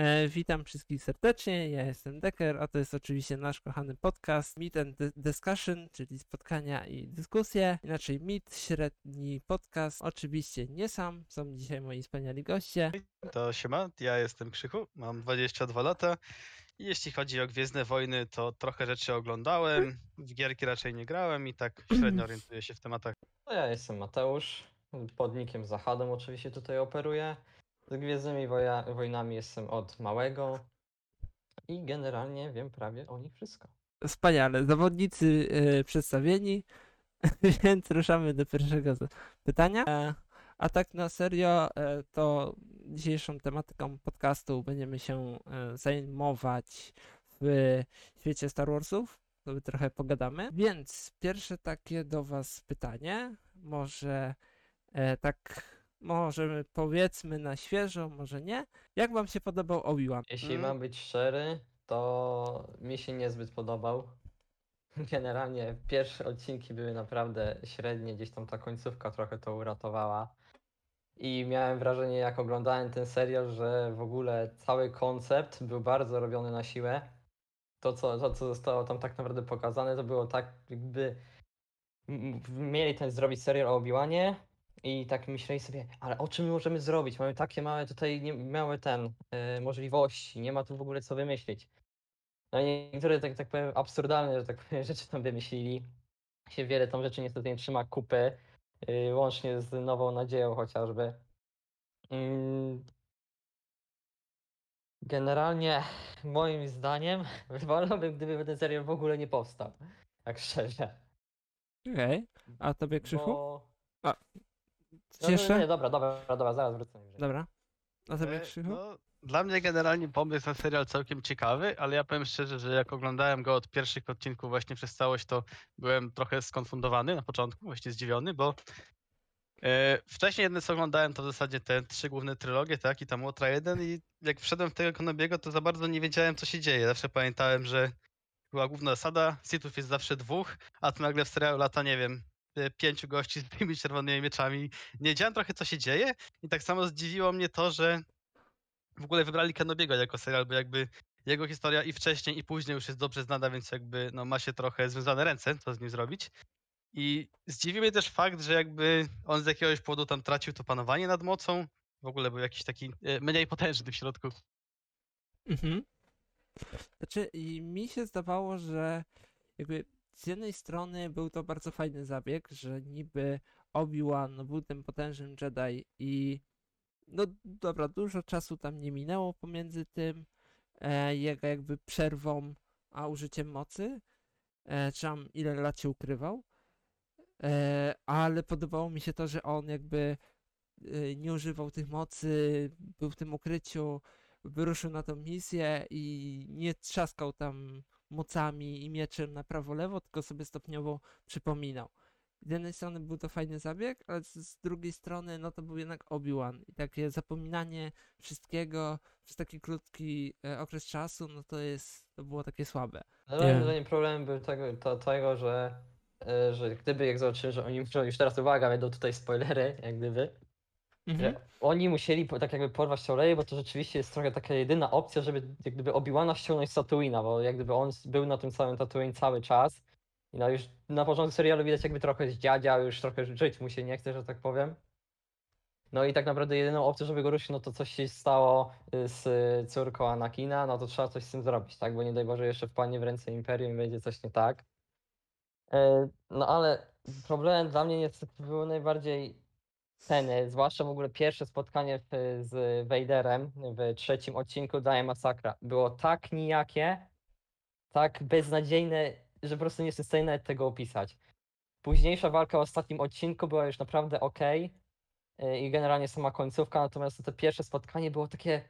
E, 0.00 0.28
witam 0.28 0.64
wszystkich 0.64 1.02
serdecznie, 1.04 1.70
ja 1.70 1.86
jestem 1.86 2.20
Decker, 2.20 2.56
a 2.56 2.68
to 2.68 2.78
jest 2.78 2.94
oczywiście 2.94 3.36
nasz 3.36 3.60
kochany 3.60 3.96
podcast 3.96 4.56
Meet 4.58 4.76
and 4.76 4.96
Di- 4.98 5.12
Discussion, 5.16 5.88
czyli 5.92 6.18
spotkania 6.18 6.86
i 6.86 7.08
dyskusje. 7.08 7.78
Inaczej 7.84 8.20
Meet, 8.20 8.56
średni 8.56 9.40
podcast. 9.40 10.02
Oczywiście 10.02 10.66
nie 10.68 10.88
sam, 10.88 11.24
są 11.28 11.56
dzisiaj 11.56 11.80
moi 11.80 12.02
wspaniali 12.02 12.42
goście. 12.42 12.92
To 13.32 13.52
siema, 13.52 13.88
ja 14.00 14.18
jestem 14.18 14.50
Krzychu, 14.50 14.86
mam 14.96 15.22
22 15.22 15.82
lata 15.82 16.16
i 16.78 16.84
jeśli 16.84 17.12
chodzi 17.12 17.40
o 17.40 17.46
Gwiezdne 17.46 17.84
Wojny, 17.84 18.26
to 18.26 18.52
trochę 18.52 18.86
rzeczy 18.86 19.14
oglądałem, 19.14 19.98
w 20.18 20.34
gierki 20.34 20.66
raczej 20.66 20.94
nie 20.94 21.06
grałem 21.06 21.48
i 21.48 21.54
tak 21.54 21.72
średnio 22.00 22.24
orientuję 22.24 22.62
się 22.62 22.74
w 22.74 22.80
tematach. 22.80 23.14
No 23.46 23.52
ja 23.52 23.66
jestem 23.66 23.96
Mateusz, 23.96 24.64
pod 25.16 25.34
nickiem 25.34 25.64
Zachadem 25.64 26.10
oczywiście 26.10 26.50
tutaj 26.50 26.78
operuję. 26.78 27.36
Z 27.90 28.00
Gwiezdnymi 28.00 28.48
woja, 28.48 28.82
Wojnami 28.82 29.34
jestem 29.34 29.70
od 29.70 30.00
małego 30.00 30.58
i 31.68 31.84
generalnie 31.84 32.50
wiem 32.52 32.70
prawie 32.70 33.06
o 33.08 33.18
nich 33.18 33.34
wszystko. 33.34 33.68
Wspaniale, 34.06 34.64
zawodnicy 34.64 35.48
e, 35.50 35.84
przedstawieni, 35.84 36.64
więc 37.62 37.90
ruszamy 37.90 38.34
do 38.34 38.46
pierwszego 38.46 38.94
z- 38.94 39.08
pytania. 39.42 39.84
E, 39.88 40.14
a 40.58 40.68
tak 40.68 40.94
na 40.94 41.08
serio, 41.08 41.68
e, 41.76 42.02
to 42.12 42.54
dzisiejszą 42.86 43.38
tematyką 43.38 43.98
podcastu 43.98 44.62
będziemy 44.62 44.98
się 44.98 45.38
e, 45.46 45.76
zajmować 45.78 46.92
w 47.40 47.82
świecie 48.20 48.48
Star 48.48 48.70
Warsów. 48.70 49.18
Sobie 49.44 49.60
trochę 49.60 49.90
pogadamy. 49.90 50.48
Więc 50.52 51.12
pierwsze 51.20 51.58
takie 51.58 52.04
do 52.04 52.24
Was 52.24 52.60
pytanie, 52.60 53.36
może 53.54 54.34
e, 54.92 55.16
tak, 55.16 55.64
może 56.00 56.64
powiedzmy 56.72 57.38
na 57.38 57.56
świeżo, 57.56 58.08
może 58.08 58.40
nie. 58.42 58.66
Jak 58.96 59.12
Wam 59.12 59.26
się 59.26 59.40
podobał 59.40 59.80
Obi-Wan? 59.80 60.22
Jeśli 60.30 60.54
Mm. 60.54 60.60
mam 60.62 60.78
być 60.78 60.98
szczery, 61.00 61.60
to 61.86 62.66
mi 62.80 62.98
się 62.98 63.12
niezbyt 63.12 63.50
podobał. 63.50 64.08
Generalnie 65.12 65.74
pierwsze 65.88 66.24
odcinki 66.24 66.74
były 66.74 66.92
naprawdę 66.94 67.60
średnie, 67.64 68.14
gdzieś 68.14 68.30
tam 68.30 68.46
ta 68.46 68.58
końcówka 68.58 69.10
trochę 69.10 69.38
to 69.38 69.54
uratowała. 69.54 70.34
I 71.16 71.44
miałem 71.48 71.78
wrażenie, 71.78 72.16
jak 72.18 72.38
oglądałem 72.38 72.90
ten 72.90 73.06
serial, 73.06 73.50
że 73.50 73.92
w 73.94 74.00
ogóle 74.00 74.50
cały 74.58 74.90
koncept 74.90 75.62
był 75.64 75.80
bardzo 75.80 76.20
robiony 76.20 76.50
na 76.50 76.62
siłę. 76.64 77.00
To, 77.80 77.92
co, 77.92 78.18
to, 78.18 78.34
co 78.34 78.46
zostało 78.48 78.84
tam 78.84 78.98
tak 78.98 79.18
naprawdę 79.18 79.42
pokazane, 79.42 79.96
to 79.96 80.04
było 80.04 80.26
tak, 80.26 80.52
jakby 80.70 81.16
m- 82.08 82.42
m- 82.48 82.70
mieli 82.70 82.94
ten 82.94 83.10
zrobić 83.10 83.42
serial 83.42 83.68
o 83.68 83.76
Obi-Wanie 83.80 84.36
i 84.82 85.06
tak 85.06 85.28
myśleli 85.28 85.60
sobie, 85.60 85.86
ale 86.00 86.18
o 86.18 86.28
czym 86.28 86.44
my 86.44 86.50
możemy 86.50 86.80
zrobić? 86.80 87.18
Mamy 87.18 87.34
takie 87.34 87.62
małe 87.62 87.86
tutaj, 87.86 88.22
nie, 88.22 88.34
małe 88.34 88.78
ten, 88.78 89.12
e, 89.30 89.60
możliwości, 89.60 90.40
nie 90.40 90.52
ma 90.52 90.64
tu 90.64 90.76
w 90.76 90.80
ogóle 90.80 91.02
co 91.02 91.14
wymyślić. 91.14 91.68
No 92.52 92.60
i 92.60 92.90
niektóre, 92.92 93.20
tak, 93.20 93.34
tak 93.34 93.48
powiem, 93.48 93.72
absurdalne, 93.74 94.40
że 94.40 94.46
tak 94.46 94.56
powiem, 94.64 94.84
rzeczy 94.84 95.08
tam 95.08 95.22
wymyślili. 95.22 95.82
Się 96.50 96.66
wiele 96.66 96.88
tam 96.88 97.02
rzeczy 97.02 97.20
niestety 97.20 97.48
nie 97.48 97.56
trzyma 97.56 97.84
kupy, 97.84 98.38
yy, 98.88 99.14
łącznie 99.14 99.60
z 99.60 99.72
Nową 99.72 100.12
Nadzieją 100.12 100.54
chociażby. 100.54 101.12
Mm. 102.10 102.84
Generalnie, 105.02 105.82
moim 106.24 106.68
zdaniem, 106.68 107.24
wolałbym, 107.66 108.16
gdyby 108.16 108.44
ten 108.44 108.56
serial 108.56 108.84
w 108.84 108.90
ogóle 108.90 109.18
nie 109.18 109.28
powstał. 109.28 109.72
Tak 110.24 110.38
szczerze. 110.38 110.94
Okej, 111.92 112.26
a 112.58 112.74
Tobie 112.74 113.00
Krzychu? 113.00 113.26
Bo... 113.26 113.70
Co 114.02 114.49
No, 115.22 115.30
jeszcze? 115.30 115.58
nie, 115.58 115.66
dobra, 115.66 115.90
dobra, 115.90 116.20
dobra, 116.28 116.54
zaraz 116.54 116.76
wrócę. 116.76 116.98
Dobra. 117.18 117.46
A 118.08 118.16
Tobie 118.16 118.36
E, 118.36 118.40
Krzychu? 118.40 118.68
No, 118.68 118.98
dla 119.22 119.44
mnie 119.44 119.60
generalnie 119.60 120.08
pomysł 120.08 120.46
na 120.46 120.54
serial 120.54 120.86
całkiem 120.86 121.22
ciekawy, 121.22 121.78
ale 121.78 121.96
ja 121.96 122.04
powiem 122.04 122.24
szczerze, 122.24 122.58
że 122.58 122.74
jak 122.74 122.92
oglądałem 122.92 123.42
go 123.42 123.54
od 123.54 123.68
pierwszych 123.68 124.10
odcinków 124.10 124.50
właśnie 124.50 124.76
przez 124.76 124.94
całość, 124.94 125.24
to 125.24 125.44
byłem 125.78 126.12
trochę 126.12 126.42
skonfundowany 126.42 127.16
na 127.16 127.22
początku, 127.22 127.64
właśnie 127.64 127.92
zdziwiony, 127.92 128.34
bo 128.34 128.54
e, 129.62 129.98
wcześniej 130.06 130.42
jedne 130.42 130.62
co 130.62 130.72
oglądałem 130.72 131.14
to 131.14 131.22
w 131.22 131.26
zasadzie 131.26 131.60
te 131.60 131.82
trzy 131.82 132.08
główne 132.08 132.36
trylogie, 132.36 132.78
tak, 132.78 133.00
i 133.00 133.06
tam 133.06 133.24
Łotra 133.24 133.48
1 133.48 133.82
i 133.82 134.00
jak 134.22 134.40
wszedłem 134.40 134.70
w 134.70 134.74
tego 134.74 134.98
Konobiego, 134.98 135.38
to 135.38 135.50
za 135.50 135.60
bardzo 135.60 135.86
nie 135.86 136.00
wiedziałem 136.00 136.34
co 136.34 136.46
się 136.46 136.60
dzieje. 136.60 136.86
Zawsze 136.86 137.08
pamiętałem, 137.08 137.66
że 137.66 137.92
była 138.52 138.68
główna 138.68 138.90
zasada, 138.90 139.36
Sithów 139.50 139.76
jest 139.76 139.88
zawsze 139.88 140.16
dwóch, 140.16 140.56
a 140.80 140.92
tu 140.92 141.02
nagle 141.02 141.24
w 141.24 141.28
serialu 141.28 141.58
lata, 141.58 141.82
nie 141.82 141.96
wiem, 141.96 142.22
pięciu 142.76 143.08
gości 143.08 143.40
z 143.40 143.48
tymi 143.48 143.76
czerwonymi 143.76 144.22
mieczami. 144.22 144.70
Nie 145.00 145.10
wiedziałem 145.10 145.34
trochę 145.34 145.54
co 145.54 145.64
się 145.64 145.78
dzieje 145.78 146.12
i 146.42 146.48
tak 146.48 146.62
samo 146.62 146.86
zdziwiło 146.86 147.32
mnie 147.32 147.48
to, 147.48 147.70
że 147.70 148.02
w 148.96 149.04
ogóle 149.04 149.24
wybrali 149.24 149.54
Kenobiego 149.54 149.94
jako 149.94 150.18
serial, 150.18 150.46
bo 150.46 150.54
jakby 150.54 150.88
jego 151.26 151.48
historia 151.48 151.82
i 151.82 151.92
wcześniej 151.92 152.38
i 152.38 152.44
później 152.44 152.74
już 152.74 152.88
jest 152.88 153.00
dobrze 153.00 153.22
znana, 153.22 153.50
więc 153.50 153.70
jakby 153.70 154.10
no, 154.14 154.24
ma 154.24 154.38
się 154.38 154.52
trochę 154.52 154.90
związane 154.90 155.24
ręce, 155.24 155.58
co 155.58 155.74
z 155.74 155.80
nim 155.80 155.90
zrobić. 155.90 156.30
I 156.92 157.28
zdziwił 157.46 157.82
mnie 157.82 157.92
też 157.92 158.08
fakt, 158.08 158.40
że 158.40 158.52
jakby 158.52 159.08
on 159.24 159.42
z 159.42 159.46
jakiegoś 159.46 159.80
powodu 159.80 160.06
tam 160.06 160.22
tracił 160.22 160.52
to 160.52 160.64
panowanie 160.64 161.08
nad 161.08 161.22
mocą. 161.22 161.66
W 162.02 162.06
ogóle 162.06 162.30
był 162.30 162.38
jakiś 162.38 162.64
taki 162.64 162.90
e, 163.02 163.20
mniej 163.20 163.46
potężny 163.46 163.92
w 163.92 163.96
środku. 163.96 164.28
Mhm. 165.46 165.82
Znaczy, 166.98 167.30
mi 167.60 167.88
się 167.88 168.06
zdawało, 168.06 168.58
że 168.58 169.04
jakby 169.58 169.84
z 170.14 170.26
jednej 170.26 170.52
strony 170.52 171.10
był 171.10 171.30
to 171.30 171.44
bardzo 171.44 171.70
fajny 171.70 172.04
zabieg, 172.04 172.48
że 172.50 172.82
niby 172.82 173.40
Obi-Wan 173.72 174.46
był 174.46 174.62
tym 174.62 174.84
potężnym 174.84 175.36
Jedi 175.40 175.84
i 175.98 176.40
no 177.08 177.24
dobra, 177.44 177.88
dużo 177.88 178.22
czasu 178.22 178.56
tam 178.56 178.80
nie 178.80 178.92
minęło 178.92 179.34
pomiędzy 179.34 179.86
tym 179.86 180.24
e, 180.80 181.16
jego 181.16 181.46
jakby 181.46 181.78
przerwą 181.78 182.54
a 182.90 183.08
użyciem 183.08 183.50
mocy, 183.50 184.00
e, 184.64 184.92
czy 184.92 185.00
tam 185.00 185.28
ile 185.34 185.54
lat 185.54 185.80
się 185.80 185.88
ukrywał, 185.88 186.42
e, 187.42 187.94
ale 188.06 188.42
podobało 188.42 188.90
mi 188.90 189.00
się 189.00 189.12
to, 189.12 189.28
że 189.28 189.42
on 189.42 189.68
jakby 189.68 190.16
nie 191.16 191.32
używał 191.32 191.70
tych 191.70 191.88
mocy, 191.88 192.70
był 192.98 193.10
w 193.10 193.16
tym 193.16 193.34
ukryciu, 193.34 194.00
wyruszył 194.44 194.90
na 194.90 195.02
tą 195.02 195.16
misję 195.16 195.86
i 195.90 196.46
nie 196.48 196.74
trzaskał 196.74 197.32
tam 197.32 197.82
mocami 198.10 198.84
i 198.84 198.90
mieczem 198.90 199.32
na 199.32 199.44
prawo-lewo, 199.44 200.00
tylko 200.00 200.22
sobie 200.22 200.44
stopniowo 200.44 201.00
przypominał. 201.26 201.88
Z 202.42 202.50
jednej 202.50 202.72
strony 202.72 203.00
był 203.00 203.18
to 203.18 203.28
fajny 203.28 203.58
zabieg, 203.58 204.04
ale 204.06 204.22
z, 204.22 204.56
drugiej 204.64 204.92
strony 204.92 205.38
no 205.38 205.50
to 205.50 205.62
był 205.62 205.78
jednak 205.78 206.04
Obi-Wan 206.10 206.62
i 206.68 206.74
takie 206.74 207.10
zapominanie 207.10 207.92
wszystkiego 208.22 208.98
przez 209.24 209.36
taki 209.36 209.60
krótki 209.60 210.34
e, 210.44 210.60
okres 210.60 210.86
czasu, 210.86 211.28
no 211.28 211.42
to 211.42 211.58
jest, 211.58 212.06
to 212.16 212.24
było 212.24 212.44
takie 212.44 212.64
słabe. 212.64 213.00
No, 213.28 213.42
moim 213.42 213.62
zdaniem 213.62 213.84
problem 213.84 214.24
był 214.24 214.40
tego, 214.40 214.76
to, 214.76 214.96
tego 214.96 215.36
że, 215.36 215.74
e, 216.26 216.54
że 216.54 216.76
gdyby 216.76 217.06
jak 217.06 217.18
zobaczyłem, 217.18 217.52
że 217.52 217.64
oni 217.64 217.80
muszą, 217.80 218.02
już 218.02 218.18
teraz 218.18 218.38
uwaga, 218.38 218.68
będą 218.68 218.90
tutaj 218.90 219.12
spoilery, 219.12 219.76
jak 219.82 219.98
gdyby, 219.98 220.34
Mhm. 221.10 221.34
że 221.34 221.40
oni 221.60 221.88
musieli 221.88 222.24
po- 222.26 222.38
tak 222.38 222.52
jakby 222.52 222.68
porwać 222.70 223.08
Leję, 223.08 223.36
bo 223.36 223.44
to 223.44 223.56
rzeczywiście 223.56 223.98
jest 223.98 224.14
trochę 224.14 224.32
taka 224.32 224.54
jedyna 224.54 224.90
opcja, 224.90 225.22
żeby 225.22 225.42
jak 225.64 225.74
gdyby 225.74 225.92
Obi-Wana 225.92 226.34
ściągnąć 226.34 226.70
z 226.72 226.74
bo 227.22 227.40
jak 227.40 227.54
gdyby 227.54 227.74
on 227.74 227.88
s- 227.88 228.06
był 228.06 228.26
na 228.26 228.38
tym 228.38 228.50
samym 228.50 228.76
Tatooine 228.76 229.12
cały 229.12 229.40
czas 229.42 229.82
i 230.32 230.38
no 230.38 230.48
już 230.48 230.62
na 230.88 231.04
początku 231.04 231.32
serialu 231.32 231.64
widać 231.64 231.84
jakby 231.84 232.00
trochę 232.00 232.30
zdziadział, 232.30 232.84
już 232.84 233.00
trochę 233.00 233.24
żyć 233.26 233.60
mu 233.60 233.68
się 233.68 233.84
nie 233.84 233.98
chce, 233.98 234.12
że 234.12 234.24
tak 234.24 234.38
powiem. 234.40 234.74
No 235.92 236.04
i 236.04 236.12
tak 236.12 236.26
naprawdę 236.26 236.56
jedyną 236.56 236.84
opcją, 236.84 237.06
żeby 237.06 237.22
go 237.22 237.30
ruszyć, 237.30 237.48
no 237.50 237.60
to 237.60 237.72
coś 237.72 237.90
się 237.90 238.08
stało 238.08 238.72
y, 238.94 239.08
z 239.08 239.26
y, 239.26 239.66
córką 239.66 240.08
Anakina, 240.08 240.66
no 240.66 240.78
to 240.78 240.86
trzeba 240.86 241.08
coś 241.08 241.24
z 241.24 241.30
tym 241.30 241.42
zrobić, 241.42 241.78
tak? 241.78 241.94
Bo 241.94 242.02
nie 242.02 242.12
daj 242.12 242.24
Boże 242.24 242.46
jeszcze 242.46 242.68
wpadnie 242.68 243.00
w 243.00 243.02
ręce 243.02 243.32
Imperium 243.32 243.72
i 243.72 243.76
będzie 243.76 244.00
coś 244.00 244.22
nie 244.22 244.30
tak. 244.30 244.64
E, 245.72 246.08
No 246.30 246.46
ale 246.48 246.86
problemem 247.26 247.68
dla 247.68 247.84
mnie 247.84 247.98
niestety 247.98 248.32
było 248.42 248.66
najbardziej 248.66 249.34
e, 250.08 250.48
zwłaszcza 250.48 250.84
w 250.84 250.88
ogóle 250.88 251.08
pierwsze 251.08 251.46
spotkanie 251.46 251.98
w, 251.98 252.38
z 252.40 252.88
Vaderem 252.88 253.52
w 253.56 253.94
trzecim 253.94 254.36
odcinku 254.36 254.80
Daje 254.80 255.04
Masakra. 255.04 255.54
Było 255.62 255.90
tak 255.90 256.32
nijakie, 256.32 257.06
tak 257.92 258.22
beznadziejne, 258.22 259.12
że 259.42 259.56
po 259.56 259.60
prostu 259.60 259.82
nie 259.82 259.86
jestem 259.86 260.04
w 260.04 260.06
stanie 260.06 260.24
nawet 260.24 260.44
tego 260.44 260.66
opisać. 260.66 261.16
Późniejsza 261.82 262.30
walka 262.30 262.58
w 262.58 262.60
ostatnim 262.60 263.00
odcinku 263.00 263.48
była 263.48 263.66
już 263.66 263.78
naprawdę 263.78 264.20
ok 264.20 264.38
i 265.60 265.70
generalnie 265.70 266.08
sama 266.08 266.30
końcówka, 266.30 266.80
natomiast 266.80 267.24
to 267.24 267.32
pierwsze 267.32 267.62
spotkanie 267.62 268.10
było 268.10 268.28
takie, 268.28 268.62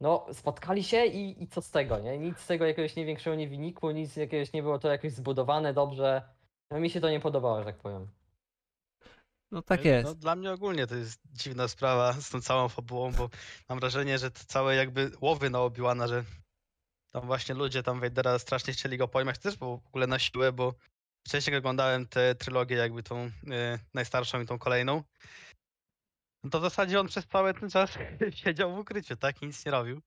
no 0.00 0.26
spotkali 0.32 0.84
się 0.84 1.06
i, 1.06 1.42
i 1.42 1.48
co 1.48 1.62
z 1.62 1.70
tego, 1.70 1.98
nie? 1.98 2.18
Nic 2.18 2.38
z 2.38 2.46
tego 2.46 2.66
jakiegoś 2.66 2.96
nie 2.96 3.04
większego 3.04 3.36
nie 3.36 3.48
wynikło, 3.48 3.92
nic 3.92 4.16
jakiegoś 4.16 4.52
nie 4.52 4.62
było 4.62 4.78
to 4.78 4.88
jakoś 4.88 5.12
zbudowane 5.12 5.74
dobrze. 5.74 6.22
No, 6.70 6.80
mi 6.80 6.90
się 6.90 7.00
to 7.00 7.10
nie 7.10 7.20
podobało, 7.20 7.58
że 7.58 7.64
tak 7.64 7.78
powiem. 7.78 8.19
No 9.50 9.62
tak 9.62 9.86
E, 9.86 9.88
jest. 9.88 10.04
No, 10.08 10.14
dla 10.14 10.36
mnie 10.36 10.52
ogólnie 10.52 10.86
to 10.86 10.94
jest 10.94 11.20
dziwna 11.32 11.68
sprawa 11.68 12.12
z 12.12 12.30
tą 12.30 12.40
całą 12.40 12.68
fabułą, 12.68 13.12
bo 13.12 13.30
mam 13.68 13.80
wrażenie, 13.80 14.18
że 14.18 14.30
te 14.30 14.44
całe 14.44 14.74
jakby 14.74 15.10
łowy 15.20 15.50
na 15.50 15.58
Obi-Wana, 15.58 16.08
że 16.08 16.24
tam 17.12 17.26
właśnie 17.26 17.54
ludzie 17.54 17.82
tam 17.82 18.00
Vadera 18.00 18.38
strasznie 18.38 18.72
chcieli 18.72 18.98
go 18.98 19.08
pojmać 19.08 19.38
też, 19.38 19.56
bo 19.56 19.78
w 19.78 19.86
ogóle 19.86 20.06
na 20.06 20.18
siłę, 20.18 20.52
bo 20.52 20.74
wcześniej 21.26 21.56
oglądałem 21.56 22.06
tę 22.06 22.34
trylogię 22.34 22.76
jakby 22.76 23.02
tą 23.02 23.16
e, 23.50 23.78
najstarszą 23.94 24.40
i 24.40 24.46
tą 24.46 24.58
kolejną, 24.58 25.02
no 26.44 26.50
to 26.50 26.58
w 26.58 26.62
zasadzie 26.62 27.00
on 27.00 27.06
przez 27.08 27.26
cały 27.26 27.54
ten 27.54 27.70
czas 27.70 27.90
siedział 28.44 28.74
w 28.74 28.78
ukryciu, 28.78 29.16
tak? 29.16 29.42
I 29.42 29.46
nic 29.46 29.66
nie 29.66 29.72
robił. 29.72 30.00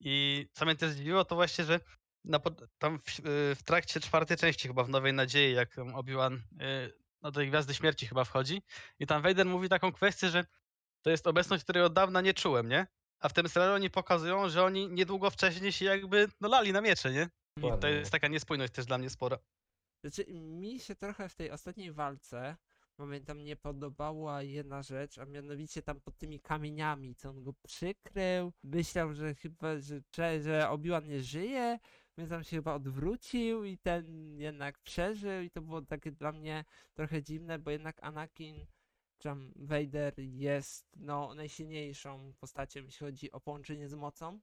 I 0.00 0.46
co 0.52 0.64
mnie 0.64 0.76
też 0.76 0.90
zdziwiło, 0.90 1.24
to 1.24 1.34
właśnie, 1.34 1.64
że 1.64 1.80
na, 2.24 2.40
tam 2.78 2.98
w, 2.98 3.18
y, 3.18 3.54
w 3.54 3.62
trakcie 3.64 4.00
czwartej 4.00 4.36
części 4.36 4.68
chyba 4.68 4.84
w 4.84 4.88
Nowej 4.88 5.12
Nadziei, 5.12 5.54
jak 5.54 5.76
Obi-Wan 5.78 6.34
y, 6.34 6.40
no, 7.22 7.30
do 7.30 7.40
tej 7.40 7.48
Gwiazdy 7.48 7.74
Śmierci 7.74 8.06
chyba 8.06 8.24
wchodzi 8.24 8.62
i 8.98 9.06
tam 9.06 9.22
Vader 9.22 9.46
mówi 9.46 9.68
taką 9.68 9.92
kwestię, 9.92 10.28
że 10.28 10.44
to 11.02 11.10
jest 11.10 11.26
obecność, 11.26 11.64
której 11.64 11.82
od 11.82 11.92
dawna 11.92 12.20
nie 12.20 12.34
czułem, 12.34 12.68
nie? 12.68 12.86
A 13.20 13.28
w 13.28 13.32
tym 13.32 13.48
serialu 13.48 13.74
oni 13.74 13.90
pokazują, 13.90 14.48
że 14.48 14.64
oni 14.64 14.88
niedługo 14.88 15.30
wcześniej 15.30 15.72
się 15.72 15.84
jakby 15.84 16.28
no, 16.40 16.48
lali 16.48 16.72
na 16.72 16.80
miecze, 16.80 17.12
nie? 17.12 17.30
I 17.56 17.80
to 17.80 17.88
jest 17.88 18.10
taka 18.10 18.28
niespójność 18.28 18.72
też 18.72 18.86
dla 18.86 18.98
mnie 18.98 19.10
spora. 19.10 19.38
Znaczy, 20.04 20.32
mi 20.32 20.80
się 20.80 20.96
trochę 20.96 21.28
w 21.28 21.34
tej 21.34 21.50
ostatniej 21.50 21.92
walce, 21.92 22.56
pamiętam, 22.96 23.44
nie 23.44 23.56
podobała 23.56 24.42
jedna 24.42 24.82
rzecz, 24.82 25.18
a 25.18 25.24
mianowicie 25.24 25.82
tam 25.82 26.00
pod 26.00 26.18
tymi 26.18 26.40
kamieniami, 26.40 27.14
co 27.14 27.30
on 27.30 27.42
go 27.42 27.52
przykrył, 27.62 28.52
myślał, 28.62 29.14
że 29.14 29.34
chyba, 29.34 29.80
że, 29.80 30.00
że, 30.16 30.42
że 30.42 30.68
Obi-Wan 30.70 31.06
nie 31.06 31.22
żyje, 31.22 31.78
więc 32.20 32.30
tam 32.30 32.44
się 32.44 32.56
chyba 32.56 32.74
odwrócił 32.74 33.64
i 33.64 33.78
ten 33.78 34.36
jednak 34.38 34.78
przeżył 34.78 35.42
i 35.42 35.50
to 35.50 35.62
było 35.62 35.82
takie 35.82 36.12
dla 36.12 36.32
mnie 36.32 36.64
trochę 36.94 37.22
dziwne, 37.22 37.58
bo 37.58 37.70
jednak 37.70 37.98
Anakin 38.02 38.66
czy 39.18 39.28
tam 39.28 39.52
Vader 39.56 40.14
jest 40.18 40.96
no 40.96 41.34
najsilniejszą 41.34 42.32
postacią, 42.40 42.80
jeśli 42.80 43.06
chodzi 43.06 43.32
o 43.32 43.40
połączenie 43.40 43.88
z 43.88 43.94
mocą 43.94 44.40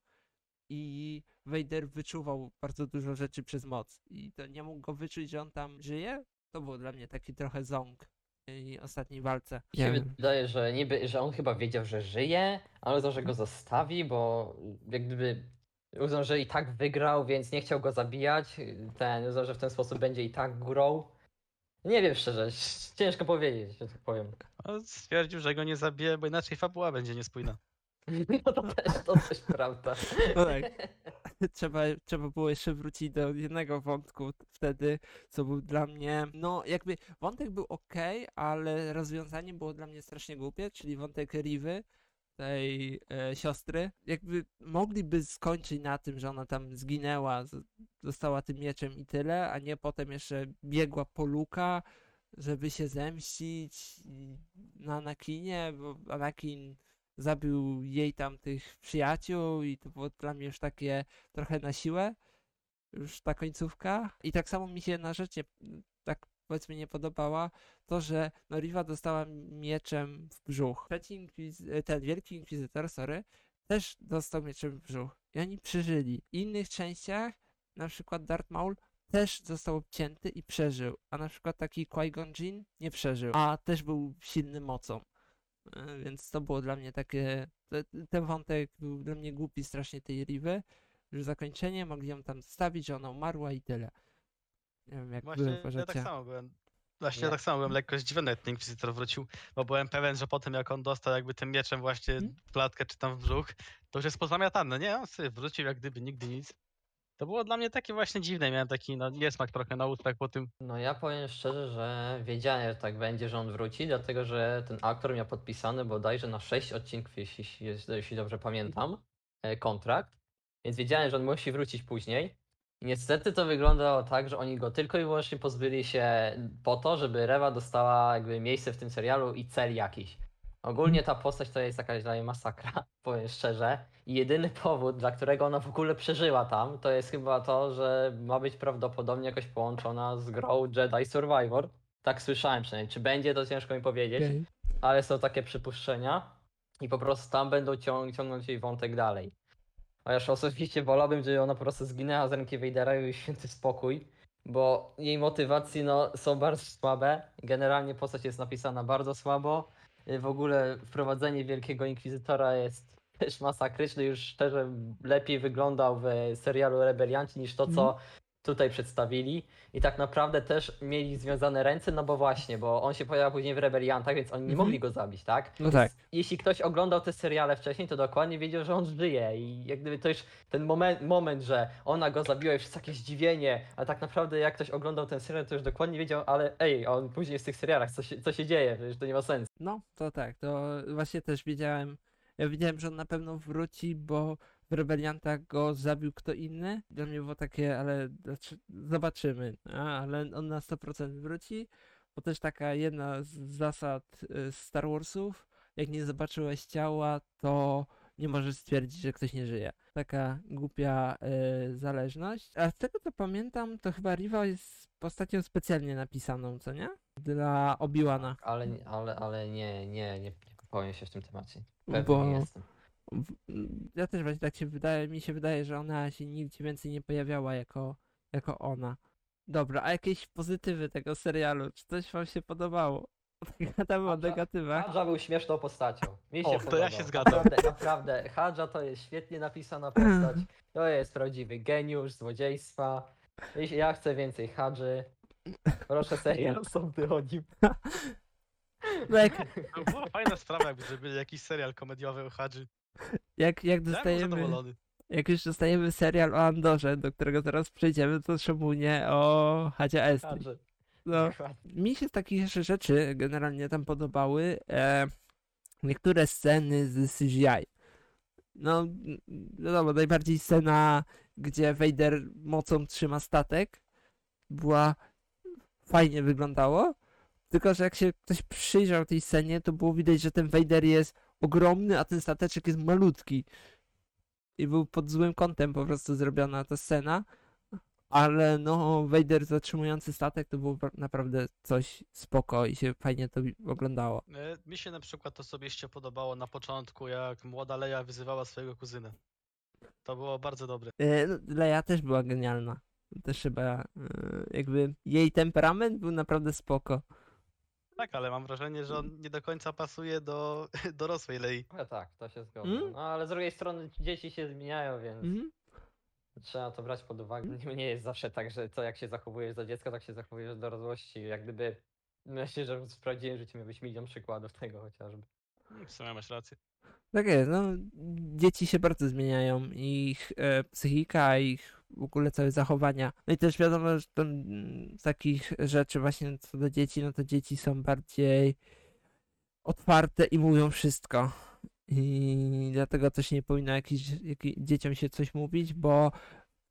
i 0.70 1.24
Vader 1.46 1.90
wyczuwał 1.90 2.52
bardzo 2.62 2.88
dużo 2.88 3.16
rzeczy 3.16 3.44
przez 3.44 3.66
moc 3.66 4.02
i 4.10 4.32
to 4.32 4.48
nie 4.48 4.64
mógł 4.64 4.80
go 4.80 4.94
wyczuć, 4.94 5.30
że 5.30 5.42
on 5.42 5.52
tam 5.52 5.82
żyje. 5.82 6.24
To 6.52 6.62
było 6.62 6.78
dla 6.78 6.92
mnie 6.92 7.08
taki 7.08 7.34
trochę 7.36 7.64
ząg 7.64 8.04
w 8.04 8.46
tej 8.46 8.80
ostatniej 8.80 9.22
walce. 9.22 9.62
Mi 9.74 9.80
się 9.80 9.92
wydaje, 9.92 10.48
że 10.48 10.74
niby, 10.74 11.08
że 11.08 11.22
on 11.22 11.32
chyba 11.32 11.56
wiedział, 11.56 11.86
że 11.86 12.02
żyje, 12.02 12.60
ale 12.82 13.02
to, 13.02 13.12
że 13.12 13.24
go 13.24 13.34
zostawi, 13.34 14.06
bo 14.06 14.56
jak 14.92 15.06
gdyby 15.06 15.57
uznał, 16.00 16.24
że 16.24 16.40
i 16.40 16.48
tak 16.48 16.76
wygrał, 16.76 17.26
więc 17.26 17.52
nie 17.52 17.62
chciał 17.62 17.80
go 17.80 17.92
zabijać. 17.92 18.58
Ten 18.98 19.26
uznał, 19.26 19.46
że 19.46 19.54
w 19.54 19.58
ten 19.58 19.70
sposób 19.70 20.00
będzie 20.00 20.24
i 20.24 20.30
tak 20.30 20.60
górą. 20.60 21.04
Nie 21.86 22.02
wiem 22.02 22.16
szczerze, 22.16 22.50
ciężko 23.00 23.26
powiedzieć, 23.26 23.78
że 23.78 23.88
tak 23.88 23.98
powiem. 23.98 24.32
No, 24.66 24.82
stwierdził, 24.82 25.40
że 25.40 25.56
go 25.56 25.64
nie 25.64 25.76
zabije, 25.76 26.18
bo 26.18 26.28
inaczej 26.28 26.58
fabuła 26.58 26.92
będzie 26.92 27.16
niespójna. 27.16 27.58
No 28.46 28.54
to 28.54 28.64
też, 28.64 29.04
to 29.06 29.14
też 29.14 29.40
prawda. 29.58 29.96
No 30.36 30.46
tak. 30.46 30.64
trzeba, 31.54 31.82
trzeba 32.06 32.30
było 32.30 32.50
jeszcze 32.50 32.74
wrócić 32.74 33.10
do 33.12 33.34
jednego 33.34 33.82
wątku 33.82 34.32
wtedy, 34.50 35.00
co 35.30 35.46
był 35.46 35.62
dla 35.62 35.88
mnie, 35.88 36.28
no 36.34 36.64
jakby 36.66 36.98
wątek 37.22 37.52
był 37.52 37.66
ok, 37.70 37.94
ale 38.36 38.94
rozwiązanie 38.94 39.54
było 39.54 39.74
dla 39.74 39.88
mnie 39.88 40.02
strasznie 40.02 40.38
głupie, 40.38 40.72
czyli 40.72 40.98
wątek 40.98 41.34
Rivy, 41.34 41.84
tej 42.38 43.00
e, 43.10 43.36
siostry. 43.36 43.92
Jakby 44.06 44.46
mogliby 44.60 45.26
skończyć 45.26 45.82
na 45.82 45.98
tym, 45.98 46.20
że 46.20 46.30
ona 46.30 46.46
tam 46.46 46.76
zginęła, 46.76 47.44
została 48.04 48.42
tym 48.42 48.58
mieczem 48.58 48.94
i 48.94 49.06
tyle, 49.06 49.52
a 49.52 49.60
nie 49.60 49.78
potem 49.78 50.12
jeszcze 50.12 50.46
biegła 50.64 51.06
po 51.06 51.26
Luka, 51.26 51.84
żeby 52.38 52.70
się 52.70 52.88
zemścić 52.88 54.00
na 54.76 54.96
Anakinie, 54.96 55.74
bo 55.78 56.00
Anakin 56.10 56.76
zabił 57.18 57.84
jej 57.84 58.14
tam 58.14 58.38
tych 58.38 58.78
przyjaciół 58.82 59.64
i 59.64 59.78
to 59.78 59.90
było 59.90 60.10
dla 60.10 60.34
mnie 60.34 60.46
już 60.46 60.60
takie 60.60 61.06
trochę 61.32 61.60
na 61.60 61.74
siłę, 61.74 62.16
już 62.94 63.22
ta 63.22 63.34
końcówka. 63.34 64.18
I 64.24 64.32
tak 64.32 64.50
samo 64.50 64.68
mi 64.68 64.82
się 64.82 64.92
jedna 64.92 65.14
rzecz 65.14 65.38
nie, 65.38 65.44
tak 66.04 66.28
powiedzmy 66.48 66.76
nie 66.76 66.88
podobała, 66.88 67.52
to, 67.86 68.02
że 68.02 68.32
no 68.50 68.60
Riva 68.60 68.84
dostała 68.84 69.26
mieczem 69.50 70.30
w 70.32 70.44
brzuch. 70.44 70.90
Ten 71.86 72.02
wielki 72.02 72.36
inkwizytor, 72.36 72.90
sorry, 72.90 73.24
też 73.68 73.98
dostał 74.02 74.44
mieczem 74.44 74.72
w 74.72 74.82
brzuch. 74.82 75.18
I 75.34 75.40
oni 75.40 75.58
przeżyli. 75.58 76.22
W 76.22 76.34
innych 76.34 76.70
częściach, 76.70 77.34
na 77.76 77.88
przykład 77.88 78.26
Darth 78.26 78.52
Maul, 78.52 78.76
też 79.12 79.42
został 79.42 79.76
obcięty 79.76 80.30
i 80.30 80.44
przeżył, 80.44 80.98
a 81.10 81.18
na 81.18 81.30
przykład 81.30 81.58
taki 81.58 81.88
Qui-Gon 81.88 82.34
Jinn 82.40 82.64
nie 82.80 82.92
przeżył, 82.92 83.32
a 83.36 83.58
też 83.64 83.84
był 83.84 84.16
silny 84.20 84.62
mocą. 84.62 85.02
E, 85.76 86.00
Więc 86.00 86.32
to 86.32 86.42
było 86.42 86.62
dla 86.62 86.76
mnie 86.76 86.92
takie. 86.92 87.48
te- 87.70 88.06
Ten 88.10 88.26
wątek 88.26 88.72
był 88.80 89.04
dla 89.04 89.16
mnie 89.16 89.34
głupi 89.34 89.64
strasznie 89.64 90.02
tej 90.02 90.24
Riwy. 90.26 90.64
Że 91.12 91.24
zakończenie 91.24 91.86
mogli 91.86 92.08
ją 92.08 92.24
tam 92.24 92.42
zostawić, 92.42 92.86
że 92.88 92.96
ona 92.96 93.10
umarła 93.10 93.52
i 93.54 93.62
tyle. 93.62 93.92
Nie 94.88 94.98
wiem, 94.98 95.12
jak 95.12 95.26
wy 95.26 95.60
Właśnie 95.62 95.80
ja 95.80 95.86
tak 95.86 96.04
samo 96.04 96.24
byłem. 96.24 96.54
Właśnie 97.00 97.22
Nie. 97.22 97.26
ja 97.26 97.32
tak 97.32 97.42
samo 97.42 97.58
byłem 97.58 97.72
lekko 97.72 98.00
zdziwiony, 98.00 98.32
jak 98.32 98.42
ten 98.42 98.52
Inkwizytor 98.52 98.94
wrócił, 98.94 99.28
bo 99.56 99.66
byłem 99.66 99.90
pewien, 99.90 100.16
że 100.16 100.28
po 100.28 100.40
tym 100.40 100.54
jak 100.54 100.72
on 100.72 100.84
dostał 100.84 101.14
jakby 101.14 101.34
tym 101.34 101.52
mieczem 101.52 101.82
właśnie 101.82 102.20
w 102.46 102.52
klatkę 102.52 102.86
czy 102.86 102.98
tam 102.98 103.16
w 103.16 103.20
brzuch, 103.20 103.54
to 103.92 104.00
już 104.00 104.06
jest 104.06 104.18
pozamiatane. 104.18 104.80
Nie, 104.80 104.98
on 104.98 105.08
sobie 105.08 105.30
wrócił 105.30 105.66
jak 105.66 105.80
gdyby 105.80 106.02
nigdy 106.02 106.28
nic. 106.28 106.54
To 107.18 107.26
było 107.26 107.44
dla 107.44 107.58
mnie 107.58 107.70
takie 107.70 107.94
właśnie 107.94 108.22
dziwne, 108.22 108.52
miałem 108.52 108.68
taki 108.68 108.98
no, 108.98 109.10
niesmak 109.10 109.52
trochę 109.52 109.76
na 109.76 109.86
ustach 109.88 110.16
po 110.16 110.30
tym. 110.30 110.50
No 110.62 110.78
ja 110.78 110.94
powiem 110.94 111.28
szczerze, 111.28 111.68
że 111.68 112.20
wiedziałem, 112.24 112.70
że 112.70 112.76
tak 112.76 112.98
będzie, 112.98 113.30
że 113.30 113.40
on 113.40 113.52
wróci, 113.52 113.88
dlatego 113.88 114.26
że 114.26 114.64
ten 114.68 114.78
aktor 114.82 115.16
miał 115.16 115.26
podpisany 115.26 115.86
bodajże 115.86 116.28
na 116.28 116.40
6 116.40 116.74
odcinków, 116.74 117.18
jeśli, 117.18 117.46
jeśli 117.60 117.94
jeśli 117.94 118.18
dobrze 118.18 118.40
pamiętam, 118.40 118.98
e, 119.44 119.58
kontrakt, 119.58 120.18
więc 120.66 120.78
wiedziałem, 120.78 121.10
że 121.10 121.18
on 121.18 121.24
musi 121.24 121.52
wrócić 121.52 121.84
później. 121.84 122.36
I 122.82 122.86
niestety 122.86 123.34
to 123.34 123.46
wyglądało 123.46 124.04
tak, 124.04 124.30
że 124.30 124.38
oni 124.38 124.58
go 124.58 124.72
tylko 124.72 124.98
i 124.98 125.02
wyłącznie 125.02 125.40
pozbyli 125.40 125.84
się 125.84 126.32
po 126.64 126.78
to, 126.78 126.98
żeby 126.98 127.28
Rewa 127.28 127.52
dostała 127.52 128.14
jakby 128.14 128.40
miejsce 128.40 128.74
w 128.74 128.78
tym 128.78 128.90
serialu 128.90 129.34
i 129.34 129.46
cel 129.46 129.76
jakiś. 129.76 130.18
Ogólnie 130.64 131.04
ta 131.04 131.16
postać 131.16 131.50
to 131.50 131.60
jest 131.60 131.78
jakaś 131.78 132.04
dla 132.04 132.12
mnie 132.12 132.24
masakra, 132.24 132.72
powiem 133.04 133.28
szczerze. 133.28 133.78
I 134.06 134.14
jedyny 134.14 134.50
powód, 134.50 134.98
dla 134.98 135.12
którego 135.12 135.46
ona 135.46 135.60
w 135.60 135.68
ogóle 135.68 135.96
przeżyła 135.96 136.46
tam, 136.46 136.80
to 136.80 136.92
jest 136.92 137.12
chyba 137.12 137.42
to, 137.42 137.74
że 137.74 138.18
ma 138.20 138.40
być 138.40 138.56
prawdopodobnie 138.56 139.26
jakoś 139.30 139.46
połączona 139.46 140.18
z 140.18 140.30
grą 140.30 140.66
Jedi 140.66 141.06
Survivor. 141.06 141.70
Tak 142.02 142.22
słyszałem 142.22 142.64
przynajmniej. 142.64 142.94
Czy 142.94 143.00
będzie, 143.00 143.34
to 143.34 143.46
ciężko 143.46 143.76
mi 143.76 143.82
powiedzieć, 143.82 144.24
Okej. 144.24 144.46
ale 144.82 145.04
są 145.04 145.20
takie 145.20 145.44
przypuszczenia 145.44 146.32
i 146.82 146.90
po 146.90 146.98
prostu 147.00 147.32
tam 147.32 147.50
będą 147.50 147.76
ciąg 147.76 148.16
ciągnąć 148.16 148.48
jej 148.48 148.60
wątek 148.60 148.96
dalej. 148.96 149.32
Chociaż 150.08 150.30
osobiście 150.30 150.84
wolałbym, 150.84 151.24
żeby 151.24 151.42
ona 151.42 151.56
po 151.56 151.62
prostu 151.62 151.86
zginęła 151.86 152.28
z 152.28 152.32
ręki 152.32 152.58
Vadera 152.58 153.00
i 153.00 153.14
święty 153.14 153.48
spokój, 153.48 154.08
bo 154.46 154.96
jej 154.98 155.18
motywacje 155.18 155.84
no, 155.84 156.12
są 156.18 156.36
bardzo 156.36 156.66
słabe. 156.66 157.22
Generalnie 157.44 157.96
postać 157.96 158.26
jest 158.26 158.40
napisana 158.40 158.84
bardzo 158.84 159.16
słabo. 159.16 159.68
Y, 160.08 160.20
W 160.20 160.26
ogóle 160.26 160.78
wprowadzenie 160.86 161.46
Wielkiego 161.46 161.86
Inkwizytora 161.86 162.56
jest 162.56 162.86
też 163.18 163.42
masakryczne. 163.42 164.04
Już 164.04 164.20
szczerze 164.20 164.72
lepiej 165.04 165.40
wyglądał 165.40 166.00
w 166.00 166.06
serialu 166.36 166.82
Rebelianci 166.82 167.40
niż 167.40 167.56
to, 167.56 167.68
co 167.68 167.98
tutaj 168.48 168.70
przedstawili. 168.70 169.44
I 169.74 169.82
tak 169.82 169.98
naprawdę 169.98 170.42
też 170.42 170.78
mieli 170.82 171.18
związane 171.18 171.64
ręce, 171.64 171.92
no 171.92 172.04
bo 172.04 172.18
właśnie, 172.18 172.58
bo 172.58 172.84
on 172.84 172.94
się 172.94 173.06
pojawił 173.06 173.32
później 173.32 173.56
w 173.56 173.58
Rebeliantach, 173.58 174.16
więc 174.16 174.34
oni 174.34 174.44
nie 174.44 174.52
Mhm. 174.52 174.58
mogli 174.68 174.80
go 174.80 174.92
zabić, 174.92 175.24
tak? 175.24 175.52
No 175.60 175.72
tak. 175.72 175.92
jeśli 176.12 176.38
ktoś 176.38 176.62
oglądał 176.62 177.02
te 177.02 177.14
seriale 177.14 177.56
wcześniej, 177.56 177.88
to 177.88 177.98
dokładnie 177.98 178.40
wiedział, 178.40 178.64
że 178.64 178.76
on 178.76 178.86
żyje 178.86 179.32
i 179.38 179.66
jak 179.66 179.82
gdyby 179.82 180.00
to 180.00 180.10
już 180.10 180.24
ten 180.50 180.64
moment, 180.66 181.02
moment, 181.02 181.42
że 181.44 181.70
ona 181.86 182.12
go 182.12 182.24
zabiła 182.24 182.54
i 182.54 182.58
wszyscy 182.60 182.76
takie 182.80 182.94
zdziwienie, 182.94 183.62
a 183.76 183.86
tak 183.86 184.02
naprawdę 184.02 184.40
jak 184.40 184.56
ktoś 184.56 184.70
oglądał 184.70 185.06
ten 185.06 185.20
serial, 185.20 185.46
to 185.46 185.56
już 185.56 185.64
dokładnie 185.64 185.98
wiedział, 186.00 186.24
ale 186.28 186.54
ej, 186.60 186.88
on 186.88 187.10
później 187.10 187.40
w 187.40 187.44
tych 187.44 187.56
serialach, 187.56 187.92
co 187.92 188.02
się, 188.04 188.22
co 188.22 188.32
się 188.32 188.46
dzieje, 188.46 188.76
przecież 188.76 188.98
to 188.98 189.06
nie 189.06 189.14
ma 189.14 189.22
sensu. 189.22 189.52
No, 189.60 189.82
to 189.96 190.12
tak, 190.12 190.38
to 190.38 190.64
właśnie 190.94 191.22
też 191.22 191.44
wiedziałem. 191.44 191.98
Ja 192.38 192.50
wiedziałem, 192.50 192.80
że 192.80 192.88
on 192.88 192.96
na 192.96 193.06
pewno 193.06 193.38
wróci, 193.38 193.96
bo 193.96 194.38
w 194.72 194.74
rebeliantach 194.74 195.46
go 195.48 195.74
zabił 195.76 196.14
kto 196.14 196.34
inny. 196.34 196.82
Dla 196.92 197.06
mnie 197.06 197.20
było 197.20 197.36
takie, 197.36 197.80
ale 197.80 198.10
dlaczy- 198.10 198.58
zobaczymy. 198.70 199.58
A, 199.74 200.00
ale 200.00 200.22
on 200.36 200.48
na 200.48 200.60
100% 200.60 201.22
wróci, 201.22 201.68
bo 202.16 202.22
też 202.22 202.40
taka 202.40 202.74
jedna 202.74 203.24
z 203.24 203.30
zasad 203.38 204.04
y, 204.24 204.52
Star 204.52 204.88
Warsów, 204.90 205.48
jak 205.76 205.90
nie 205.90 206.06
zobaczyłeś 206.06 206.66
ciała, 206.66 207.22
to 207.40 207.86
nie 208.18 208.30
możesz 208.30 208.56
stwierdzić, 208.58 209.02
że 209.02 209.14
ktoś 209.14 209.34
nie 209.34 209.48
żyje. 209.48 209.72
Taka 209.94 210.40
głupia 210.46 211.18
y, 211.72 211.78
zależność. 211.78 212.58
A 212.58 212.72
z 212.72 212.78
tego 212.78 213.00
co 213.00 213.12
pamiętam, 213.12 213.80
to 213.80 213.92
chyba 213.92 214.16
Riva 214.16 214.46
jest 214.46 214.88
postacią 215.00 215.42
specjalnie 215.42 215.96
napisaną, 215.96 216.60
co 216.60 216.74
nie? 216.74 216.90
Dla 217.18 217.78
Obi-Wana. 217.80 218.36
Ale, 218.42 218.68
ale, 218.86 219.16
ale 219.16 219.48
nie, 219.50 219.88
nie, 219.88 220.20
nie, 220.20 220.32
nie 220.84 220.94
się 220.94 221.06
w 221.06 221.10
tym 221.10 221.22
temacie. 221.22 221.64
Pewnie 221.86 222.04
Bo- 222.04 222.26
nie 222.26 222.32
jestem. 222.40 222.64
Ja 223.96 224.08
też 224.08 224.24
właśnie 224.24 224.40
tak 224.40 224.56
się 224.56 224.66
wydaje, 224.66 225.08
mi 225.08 225.22
się 225.22 225.34
wydaje, 225.34 225.66
że 225.66 225.80
ona 225.80 226.12
się 226.12 226.26
nigdzie 226.26 226.64
więcej 226.64 226.92
nie 226.92 227.02
pojawiała 227.02 227.56
jako, 227.56 227.96
jako 228.34 228.60
ona. 228.60 228.98
Dobra, 229.48 229.82
a 229.84 229.92
jakieś 229.92 230.28
pozytywy 230.28 230.90
tego 230.90 231.16
serialu? 231.16 231.72
Czy 231.72 231.86
coś 231.86 232.12
wam 232.12 232.26
się 232.26 232.42
podobało? 232.42 233.08
Gadamy 233.78 234.10
o 234.12 234.18
negatywach. 234.18 234.86
Hadża 234.86 235.06
był 235.06 235.20
śmieszną 235.20 235.58
postacią. 235.58 236.08
Mi 236.32 236.44
się 236.44 236.48
O, 236.48 236.52
to 236.52 236.58
ja 236.58 236.66
podobał. 236.66 236.90
się 236.92 237.04
zgadzam. 237.04 237.34
Naprawdę, 237.44 237.70
naprawdę. 237.70 238.30
Hadża 238.30 238.68
to 238.68 238.82
jest 238.82 239.04
świetnie 239.04 239.40
napisana 239.40 239.92
postać. 239.92 240.38
To 240.74 240.88
jest 240.88 241.14
prawdziwy 241.14 241.60
geniusz 241.60 242.12
złodziejstwa. 242.14 243.16
Jeśli 243.56 243.78
Ja 243.78 243.94
chcę 243.94 244.16
więcej 244.16 244.48
Hadży. 244.48 245.04
Proszę 245.88 246.18
serial 246.18 246.66
sądy 246.66 247.10
o 247.10 247.20
nim. 247.20 247.44
No 249.10 249.18
jak, 249.18 249.38
To 249.76 249.92
była 249.92 250.06
fajna 250.10 250.36
sprawa, 250.36 250.68
jakby 250.68 250.84
zrobili 250.84 251.16
jakiś 251.16 251.42
serial 251.42 251.74
komediowy 251.74 252.24
o 252.24 252.30
Hadży. 252.30 252.68
Jak, 253.38 253.64
jak 253.64 253.64
Ja 253.64 253.78
byłem 253.82 253.94
dostajemy, 253.94 254.30
zadowolony. 254.36 254.76
jak 255.10 255.30
już 255.30 255.44
dostajemy 255.44 255.92
serial 255.92 256.34
o 256.36 256.38
Andorze, 256.46 256.98
do 256.98 257.12
którego 257.12 257.42
zaraz 257.42 257.70
przejdziemy, 257.70 258.22
to 258.22 258.38
szczególnie 258.38 259.06
o 259.10 259.72
Hadzie. 259.76 260.20
Także, 260.22 260.58
No, 261.06 261.30
dokładnie. 261.30 261.74
mi 261.74 261.96
się 261.96 262.08
z 262.08 262.12
takich 262.12 262.48
rzeczy 262.48 263.14
generalnie 263.16 263.70
tam 263.70 263.86
podobały 263.86 264.60
e, 264.70 265.08
niektóre 265.84 266.28
sceny 266.28 266.88
z 266.88 267.18
CGI. 267.18 267.66
No, 268.56 268.88
wiadomo, 269.60 269.94
najbardziej 269.94 270.40
scena, 270.40 271.04
gdzie 271.38 271.74
Vader 271.74 272.22
mocą 272.44 272.88
trzyma 272.88 273.20
statek, 273.20 273.82
była 274.50 274.96
fajnie 275.86 276.24
wyglądało. 276.24 276.94
Tylko, 277.50 277.74
że 277.74 277.84
jak 277.84 277.96
się 277.96 278.14
ktoś 278.14 278.42
przyjrzał 278.42 279.06
tej 279.06 279.22
scenie, 279.22 279.62
to 279.62 279.74
było 279.74 279.94
widać, 279.94 280.22
że 280.22 280.32
ten 280.32 280.50
Vader 280.50 280.84
jest 280.86 281.16
ogromny, 281.42 282.00
a 282.00 282.06
ten 282.06 282.22
stateczek 282.22 282.68
jest 282.68 282.80
malutki. 282.80 283.46
I 284.58 284.68
był 284.68 284.86
pod 284.86 285.10
złym 285.12 285.34
kątem 285.34 285.74
po 285.74 285.86
prostu 285.86 286.16
zrobiona 286.16 286.64
ta 286.64 286.78
scena. 286.78 287.24
Ale 288.10 288.58
no, 288.58 289.08
Vader 289.08 289.46
zatrzymujący 289.46 290.14
statek 290.14 290.48
to 290.48 290.58
było 290.58 290.74
pra- 290.76 290.98
naprawdę 290.98 291.46
coś 291.64 292.04
spoko 292.12 292.66
i 292.66 292.76
się 292.76 292.94
fajnie 292.94 293.30
to 293.30 293.42
oglądało. 293.66 294.24
E, 294.36 294.58
Mi 294.66 294.78
się 294.78 294.92
na 294.92 295.00
przykład 295.00 295.40
osobiście 295.40 295.90
podobało 295.90 296.36
na 296.36 296.48
początku, 296.48 297.08
jak 297.08 297.44
młoda 297.44 297.78
Leia 297.78 298.04
wyzywała 298.04 298.46
swojego 298.46 298.76
kuzyna. 298.76 299.12
To 300.04 300.16
było 300.16 300.40
bardzo 300.40 300.68
dobre. 300.68 300.92
E, 300.98 301.28
no, 301.28 301.38
Leia 301.48 301.84
też 301.84 302.02
była 302.02 302.24
genialna. 302.24 302.80
Też 303.24 303.42
chyba 303.42 303.62
e, 303.64 303.86
jakby 304.52 304.94
jej 305.06 305.32
temperament 305.32 305.98
był 306.00 306.12
naprawdę 306.12 306.54
spoko. 306.54 307.02
Tak, 307.98 308.16
ale 308.16 308.30
mam 308.32 308.48
wrażenie, 308.48 308.86
że 308.86 308.98
on 308.98 309.22
nie 309.22 309.30
do 309.30 309.42
końca 309.42 309.74
pasuje 309.74 310.22
do 310.22 310.68
dorosłej 310.94 311.40
Lei. 311.40 311.66
No 311.78 311.86
tak, 311.86 312.10
to 312.18 312.30
się 312.30 312.44
zgodzę. 312.44 312.70
Mm? 312.70 312.92
No 312.92 313.02
ale 313.02 313.26
z 313.26 313.30
drugiej 313.30 313.52
strony 313.52 313.90
dzieci 314.00 314.32
się 314.32 314.48
zmieniają, 314.48 315.02
więc 315.02 315.24
Mhm. 315.24 315.52
trzeba 316.44 316.72
to 316.72 316.84
brać 316.84 317.04
pod 317.04 317.20
uwagę. 317.22 317.48
Nie- 317.48 317.76
Nie 317.76 317.86
jest 317.90 318.04
zawsze 318.04 318.32
tak, 318.32 318.52
że 318.52 318.70
to 318.70 318.84
jak 318.84 318.98
się 318.98 319.08
zachowujesz 319.08 319.56
za 319.56 319.66
dziecko, 319.66 319.92
tak 319.92 320.04
się 320.04 320.14
zachowujesz 320.14 320.50
do 320.50 320.56
dorosłości. 320.56 321.24
Jak 321.24 321.44
gdyby 321.44 321.76
myślę, 322.26 322.66
że 322.66 322.80
w 322.80 322.98
prawdziwym 323.00 323.38
życiu 323.38 323.58
miałbyś 323.58 323.82
milion 323.82 324.06
przykładów 324.06 324.54
tego 324.54 324.82
chociażby. 324.82 325.24
Mm, 325.72 325.86
W 325.86 325.92
sumie 325.92 326.14
masz 326.14 326.30
rację. 326.30 326.58
Tak 327.12 327.26
jest, 327.28 327.50
no 327.50 327.62
dzieci 328.36 328.68
się 328.68 328.80
bardzo 328.80 329.10
zmieniają, 329.10 329.66
ich 329.76 330.32
e, 330.38 330.64
psychika, 330.64 331.38
ich 331.38 331.77
w 331.90 332.04
ogóle 332.04 332.32
całe 332.32 332.52
zachowania. 332.52 333.14
No 333.28 333.34
i 333.34 333.38
też 333.38 333.58
wiadomo, 333.58 334.00
że 334.00 334.06
to, 334.14 334.22
mm, 334.22 334.98
z 335.00 335.04
takich 335.04 335.54
rzeczy 335.60 336.00
właśnie 336.00 336.38
co 336.38 336.58
do 336.58 336.70
dzieci, 336.70 337.04
no 337.04 337.14
to 337.14 337.24
dzieci 337.24 337.58
są 337.58 337.84
bardziej 337.84 338.56
otwarte 339.64 340.26
i 340.26 340.40
mówią 340.40 340.70
wszystko. 340.70 341.32
I 341.88 342.70
dlatego 342.74 343.12
też 343.12 343.32
nie 343.32 343.44
powinno 343.44 343.72
jakiś, 343.72 344.10
jaki, 344.24 344.56
dzieciom 344.58 344.96
się 344.96 345.10
coś 345.10 345.34
mówić, 345.34 345.74
bo 345.74 346.12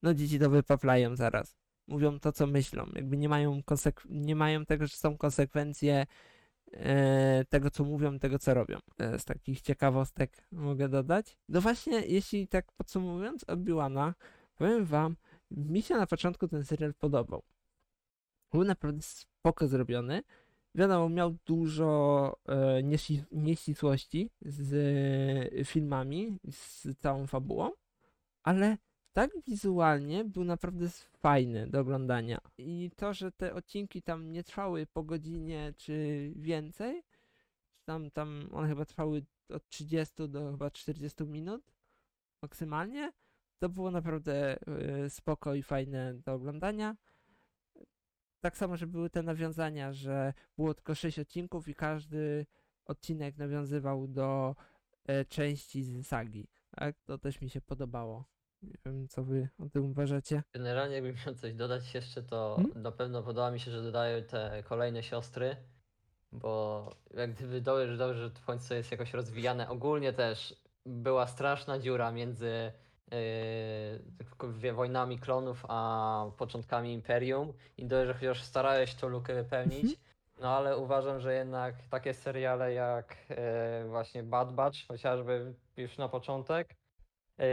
no 0.02 0.14
dzieci 0.14 0.38
to 0.38 0.50
wypaplają 0.50 1.16
zaraz. 1.16 1.56
Mówią 1.88 2.20
to, 2.20 2.32
co 2.32 2.46
myślą. 2.46 2.86
Jakby 2.94 3.16
nie 3.16 3.28
mają, 3.28 3.60
konsek- 3.60 4.06
nie 4.10 4.36
mają 4.36 4.66
tego, 4.66 4.86
że 4.86 4.96
są 4.96 5.16
konsekwencje 5.16 6.06
e, 6.72 7.44
tego, 7.48 7.70
co 7.70 7.84
mówią, 7.84 8.18
tego, 8.18 8.38
co 8.38 8.54
robią. 8.54 8.78
E, 8.98 9.18
z 9.18 9.24
takich 9.24 9.60
ciekawostek 9.60 10.46
mogę 10.52 10.88
dodać. 10.88 11.38
No 11.48 11.60
właśnie, 11.60 12.00
jeśli 12.00 12.48
tak 12.48 12.72
podsumowując 12.72 13.44
Obi-Wana, 13.44 14.12
powiem 14.56 14.84
wam, 14.84 15.16
mi 15.50 15.82
się 15.82 15.94
na 15.94 16.06
początku 16.06 16.48
ten 16.48 16.64
serial 16.64 16.94
podobał. 16.94 17.42
Był 18.52 18.64
naprawdę 18.64 19.02
spoko 19.02 19.68
zrobiony. 19.68 20.22
Wiadomo, 20.74 21.08
miał 21.08 21.36
dużo 21.46 22.38
e, 22.46 22.82
nieści- 22.82 23.24
nieścisłości 23.32 24.30
z 24.42 24.74
e, 25.52 25.64
filmami, 25.64 26.38
z 26.50 26.88
całą 26.98 27.26
fabułą, 27.26 27.70
ale 28.42 28.78
tak 29.12 29.30
wizualnie 29.46 30.24
był 30.24 30.44
naprawdę 30.44 30.88
fajny 31.18 31.66
do 31.66 31.80
oglądania. 31.80 32.38
I 32.58 32.90
to, 32.96 33.14
że 33.14 33.32
te 33.32 33.54
odcinki 33.54 34.02
tam 34.02 34.32
nie 34.32 34.44
trwały 34.44 34.86
po 34.86 35.02
godzinie 35.02 35.74
czy 35.76 36.32
więcej, 36.36 37.02
tam, 37.84 38.10
tam 38.10 38.48
one 38.52 38.68
chyba 38.68 38.84
trwały 38.84 39.22
od 39.48 39.68
30 39.68 40.28
do 40.28 40.50
chyba 40.50 40.70
40 40.70 41.24
minut 41.24 41.62
maksymalnie, 42.42 43.12
to 43.58 43.68
było 43.68 43.90
naprawdę 43.90 44.58
e, 44.66 45.10
spoko 45.10 45.54
i 45.54 45.62
fajne 45.62 46.14
do 46.14 46.32
oglądania. 46.32 46.96
Tak 48.40 48.56
samo, 48.56 48.76
że 48.76 48.86
były 48.86 49.10
te 49.10 49.22
nawiązania, 49.22 49.92
że 49.92 50.32
było 50.56 50.74
tylko 50.74 50.94
6 50.94 51.18
odcinków 51.18 51.68
i 51.68 51.74
każdy 51.74 52.46
odcinek 52.84 53.36
nawiązywał 53.36 54.08
do 54.08 54.56
e, 55.06 55.24
części 55.24 55.82
z 55.82 56.06
sagi. 56.06 56.48
Tak? 56.76 56.96
To 57.04 57.18
też 57.18 57.40
mi 57.40 57.50
się 57.50 57.60
podobało. 57.60 58.24
Nie 58.62 58.74
wiem, 58.86 59.08
co 59.08 59.24
wy 59.24 59.48
o 59.58 59.68
tym 59.68 59.90
uważacie. 59.90 60.42
Generalnie 60.52 60.94
jakbym 60.94 61.14
miał 61.26 61.34
coś 61.34 61.54
dodać 61.54 61.94
jeszcze, 61.94 62.22
to 62.22 62.56
Hmm? 62.56 62.82
na 62.82 62.92
pewno 62.92 63.22
podoba 63.22 63.50
mi 63.50 63.60
się, 63.60 63.70
że 63.70 63.82
dodają 63.82 64.22
te 64.22 64.62
kolejne 64.68 65.02
siostry, 65.02 65.56
bo 66.32 66.90
jak 67.14 67.34
gdyby 67.34 67.60
dobrze, 67.60 67.96
dobrze, 67.96 68.20
że 68.20 68.30
w 68.30 68.44
końcu 68.44 68.74
jest 68.74 68.90
jakoś 68.90 69.14
rozwijane. 69.14 69.68
Ogólnie 69.68 70.12
też 70.12 70.54
była 70.86 71.26
straszna 71.26 71.78
dziura 71.78 72.12
między 72.12 72.72
yy, 73.10 74.52
wie- 74.52 74.72
wojnami 74.72 75.18
klonów 75.18 75.64
a 75.68 76.26
początkami 76.36 76.92
Imperium 76.92 77.52
i 77.78 77.86
dobrze, 77.86 78.06
że 78.06 78.14
chociaż 78.14 78.42
starałeś 78.42 78.94
tą 78.94 79.08
lukę 79.08 79.34
wypełnić. 79.34 79.84
Mhm. 79.84 79.94
No 80.40 80.56
ale 80.56 80.76
uważam, 80.78 81.20
że 81.20 81.34
jednak 81.34 81.74
takie 81.90 82.14
seriale 82.14 82.72
jak 82.72 83.16
yy, 83.30 83.88
właśnie 83.88 84.22
Bad 84.22 84.52
Batch, 84.52 84.78
chociażby 84.88 85.54
już 85.76 85.98
na 85.98 86.08
początek, 86.08 86.76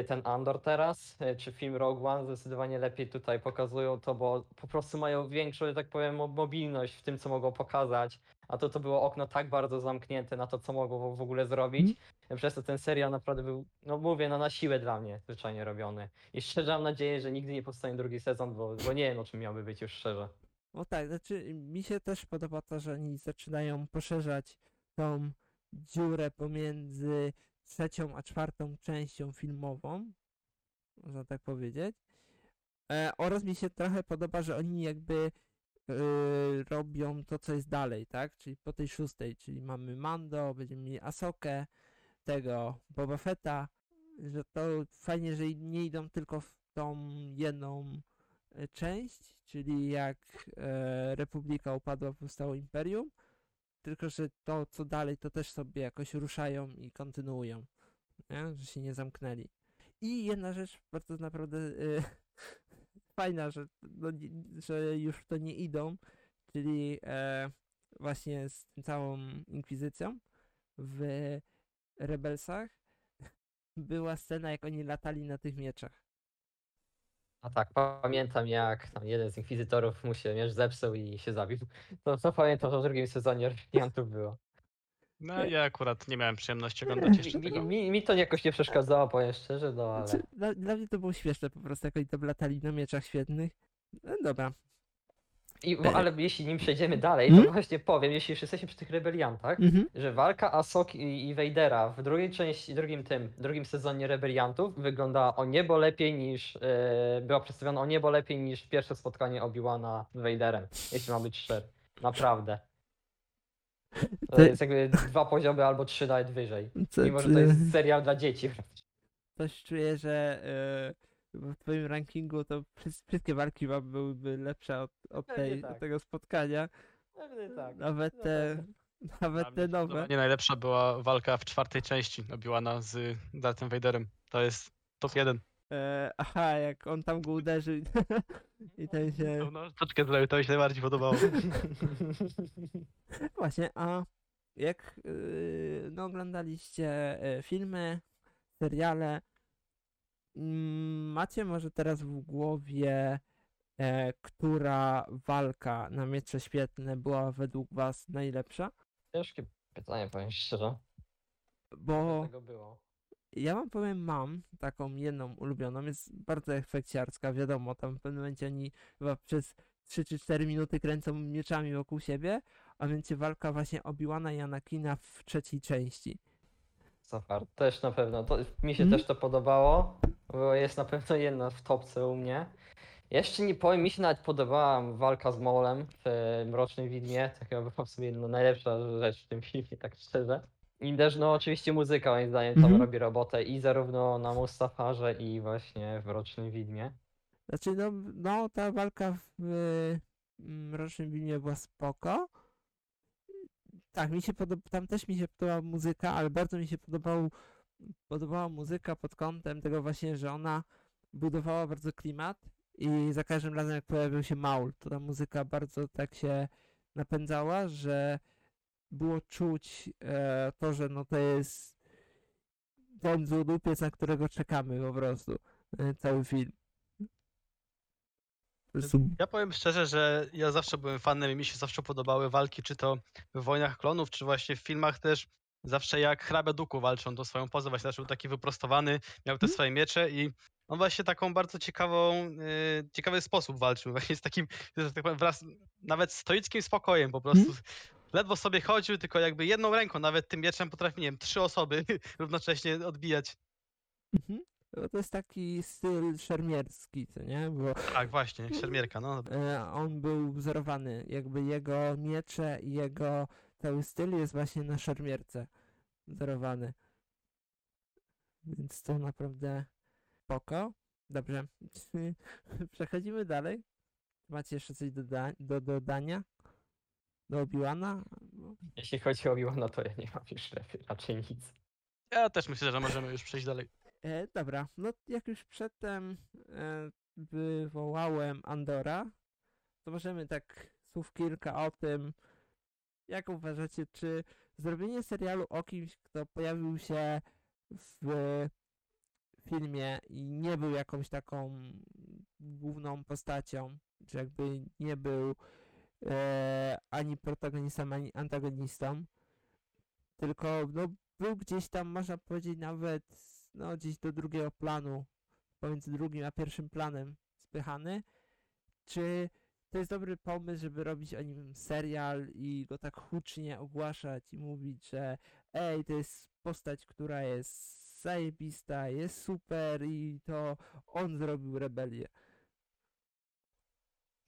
ten 0.07 0.21
Andor 0.23 0.61
teraz, 0.61 1.17
e, 1.19 1.35
czy 1.35 1.51
film 1.51 1.75
Rogue 1.75 2.07
One 2.07 2.25
zdecydowanie 2.25 2.79
lepiej 2.79 3.07
tutaj 3.09 3.39
pokazują 3.39 3.99
to, 3.99 4.15
bo 4.15 4.43
po 4.55 4.67
prostu 4.67 4.97
mają 4.97 5.27
większą, 5.27 5.65
że 5.65 5.73
tak 5.73 5.89
powiem, 5.89 6.15
mo- 6.15 6.27
mobilność 6.27 6.93
w 6.95 7.01
tym, 7.03 7.17
co 7.17 7.29
mogą 7.29 7.51
pokazać. 7.51 8.19
A 8.47 8.57
to 8.57 8.69
to 8.69 8.79
było 8.79 9.01
okno 9.01 9.27
tak 9.27 9.49
bardzo 9.49 9.79
zamknięte 9.79 10.37
na 10.37 10.47
to, 10.47 10.59
co 10.59 10.73
mogą 10.73 11.15
w 11.15 11.21
ogóle 11.21 11.45
zrobić. 11.47 11.97
Przez 12.35 12.53
to 12.53 12.63
ten 12.63 12.77
serial 12.77 13.11
naprawdę 13.11 13.43
był, 13.43 13.65
no 13.85 13.97
mówię, 13.97 14.29
no 14.29 14.37
na 14.37 14.49
siłę 14.49 14.79
dla 14.79 14.99
mnie 15.01 15.19
zwyczajnie 15.19 15.63
robiony. 15.63 16.09
I 16.33 16.41
szczerze 16.41 16.71
mam 16.71 16.83
nadzieję, 16.83 17.21
że 17.21 17.31
nigdy 17.31 17.53
nie 17.53 17.63
powstanie 17.63 17.95
drugi 17.95 18.19
sezon, 18.19 18.53
bo, 18.55 18.75
bo 18.85 18.93
nie 18.93 19.09
wiem, 19.09 19.19
o 19.19 19.25
czym 19.25 19.39
miałby 19.39 19.63
być 19.63 19.81
już 19.81 19.91
szczerze. 19.91 20.29
No 20.73 20.85
tak, 20.85 21.07
znaczy 21.07 21.53
mi 21.53 21.83
się 21.83 21.99
też 21.99 22.25
podoba 22.25 22.61
to, 22.61 22.79
że 22.79 22.93
oni 22.93 23.17
zaczynają 23.17 23.87
poszerzać 23.87 24.57
tą 24.95 25.31
dziurę 25.73 26.31
pomiędzy 26.31 27.33
trzecią 27.63 28.15
a 28.15 28.23
czwartą 28.23 28.75
częścią 28.81 29.31
filmową, 29.31 30.11
można 30.97 31.25
tak 31.25 31.41
powiedzieć. 31.41 31.95
E, 32.91 33.11
oraz 33.17 33.43
mi 33.43 33.55
się 33.55 33.69
trochę 33.69 34.03
podoba, 34.03 34.41
że 34.41 34.57
oni 34.57 34.81
jakby 34.81 35.31
e, 35.89 35.93
robią 36.69 37.25
to, 37.25 37.39
co 37.39 37.53
jest 37.53 37.69
dalej, 37.69 38.05
tak? 38.05 38.35
Czyli 38.37 38.57
po 38.57 38.73
tej 38.73 38.87
szóstej, 38.87 39.35
czyli 39.35 39.61
mamy 39.61 39.95
Mando, 39.95 40.53
będziemy 40.53 40.81
mieli 40.81 40.99
Asokę, 41.01 41.65
tego 42.23 42.79
Boba 42.89 43.17
Fetta, 43.17 43.67
że 44.19 44.43
to 44.43 44.61
fajnie, 44.91 45.35
że 45.35 45.55
nie 45.55 45.85
idą 45.85 46.09
tylko 46.09 46.41
w 46.41 46.51
tą 46.73 47.07
jedną 47.35 47.91
e, 48.55 48.67
część, 48.67 49.37
czyli 49.45 49.89
jak 49.89 50.17
e, 50.57 51.15
Republika 51.15 51.75
upadła, 51.75 52.13
powstało 52.13 52.55
Imperium, 52.55 53.09
tylko 53.83 54.09
że 54.09 54.29
to, 54.43 54.65
co 54.65 54.85
dalej, 54.85 55.17
to 55.17 55.29
też 55.29 55.51
sobie 55.51 55.81
jakoś 55.81 56.13
ruszają 56.13 56.67
i 56.67 56.91
kontynuują, 56.91 57.65
nie? 58.29 58.55
że 58.55 58.65
się 58.65 58.81
nie 58.81 58.93
zamknęli. 58.93 59.49
I 60.01 60.25
jedna 60.25 60.53
rzecz 60.53 60.79
bardzo 60.91 61.17
naprawdę 61.17 61.57
e, 61.57 62.03
fajna, 63.19 63.51
że, 63.51 63.67
no, 63.81 64.09
że 64.57 64.97
już 64.97 65.17
w 65.17 65.27
to 65.27 65.37
nie 65.37 65.55
idą, 65.55 65.97
czyli 66.51 66.99
e, 67.03 67.51
właśnie 67.99 68.49
z 68.49 68.65
tym 68.65 68.83
całą 68.83 69.17
Inkwizycją 69.47 70.19
w 70.77 71.01
Rebelsach 71.99 72.69
była 73.77 74.15
scena, 74.15 74.51
jak 74.51 74.65
oni 74.65 74.83
latali 74.83 75.25
na 75.25 75.37
tych 75.37 75.55
mieczach. 75.55 76.02
A 77.43 77.49
tak, 77.49 77.69
pamiętam 78.01 78.47
jak 78.47 78.89
tam 78.89 79.07
jeden 79.07 79.31
z 79.31 79.37
inkwizytorów 79.37 80.03
mu 80.03 80.13
się 80.13 80.35
miecz 80.35 80.51
zepsuł 80.51 80.93
i 80.93 81.19
się 81.19 81.33
zabił. 81.33 81.57
To, 82.03 82.17
to 82.17 82.33
pamiętam, 82.33 82.71
że 82.71 82.79
w 82.79 82.83
drugim 82.83 83.07
sezonie 83.07 83.49
Rebeliantów 83.49 84.09
było. 84.09 84.37
No 85.19 85.45
ja 85.45 85.63
akurat 85.63 86.07
nie 86.07 86.17
miałem 86.17 86.35
przyjemności 86.35 86.85
oglądać 86.85 87.17
jeszcze 87.17 87.39
Mi, 87.39 87.43
tego. 87.43 87.63
mi, 87.63 87.91
mi 87.91 88.03
to 88.03 88.13
jakoś 88.13 88.43
nie 88.43 88.51
przeszkadzało, 88.51 89.07
powiem 89.07 89.33
szczerze, 89.33 89.73
no 89.73 89.95
ale... 89.95 90.07
Znaczy, 90.07 90.23
dla, 90.33 90.53
dla 90.53 90.75
mnie 90.75 90.87
to 90.87 90.99
było 90.99 91.13
śmieszne 91.13 91.49
po 91.49 91.59
prostu, 91.59 91.87
jak 91.87 91.97
oni 91.97 92.07
tam 92.07 92.21
latali 92.21 92.59
na 92.63 92.71
mieczach 92.71 93.05
świetnych. 93.05 93.51
No 94.03 94.15
dobra. 94.23 94.51
I, 95.63 95.77
bo, 95.77 95.93
ale 95.95 96.11
jeśli 96.17 96.45
nim 96.45 96.57
przejdziemy 96.57 96.97
dalej, 96.97 97.29
Hmm? 97.29 97.45
to 97.47 97.51
właśnie 97.53 97.79
powiem, 97.79 98.11
jeśli 98.11 98.31
już 98.31 98.41
jesteśmy 98.41 98.67
przy 98.67 98.77
tych 98.77 98.89
rebeliantach, 98.89 99.59
Mhm. 99.59 99.85
że 99.95 100.13
walka 100.13 100.51
Asoki 100.51 101.01
i, 101.01 101.29
i 101.29 101.35
Vadera 101.35 101.89
w 101.89 102.03
drugiej 102.03 102.31
części, 102.31 102.75
drugim 102.75 103.03
tym, 103.03 103.33
drugim 103.37 103.65
sezonie 103.65 104.07
rebeliantów 104.07 104.75
wyglądała 104.79 105.35
o 105.35 105.45
niebo 105.45 105.77
lepiej 105.77 106.13
niż, 106.13 106.55
e, 106.55 107.21
była 107.21 107.39
przedstawiona 107.39 107.81
o 107.81 107.85
niebo 107.85 108.09
lepiej 108.09 108.39
niż 108.39 108.67
pierwsze 108.67 108.95
spotkanie 108.95 109.41
Obi-Wana 109.43 110.05
z 110.13 110.21
Vaderem, 110.21 110.67
jeśli 110.91 111.13
mam 111.13 111.23
być 111.23 111.37
szczery. 111.37 111.65
Naprawdę. 112.01 112.59
To 114.31 114.41
jest 114.41 114.61
jakby 114.61 114.89
dwa 114.89 115.25
poziomy 115.25 115.65
albo 115.65 115.85
trzy 115.85 116.07
nawet 116.07 116.31
wyżej. 116.31 116.69
Co, 116.89 117.01
Mimo, 117.01 117.19
że 117.19 117.29
to 117.29 117.39
jest 117.39 117.71
serial 117.71 118.03
dla 118.03 118.15
dzieci. 118.15 118.49
coś 119.37 119.63
czuję, 119.63 119.97
że 119.97 120.39
e, 120.89 121.12
w 121.33 121.55
twoim 121.55 121.85
rankingu 121.85 122.43
to 122.43 122.63
wszy- 122.75 122.89
wszystkie 123.07 123.35
walki 123.35 123.67
wam 123.67 123.91
byłyby 123.91 124.37
lepsze 124.37 124.81
od, 124.81 124.91
od, 125.09 125.27
tej, 125.27 125.61
tak. 125.61 125.71
od 125.71 125.79
tego 125.79 125.99
spotkania. 125.99 126.69
Pewnie 127.13 127.49
tak. 127.49 127.75
Nawet 127.75 128.21
te, 128.23 128.63
nawet 129.21 129.55
te 129.55 129.67
nowe. 129.67 130.07
Nie 130.09 130.17
najlepsza 130.17 130.55
była 130.55 131.03
walka 131.03 131.37
w 131.37 131.45
czwartej 131.45 131.81
części 131.81 132.23
Obi-Wana 132.23 132.81
z 132.81 133.17
Darthem 133.33 133.69
Vaderem. 133.69 134.07
To 134.29 134.41
jest 134.41 134.71
top 134.99 135.15
1. 135.15 135.39
E, 135.71 136.11
aha, 136.17 136.51
jak 136.51 136.87
on 136.87 137.03
tam 137.03 137.21
go 137.21 137.31
uderzył 137.31 137.75
i- 138.77 138.87
ten 138.87 139.13
się... 139.15 139.49
No, 139.51 139.69
troszeczkę 139.69 140.05
zrobił, 140.05 140.27
to 140.27 140.37
mi 140.37 140.43
się 140.43 140.49
najbardziej 140.49 140.81
podobało. 140.81 141.15
Właśnie, 143.37 143.69
a 143.75 144.03
jak 144.55 144.99
yy, 145.03 145.89
no, 145.91 146.05
oglądaliście 146.05 146.89
e, 147.23 147.43
filmy, 147.43 147.99
seriale, 148.59 149.07
mm, 149.07 149.21
macie 150.35 151.45
może 151.45 151.71
teraz 151.71 152.01
w 152.01 152.19
głowie, 152.19 153.19
e, 153.79 154.13
która 154.13 155.05
walka 155.27 155.89
na 155.89 156.05
miecze 156.05 156.39
świetlne 156.39 156.97
była 156.97 157.31
według 157.31 157.67
was 157.73 158.09
najlepsza? 158.09 158.71
Ciężkie 159.15 159.45
pytanie, 159.73 160.09
powiem 160.09 160.31
szczerze. 160.31 160.75
Bo 161.77 162.23
Tego 162.25 162.41
było. 162.41 162.79
ja 163.31 163.55
wam 163.55 163.69
powiem, 163.69 164.03
mam 164.03 164.41
taką 164.59 164.93
jedną 164.95 165.33
ulubioną, 165.35 165.81
jest 165.85 166.15
bardzo 166.15 166.55
efekciarska, 166.55 167.33
wiadomo, 167.33 167.75
tam 167.75 167.95
w 167.95 168.01
pewnym 168.01 168.21
momencie 168.23 168.45
oni 168.47 168.71
chyba 168.99 169.15
przez 169.15 169.55
3 169.85 170.05
czy 170.05 170.19
4 170.19 170.45
minuty 170.45 170.79
kręcą 170.79 171.13
mieczami 171.13 171.73
wokół 171.73 171.99
siebie, 171.99 172.41
a 172.77 172.85
mianowicie 172.85 173.15
walka 173.15 173.51
właśnie 173.53 173.83
Obi-Wana 173.83 174.33
i 174.35 174.39
Anakina 174.39 174.95
w 174.95 175.23
trzeciej 175.25 175.61
części. 175.61 176.19
Super, 177.01 177.45
też 177.55 177.81
na 177.81 177.91
pewno. 177.91 178.23
To, 178.23 178.37
mi 178.63 178.75
się 178.75 178.83
Mhm. 178.83 178.89
też 179.01 179.07
to 179.07 179.15
podobało, 179.15 179.99
bo 180.33 180.53
jest 180.53 180.77
na 180.77 180.85
pewno 180.85 181.15
jedna 181.15 181.49
w 181.49 181.61
topce 181.61 182.07
u 182.07 182.15
mnie. 182.15 182.45
Jeszcze 183.11 183.43
nie 183.43 183.55
powiem, 183.55 183.81
mi 183.81 183.89
się 183.89 184.01
nawet 184.01 184.19
podobała 184.19 184.81
walka 184.81 185.31
z 185.31 185.39
Molem 185.39 185.85
w 186.05 186.43
Mrocznym 186.47 186.89
Widmie. 186.89 187.31
To 187.39 187.45
chyba 187.45 187.61
była 187.61 187.85
w 187.85 187.89
sumie 187.89 188.11
no, 188.11 188.27
najlepsza 188.27 188.99
rzecz 188.99 189.23
w 189.23 189.27
tym 189.27 189.41
filmie, 189.41 189.77
tak 189.79 189.95
szczerze. 189.95 190.41
I 190.79 190.97
też 190.97 191.15
no 191.15 191.33
oczywiście 191.33 191.73
muzyka 191.73 192.11
moim 192.11 192.29
zdaniem 192.29 192.53
tam 192.55 192.63
Mhm. 192.63 192.81
robi 192.81 192.97
robotę 192.99 193.43
i 193.43 193.59
zarówno 193.59 194.19
na 194.19 194.33
Mustafarze 194.33 195.13
i 195.13 195.41
właśnie 195.41 196.01
w 196.01 196.05
Mrocznym 196.05 196.51
Widmie. 196.51 196.91
Znaczy, 197.49 197.71
no, 197.75 197.91
no 198.15 198.49
ta 198.49 198.71
walka 198.71 199.17
w 199.39 199.43
mm, 200.39 200.69
Mrocznym 200.69 201.11
Wilnie 201.11 201.39
była 201.39 201.55
spoko. 201.55 202.27
Tak, 203.91 204.11
mi 204.11 204.21
się 204.21 204.33
podoba, 204.33 204.61
tam 204.71 204.87
też 204.87 205.07
mi 205.07 205.15
się 205.17 205.27
podobała 205.27 205.61
muzyka, 205.61 206.13
ale 206.13 206.29
bardzo 206.29 206.57
mi 206.57 206.67
się 206.67 206.77
podobał, 206.77 207.31
podobała 208.07 208.49
muzyka 208.49 208.95
pod 208.95 209.15
kątem 209.15 209.61
tego 209.61 209.81
właśnie, 209.81 210.17
że 210.17 210.31
ona 210.31 210.63
budowała 211.13 211.67
bardzo 211.67 211.93
klimat 211.93 212.49
i 212.75 212.87
za 213.11 213.23
każdym 213.23 213.53
razem 213.53 213.75
jak 213.75 213.85
pojawił 213.85 214.23
się 214.23 214.35
Maul, 214.35 214.73
to 214.79 214.89
ta 214.89 214.99
muzyka 214.99 215.45
bardzo 215.45 215.87
tak 215.87 216.15
się 216.15 216.47
napędzała, 216.95 217.67
że 217.67 218.19
było 218.91 219.21
czuć 219.21 219.89
e, 220.03 220.51
to, 220.57 220.73
że 220.73 220.89
no 220.89 221.05
to 221.05 221.17
jest 221.17 221.75
ten 223.01 223.25
złodupiec, 223.25 223.81
na 223.81 223.91
którego 223.91 224.29
czekamy 224.29 224.81
po 224.81 224.93
prostu 224.93 225.35
e, 225.79 225.93
cały 225.93 226.23
film. 226.25 226.51
Ja 229.19 229.27
powiem 229.27 229.53
szczerze, 229.53 229.85
że 229.85 230.29
ja 230.33 230.51
zawsze 230.51 230.77
byłem 230.77 230.99
fanem 230.99 231.31
i 231.31 231.35
mi 231.35 231.45
się 231.45 231.57
zawsze 231.57 231.81
podobały 231.81 232.29
walki, 232.29 232.63
czy 232.63 232.75
to 232.75 232.97
w 233.35 233.43
Wojnach 233.43 233.77
Klonów, 233.77 234.09
czy 234.09 234.25
właśnie 234.25 234.55
w 234.55 234.59
filmach 234.59 234.99
też. 234.99 235.27
Zawsze 235.63 235.99
jak 235.99 236.23
hrabia 236.23 236.53
Duku 236.53 236.79
walczą 236.81 237.15
tą 237.15 237.23
swoją 237.25 237.49
pozę, 237.49 237.69
właśnie 237.69 237.91
był 237.97 238.05
taki 238.05 238.27
wyprostowany, 238.27 238.99
miał 239.25 239.37
te 239.37 239.45
Mhm. 239.45 239.53
swoje 239.53 239.71
miecze 239.71 240.09
i 240.09 240.29
on 240.67 240.77
właśnie 240.77 241.03
taką 241.05 241.33
bardzo 241.33 241.59
ciekawą, 241.59 242.29
yy, 242.29 242.89
ciekawy 242.93 243.21
sposób 243.21 243.59
walczył, 243.59 243.91
właśnie 243.95 244.15
z 244.15 244.21
takim, 244.21 244.47
że 244.77 244.91
tak 244.91 245.03
powiem, 245.03 245.17
wraz 245.17 245.45
nawet 245.81 246.11
stoickim 246.13 246.61
spokojem 246.61 247.11
po 247.11 247.21
prostu. 247.21 247.53
Ledwo 248.13 248.35
sobie 248.35 248.61
chodził, 248.61 248.97
tylko 248.97 249.19
jakby 249.19 249.45
jedną 249.45 249.71
ręką, 249.71 249.99
nawet 249.99 250.27
tym 250.27 250.41
mieczem 250.41 250.69
potrafi, 250.69 251.01
nie 251.01 251.07
wiem, 251.07 251.17
trzy 251.17 251.41
osoby 251.41 251.85
równocześnie 252.19 252.75
odbijać. 252.87 253.35
Mhm. 254.13 254.39
To 254.91 254.97
jest 254.97 255.11
taki 255.11 255.63
styl 255.63 256.17
szermierski, 256.17 257.07
co 257.07 257.23
nie? 257.23 257.49
Bo 257.49 257.73
Tak, 257.93 258.11
właśnie, 258.11 258.45
jak 258.45 258.55
szermierka, 258.55 259.01
no. 259.01 259.23
e, 259.31 259.71
on 259.71 260.01
był 260.01 260.31
wzorowany, 260.31 261.05
jakby 261.07 261.43
jego 261.43 261.97
miecze 261.97 262.59
i 262.63 262.71
jego 262.71 263.27
cały 263.63 263.83
styl 263.83 264.11
jest 264.11 264.33
właśnie 264.33 264.63
na 264.63 264.77
szermierce 264.77 265.47
wzorowany. 266.07 266.73
Więc 268.43 268.81
to 268.81 268.99
naprawdę 268.99 269.65
spoko. 270.23 270.73
Dobrze. 271.09 271.47
Przechodzimy 272.73 273.25
dalej. 273.25 273.63
Macie 274.29 274.55
jeszcze 274.55 274.73
coś 274.75 274.91
do, 274.91 275.03
do 275.39 275.61
dodania? 275.61 276.23
Do 277.29 277.41
Obi-Wana? 277.41 278.03
No. 278.33 278.55
Jeśli 278.77 278.99
chodzi 278.99 279.29
o 279.29 279.37
Iwana, 279.37 279.69
to 279.69 279.81
ja 279.81 279.93
nie 279.97 280.07
mam 280.13 280.23
już 280.31 280.51
raczej 280.89 281.15
nic. 281.15 281.53
Ja 282.11 282.29
też 282.29 282.49
myślę, 282.49 282.71
że 282.71 282.79
możemy 282.79 283.11
już 283.11 283.23
przejść 283.23 283.45
dalej. 283.45 283.69
E, 284.01 284.27
dobra, 284.27 284.67
no 284.77 284.93
jak 285.07 285.27
już 285.27 285.43
przedtem 285.43 286.17
e, 286.49 286.91
wywołałem 287.17 288.41
Andora, 288.43 289.05
to 289.83 289.91
możemy 289.91 290.27
tak 290.27 290.67
słów 290.93 291.13
kilka 291.13 291.65
o 291.65 291.71
tym, 291.71 292.13
jak 293.07 293.29
uważacie, 293.29 293.85
czy 293.85 294.23
zrobienie 294.57 295.03
serialu 295.03 295.45
o 295.49 295.63
kimś, 295.63 295.97
kto 295.97 296.25
pojawił 296.25 296.77
się 296.77 297.21
w 297.71 298.47
filmie 299.49 299.99
i 300.09 300.23
nie 300.23 300.57
był 300.57 300.71
jakąś 300.71 301.09
taką 301.09 301.61
główną 302.39 303.03
postacią, 303.03 303.77
czy 304.07 304.17
jakby 304.17 304.65
nie 304.79 304.97
był 304.97 305.35
e, 306.05 306.77
ani 306.89 307.17
protagonistą, 307.17 307.93
ani 307.93 308.13
antagonistą, 308.13 309.05
tylko 310.17 310.47
no, 310.73 310.87
był 311.19 311.35
gdzieś 311.35 311.69
tam, 311.69 311.87
można 311.87 312.17
powiedzieć, 312.17 312.57
nawet 312.57 313.03
no, 313.53 313.77
gdzieś 313.77 313.97
do 313.97 314.11
drugiego 314.11 314.51
planu, 314.51 315.05
pomiędzy 315.59 315.91
drugim 315.91 316.25
a 316.25 316.31
pierwszym 316.31 316.69
planem 316.69 317.15
spychany. 317.39 318.03
Czy 318.85 319.29
to 319.73 319.77
jest 319.77 319.89
dobry 319.89 320.17
pomysł, 320.17 320.61
żeby 320.61 320.83
robić 320.83 321.13
o 321.13 321.21
nim 321.21 321.55
serial 321.55 322.27
i 322.33 322.65
go 322.69 322.77
tak 322.77 322.99
hucznie 322.99 323.59
ogłaszać 323.59 324.33
i 324.33 324.37
mówić, 324.37 324.89
że 324.89 325.17
ej, 325.53 325.85
to 325.85 325.93
jest 325.93 326.29
postać, 326.43 326.85
która 326.85 327.23
jest 327.23 328.01
zajebista, 328.01 328.89
jest 328.89 329.23
super 329.23 329.83
i 329.83 330.19
to 330.25 330.57
on 330.87 331.17
zrobił 331.17 331.59
rebelię. 331.59 332.07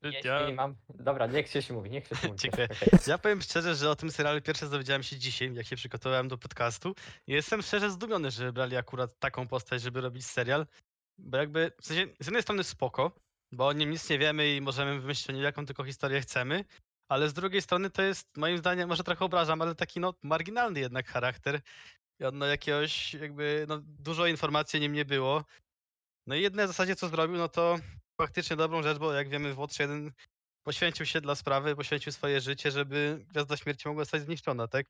Jeśli 0.02 0.54
mam... 0.54 0.76
Dobra, 0.90 1.28
niech 1.28 1.48
się 1.50 1.74
mówi, 1.74 1.90
niech 1.90 2.08
się 2.08 2.16
mówi. 2.28 2.40
Dziękuję. 2.40 2.68
Ja 3.08 3.18
powiem 3.18 3.42
szczerze, 3.42 3.76
że 3.76 3.90
o 3.90 3.96
tym 3.96 4.12
serialu 4.12 4.42
pierwsze 4.42 4.70
dowiedziałem 4.70 5.04
się 5.04 5.18
dzisiaj, 5.18 5.54
jak 5.54 5.66
się 5.66 5.76
przygotowałem 5.76 6.28
do 6.28 6.38
podcastu. 6.38 6.96
I 7.28 7.34
jestem 7.34 7.62
szczerze 7.62 7.92
zdumiony, 7.92 8.32
że 8.32 8.54
brali 8.54 8.78
akurat 8.78 9.20
taką 9.20 9.48
postać, 9.48 9.82
żeby 9.82 10.02
robić 10.02 10.26
serial. 10.26 10.66
Bo 11.18 11.38
jakby, 11.38 11.72
w 11.82 11.86
sensie, 11.86 12.14
z 12.20 12.26
jednej 12.26 12.42
strony 12.42 12.64
spoko, 12.64 13.25
bo 13.56 13.68
o 13.68 13.74
nim 13.74 13.92
nic 13.92 14.10
nie 14.10 14.20
wiemy 14.20 14.56
i 14.56 14.62
możemy 14.62 15.00
wymyślić 15.00 15.30
o 15.30 15.34
nim 15.34 15.44
jaką 15.44 15.66
tylko 15.66 15.84
historię 15.84 16.22
chcemy, 16.22 16.66
ale 17.10 17.30
z 17.30 17.34
drugiej 17.34 17.62
strony 17.62 17.90
to 17.90 18.02
jest, 18.02 18.38
moim 18.38 18.58
zdaniem, 18.58 18.90
może 18.90 19.04
trochę 19.04 19.26
obrażam, 19.26 19.62
ale 19.62 19.76
taki 19.76 20.00
no 20.00 20.14
marginalny 20.24 20.80
jednak 20.80 21.08
charakter. 21.08 21.62
No 22.34 22.46
jakiegoś, 22.46 23.14
jakby, 23.14 23.66
no 23.68 23.80
dużo 23.84 24.28
informacji 24.28 24.78
o 24.78 24.82
nim 24.82 24.94
nie 24.94 25.06
było. 25.06 25.44
No 26.28 26.36
i 26.36 26.42
jedyne 26.42 26.66
w 26.66 26.68
zasadzie 26.68 26.96
co 26.96 27.10
zrobił, 27.10 27.38
no 27.38 27.50
to 27.50 27.78
faktycznie 28.22 28.56
dobrą 28.56 28.84
rzecz, 28.84 28.98
bo 28.98 29.14
jak 29.14 29.30
wiemy 29.30 29.56
Watch 29.56 29.80
1 29.80 30.12
poświęcił 30.64 31.06
się 31.06 31.22
dla 31.22 31.36
sprawy, 31.36 31.76
poświęcił 31.76 32.12
swoje 32.12 32.42
życie, 32.42 32.72
żeby 32.72 33.26
Gwiazda 33.30 33.58
Śmierci 33.58 33.88
mogła 33.88 34.04
zostać 34.04 34.22
zniszczona, 34.22 34.68
tak? 34.68 34.86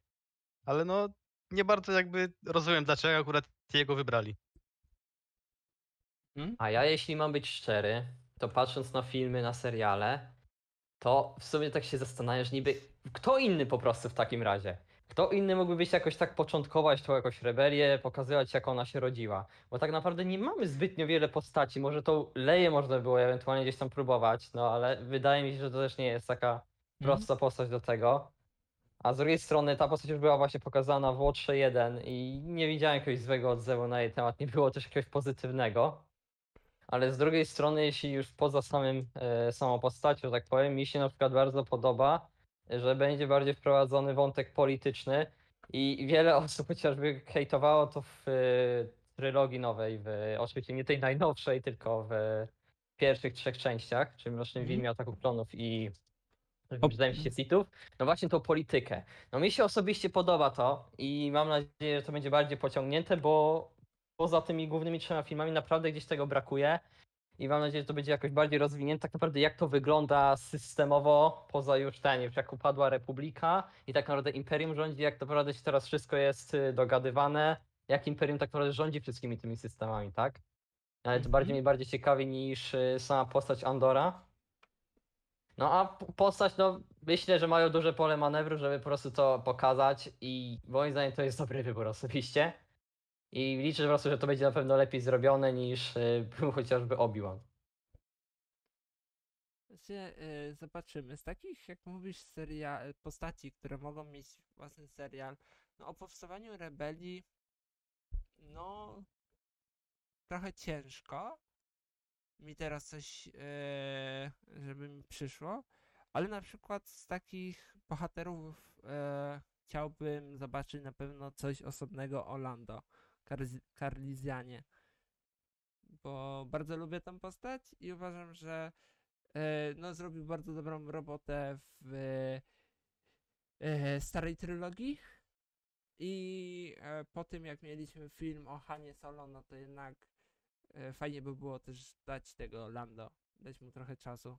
Ale 0.65 0.85
no, 0.85 1.09
nie 1.51 1.65
bardzo 1.65 1.91
jakby 1.91 2.33
rozumiem, 2.45 2.85
dlaczego 2.85 3.17
akurat 3.17 3.45
jego 3.73 3.95
wybrali. 3.95 4.35
A 6.57 6.69
ja 6.69 6.85
jeśli 6.85 7.15
mam 7.15 7.31
być 7.31 7.49
szczery, 7.49 8.05
to 8.47 8.49
patrząc 8.49 8.93
na 8.93 9.01
filmy, 9.01 9.41
na 9.41 9.53
seriale, 9.53 10.19
to 10.99 11.35
w 11.39 11.43
sumie 11.43 11.71
tak 11.71 11.83
się 11.83 11.97
zastanawiasz 11.97 12.51
niby, 12.51 12.75
kto 13.13 13.37
inny 13.37 13.65
po 13.65 13.77
prostu 13.77 14.09
w 14.09 14.13
takim 14.13 14.43
razie? 14.43 14.77
Kto 15.07 15.29
inny 15.29 15.55
mógłby 15.55 15.75
być 15.75 15.93
jakoś 15.93 16.15
tak 16.15 16.35
początkować 16.35 17.01
tą 17.01 17.15
jakąś 17.15 17.41
rebelię, 17.41 17.99
pokazywać 18.03 18.53
jak 18.53 18.67
ona 18.67 18.85
się 18.85 18.99
rodziła? 18.99 19.45
Bo 19.69 19.79
tak 19.79 19.91
naprawdę 19.91 20.25
nie 20.25 20.39
mamy 20.39 20.67
zbytnio 20.67 21.07
wiele 21.07 21.29
postaci, 21.29 21.79
może 21.79 22.03
tą 22.03 22.31
Leję 22.35 22.71
można 22.71 22.99
było 22.99 23.21
ewentualnie 23.21 23.63
gdzieś 23.63 23.77
tam 23.77 23.89
próbować, 23.89 24.53
no 24.53 24.71
ale 24.71 24.97
wydaje 25.03 25.43
mi 25.43 25.51
się, 25.51 25.59
że 25.59 25.71
to 25.71 25.77
też 25.77 25.97
nie 25.97 26.07
jest 26.07 26.27
taka 26.27 26.61
prosta 26.99 27.35
postać 27.35 27.69
do 27.69 27.79
tego. 27.79 28.31
A 29.03 29.13
z 29.13 29.17
drugiej 29.17 29.39
strony 29.39 29.77
ta 29.77 29.87
postać 29.87 30.11
już 30.11 30.19
była 30.19 30.37
właśnie 30.37 30.59
pokazana 30.59 31.11
w 31.11 31.19
Łotrze 31.19 31.57
1 31.57 32.01
i 32.03 32.41
nie 32.45 32.67
widziałem 32.67 32.99
jakiegoś 32.99 33.19
złego 33.19 33.49
odzewu 33.49 33.87
na 33.87 34.01
jej 34.01 34.11
temat, 34.11 34.39
nie 34.39 34.47
było 34.47 34.71
też 34.71 34.83
jakiegoś 34.83 35.09
pozytywnego. 35.09 36.04
Ale 36.87 37.13
z 37.13 37.17
drugiej 37.17 37.45
strony, 37.45 37.85
jeśli 37.85 38.11
już 38.11 38.31
poza 38.31 38.61
samym, 38.61 39.07
e, 39.15 39.51
samą 39.51 39.79
postacią, 39.79 40.31
tak 40.31 40.45
powiem, 40.45 40.75
mi 40.75 40.85
się 40.85 40.99
na 40.99 41.09
przykład 41.09 41.33
bardzo 41.33 41.65
podoba, 41.65 42.27
że 42.69 42.95
będzie 42.95 43.27
bardziej 43.27 43.53
wprowadzony 43.53 44.13
wątek 44.13 44.53
polityczny 44.53 45.25
i 45.73 46.07
wiele 46.09 46.35
osób 46.45 46.67
chociażby 46.67 47.21
hejtowało 47.25 47.87
to 47.87 48.01
w 48.01 48.27
e, 48.27 48.31
trylogii 49.15 49.59
nowej, 49.59 49.99
w, 49.99 50.35
oczywiście 50.39 50.73
nie 50.73 50.83
tej 50.83 50.99
najnowszej, 50.99 51.61
tylko 51.61 52.07
w 52.09 52.13
pierwszych 52.97 53.33
trzech 53.33 53.57
częściach, 53.57 54.15
czyli 54.15 54.35
Mrocznym 54.35 54.61
Mhm. 54.61 54.67
Wilmie, 54.67 54.89
Ataku 54.89 55.15
Klonów 55.15 55.47
i 55.53 55.91
Wydaje 56.69 57.15
się 57.15 57.31
Sithów, 57.31 57.67
no 57.99 58.05
właśnie 58.05 58.29
tą 58.29 58.39
politykę. 58.39 59.03
No 59.31 59.39
mi 59.39 59.51
się 59.51 59.63
osobiście 59.63 60.09
podoba 60.09 60.49
to 60.49 60.89
i 60.97 61.29
mam 61.33 61.49
nadzieję, 61.49 61.99
że 61.99 62.01
to 62.01 62.11
będzie 62.11 62.29
bardziej 62.29 62.57
pociągnięte, 62.57 63.17
bo 63.17 63.71
poza 64.17 64.41
tymi 64.41 64.67
głównymi 64.67 64.99
trzema 64.99 65.23
filmami 65.23 65.51
naprawdę 65.51 65.91
gdzieś 65.91 66.05
tego 66.05 66.27
brakuje 66.27 66.79
i 67.39 67.47
mam 67.49 67.61
nadzieję, 67.61 67.83
że 67.83 67.87
to 67.87 67.93
będzie 67.93 68.11
jakoś 68.11 68.31
bardziej 68.31 68.59
rozwinięte, 68.59 69.01
tak 69.01 69.13
naprawdę 69.13 69.39
jak 69.39 69.55
to 69.55 69.67
wygląda 69.67 70.37
systemowo, 70.37 71.47
poza 71.51 71.77
już 71.77 71.99
ten, 71.99 72.21
już 72.21 72.35
jak 72.35 72.53
upadła 72.53 72.89
Republika 72.89 73.71
i 73.87 73.93
tak 73.93 74.07
naprawdę 74.07 74.29
Imperium 74.31 74.75
rządzi, 74.75 75.01
jak 75.01 75.17
to 75.17 75.25
naprawdę 75.25 75.53
się 75.53 75.61
teraz 75.63 75.87
wszystko 75.87 76.17
jest 76.17 76.53
y, 76.53 76.73
dogadywane, 76.73 77.57
jak 77.87 78.07
Imperium 78.07 78.39
tak 78.39 78.49
naprawdę 78.49 78.73
rządzi 78.73 79.01
wszystkimi 79.01 79.37
tymi 79.37 79.57
systemami, 79.57 80.13
tak? 80.13 80.41
Ale 81.03 81.15
to 81.15 81.19
Mhm. 81.19 81.31
bardziej 81.31 81.53
mnie 81.53 81.63
bardziej 81.63 81.87
ciekawi 81.87 82.27
niż 82.27 82.73
y, 82.73 82.95
sama 82.99 83.25
postać 83.25 83.63
Andora. 83.63 84.25
No 85.57 85.71
a 85.73 85.97
postać, 86.15 86.57
no 86.57 86.79
myślę, 87.07 87.39
że 87.39 87.47
mają 87.47 87.69
duże 87.69 87.93
pole 87.93 88.17
manewru, 88.17 88.57
żeby 88.57 88.79
po 88.79 88.83
prostu 88.85 89.11
to 89.11 89.39
pokazać 89.39 90.09
i 90.21 90.59
moim 90.67 90.91
zdaniem 90.91 91.11
to 91.11 91.21
jest 91.21 91.37
dobry 91.37 91.63
wybór 91.63 91.87
osobiście. 91.87 92.64
I 93.31 93.57
liczę 93.57 93.83
po 93.83 93.89
prostu, 93.89 94.09
że 94.09 94.17
to 94.17 94.27
będzie 94.27 94.45
na 94.45 94.51
pewno 94.51 94.77
lepiej 94.77 95.01
zrobione 95.01 95.53
niż 95.53 95.95
y, 95.95 96.29
był 96.39 96.51
chociażby 96.51 96.97
Obi-Wan. 96.97 97.39
Znaczy, 99.67 99.93
y, 100.49 100.55
zobaczymy. 100.55 101.17
Z 101.17 101.23
takich, 101.23 101.67
jak 101.67 101.85
mówisz, 101.85 102.17
seria, 102.17 102.81
postaci, 103.01 103.51
które 103.51 103.77
mogą 103.77 104.03
mieć 104.03 104.27
własny 104.55 104.87
serial, 104.87 105.37
no 105.79 105.87
o 105.87 105.93
powstawaniu 105.93 106.57
rebelii, 106.57 107.23
no 108.37 109.03
trochę 110.27 110.53
ciężko. 110.53 111.39
Mi 112.39 112.55
teraz 112.55 112.85
coś, 112.85 113.27
e, 113.27 114.31
żeby 114.55 114.89
mi 114.89 115.03
przyszło, 115.03 115.63
ale 116.13 116.27
na 116.27 116.41
przykład 116.41 116.87
z 116.87 117.07
takich 117.07 117.75
bohaterów 117.89 118.79
e, 118.83 119.41
chciałbym 119.63 120.37
zobaczyć 120.37 120.83
na 120.83 120.91
pewno 120.91 121.31
coś 121.31 121.61
osobnego 121.61 122.27
o 122.27 122.37
Lando 122.37 122.81
Carlizianie, 123.79 124.63
bo 126.03 126.45
bardzo 126.49 126.77
lubię 126.77 127.01
tą 127.01 127.19
postać 127.19 127.75
i 127.79 127.93
uważam, 127.93 128.33
że 128.33 128.71
e, 129.35 129.73
no, 129.77 129.93
zrobił 129.93 130.25
bardzo 130.25 130.53
dobrą 130.53 130.91
robotę 130.91 131.59
w 131.81 131.93
e, 133.59 134.01
starej 134.01 134.37
trylogii. 134.37 134.99
I 135.99 136.75
e, 136.77 137.05
po 137.05 137.23
tym, 137.23 137.45
jak 137.45 137.63
mieliśmy 137.63 138.09
film 138.09 138.47
o 138.47 138.59
Hanie 138.59 138.93
Solo, 138.93 139.27
no 139.27 139.43
to 139.43 139.55
jednak 139.55 139.95
fajnie 140.93 141.21
by 141.21 141.35
było 141.35 141.59
też 141.59 141.95
dać 142.05 142.33
tego 142.33 142.67
Lando, 142.67 143.11
dać 143.41 143.61
mu 143.61 143.71
trochę 143.71 143.97
czasu. 143.97 144.37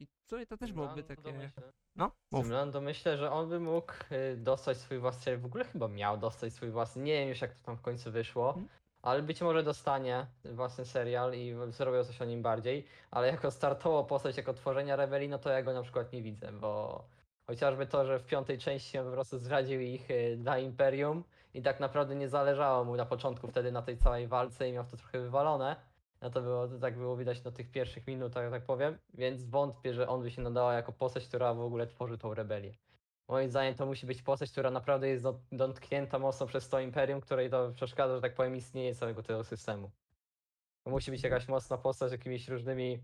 I 0.00 0.06
w 0.06 0.28
sumie 0.30 0.46
to 0.46 0.56
też 0.56 0.72
byłoby 0.72 1.02
takie. 1.02 1.32
myślę- 1.32 1.72
No, 1.96 2.10
mów. 2.32 2.46
myślę, 2.82 3.16
że 3.16 3.30
on 3.32 3.48
by 3.48 3.60
mógł 3.60 3.92
y, 4.12 4.36
dostać 4.36 4.76
swój 4.78 4.98
własny, 4.98 5.38
w 5.38 5.44
ogóle 5.46 5.64
chyba 5.64 5.88
miał 5.88 6.18
dostać 6.18 6.52
swój 6.52 6.70
własny, 6.70 7.02
nie 7.02 7.12
wiem 7.20 7.28
już 7.28 7.40
jak 7.40 7.54
to 7.54 7.64
tam 7.64 7.76
w 7.76 7.80
końcu 7.82 8.10
wyszło, 8.12 8.48
Mhm. 8.48 8.68
ale 9.02 9.22
być 9.22 9.40
może 9.42 9.62
dostanie 9.62 10.26
własny 10.44 10.84
serial 10.84 11.34
i 11.34 11.54
zrobią 11.68 12.04
coś 12.04 12.22
o 12.22 12.24
nim 12.24 12.42
bardziej, 12.42 12.86
ale 13.10 13.26
jako 13.26 13.50
startowo 13.50 14.04
postać, 14.04 14.36
jako 14.36 14.54
tworzenia 14.54 14.96
rebelii, 14.96 15.28
no 15.28 15.38
to 15.38 15.50
ja 15.50 15.62
go 15.62 15.72
na 15.72 15.82
przykład 15.82 16.12
nie 16.12 16.22
widzę, 16.22 16.52
bo 16.52 17.04
chociażby 17.46 17.86
to, 17.86 18.04
że 18.06 18.18
w 18.18 18.26
piątej 18.26 18.58
części 18.58 18.98
on 18.98 19.06
po 19.06 19.12
prostu 19.12 19.38
zdradził 19.38 19.80
ich 19.80 20.10
y, 20.10 20.36
dla 20.36 20.58
Imperium 20.58 21.24
i 21.54 21.62
tak 21.62 21.80
naprawdę 21.80 22.14
nie 22.14 22.28
zależało 22.28 22.84
mu 22.84 22.96
na 22.96 23.06
początku 23.06 23.48
wtedy 23.48 23.72
na 23.72 23.82
tej 23.82 23.96
całej 23.96 24.26
walce 24.28 24.68
i 24.68 24.72
miał 24.72 24.84
to 24.84 24.96
trochę 24.96 25.20
wywalone, 25.20 25.76
no 26.24 26.30
to 26.30 26.42
było, 26.42 26.68
to 26.68 26.78
tak 26.78 26.96
było 26.96 27.16
widać 27.16 27.44
na 27.44 27.50
tych 27.50 27.70
pierwszych 27.70 28.06
minutach, 28.06 28.50
tak 28.50 28.64
powiem, 28.64 28.98
więc 29.14 29.44
wątpię, 29.44 29.94
że 29.94 30.08
on 30.08 30.22
by 30.22 30.30
się 30.30 30.42
nadała 30.42 30.74
jako 30.74 30.92
postać, 30.92 31.28
która 31.28 31.54
w 31.54 31.60
ogóle 31.60 31.86
tworzy 31.86 32.18
tą 32.18 32.34
rebelię. 32.34 32.74
Moim 33.28 33.50
zdaniem 33.50 33.74
to 33.74 33.86
musi 33.86 34.06
być 34.06 34.22
postać, 34.22 34.50
która 34.50 34.70
naprawdę 34.70 35.08
jest 35.08 35.24
dot- 35.24 35.40
dotknięta 35.52 36.18
mocno 36.18 36.46
przez 36.46 36.68
to 36.68 36.80
imperium, 36.80 37.20
której 37.20 37.50
to 37.50 37.72
przeszkadza, 37.72 38.14
że 38.16 38.22
tak 38.22 38.34
powiem, 38.34 38.56
istnienie 38.56 38.94
całego 38.94 39.22
tego 39.22 39.44
systemu. 39.44 39.90
To 40.84 40.90
musi 40.90 41.10
być 41.10 41.22
jakaś 41.22 41.48
mocna 41.48 41.78
postać 41.78 42.08
z 42.08 42.12
jakimiś 42.12 42.48
różnymi 42.48 42.98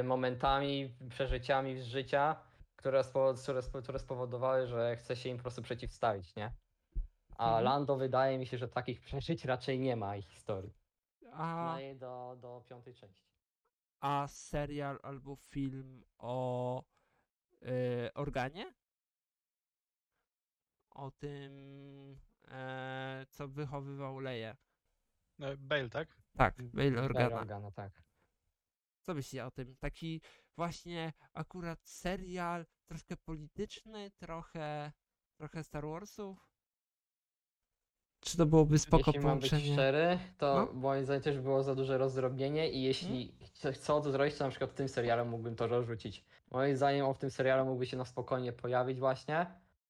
y, 0.00 0.02
momentami, 0.02 0.94
przeżyciami 1.08 1.78
z 1.78 1.84
życia, 1.84 2.36
które, 2.76 3.02
które, 3.42 3.60
spo- 3.60 3.82
które 3.82 3.98
spowodowały, 3.98 4.66
że 4.66 4.96
chce 4.96 5.16
się 5.16 5.28
im 5.28 5.36
po 5.36 5.42
prostu 5.42 5.62
przeciwstawić, 5.62 6.36
nie? 6.36 6.52
A 7.36 7.46
Mhm. 7.46 7.64
Lando 7.64 7.96
wydaje 7.96 8.38
mi 8.38 8.46
się, 8.46 8.58
że 8.58 8.68
takich 8.68 9.00
przeżyć 9.00 9.44
raczej 9.44 9.80
nie 9.80 9.96
ma 9.96 10.16
ich 10.16 10.26
historii. 10.26 10.81
A, 11.32 11.36
Przynajmniej 11.36 11.96
do, 11.96 12.36
do 12.40 12.64
piątej 12.68 12.94
części. 12.94 13.24
a 14.00 14.26
serial 14.28 14.98
albo 15.02 15.36
film 15.36 16.04
o 16.18 16.84
y, 17.62 18.10
organie? 18.14 18.74
O 20.90 21.10
tym, 21.10 21.52
e, 22.48 23.26
co 23.30 23.48
wychowywał 23.48 24.18
Leję. 24.20 24.56
E, 25.40 25.56
Bale, 25.56 25.88
tak? 25.90 26.16
Tak, 26.36 26.62
Bail 26.62 26.98
Organa. 26.98 27.36
Organa, 27.40 27.70
tak. 27.70 28.02
Co 29.00 29.14
myślicie 29.14 29.46
o 29.46 29.50
tym? 29.50 29.76
Taki 29.76 30.20
właśnie 30.56 31.12
akurat 31.32 31.88
serial, 31.88 32.66
troszkę 32.86 33.16
polityczny, 33.16 34.10
trochę, 34.10 34.92
trochę 35.36 35.64
Star 35.64 35.84
Warsów? 35.86 36.51
Czy 38.24 38.36
to 38.36 38.46
byłoby 38.46 38.78
spoko 38.78 39.02
Jeśli 39.06 39.20
mam 39.26 39.38
być 39.38 39.50
połączenie? 39.50 39.72
szczery, 39.74 40.18
to 40.38 40.54
No. 40.54 40.80
moim 40.80 41.04
zdaniem 41.04 41.22
też 41.22 41.38
było 41.40 41.62
za 41.62 41.74
duże 41.74 41.98
rozdrobnienie 41.98 42.70
i 42.70 42.82
jeśli 42.82 43.34
chce- 43.44 43.72
chcą 43.72 44.02
to 44.02 44.10
zrobić, 44.12 44.34
to 44.34 44.44
na 44.44 44.50
przykład 44.50 44.70
w 44.70 44.74
tym 44.74 44.88
serialu 44.88 45.24
mógłbym 45.26 45.56
to 45.56 45.66
rozrzucić. 45.66 46.24
Moim 46.50 46.76
zdaniem 46.76 47.06
on 47.06 47.14
w 47.14 47.18
tym 47.18 47.30
serialu 47.30 47.64
mógłby 47.64 47.86
się 47.86 47.96
na 47.96 48.04
spokojnie 48.04 48.52
pojawić 48.52 48.98
właśnie 48.98 49.46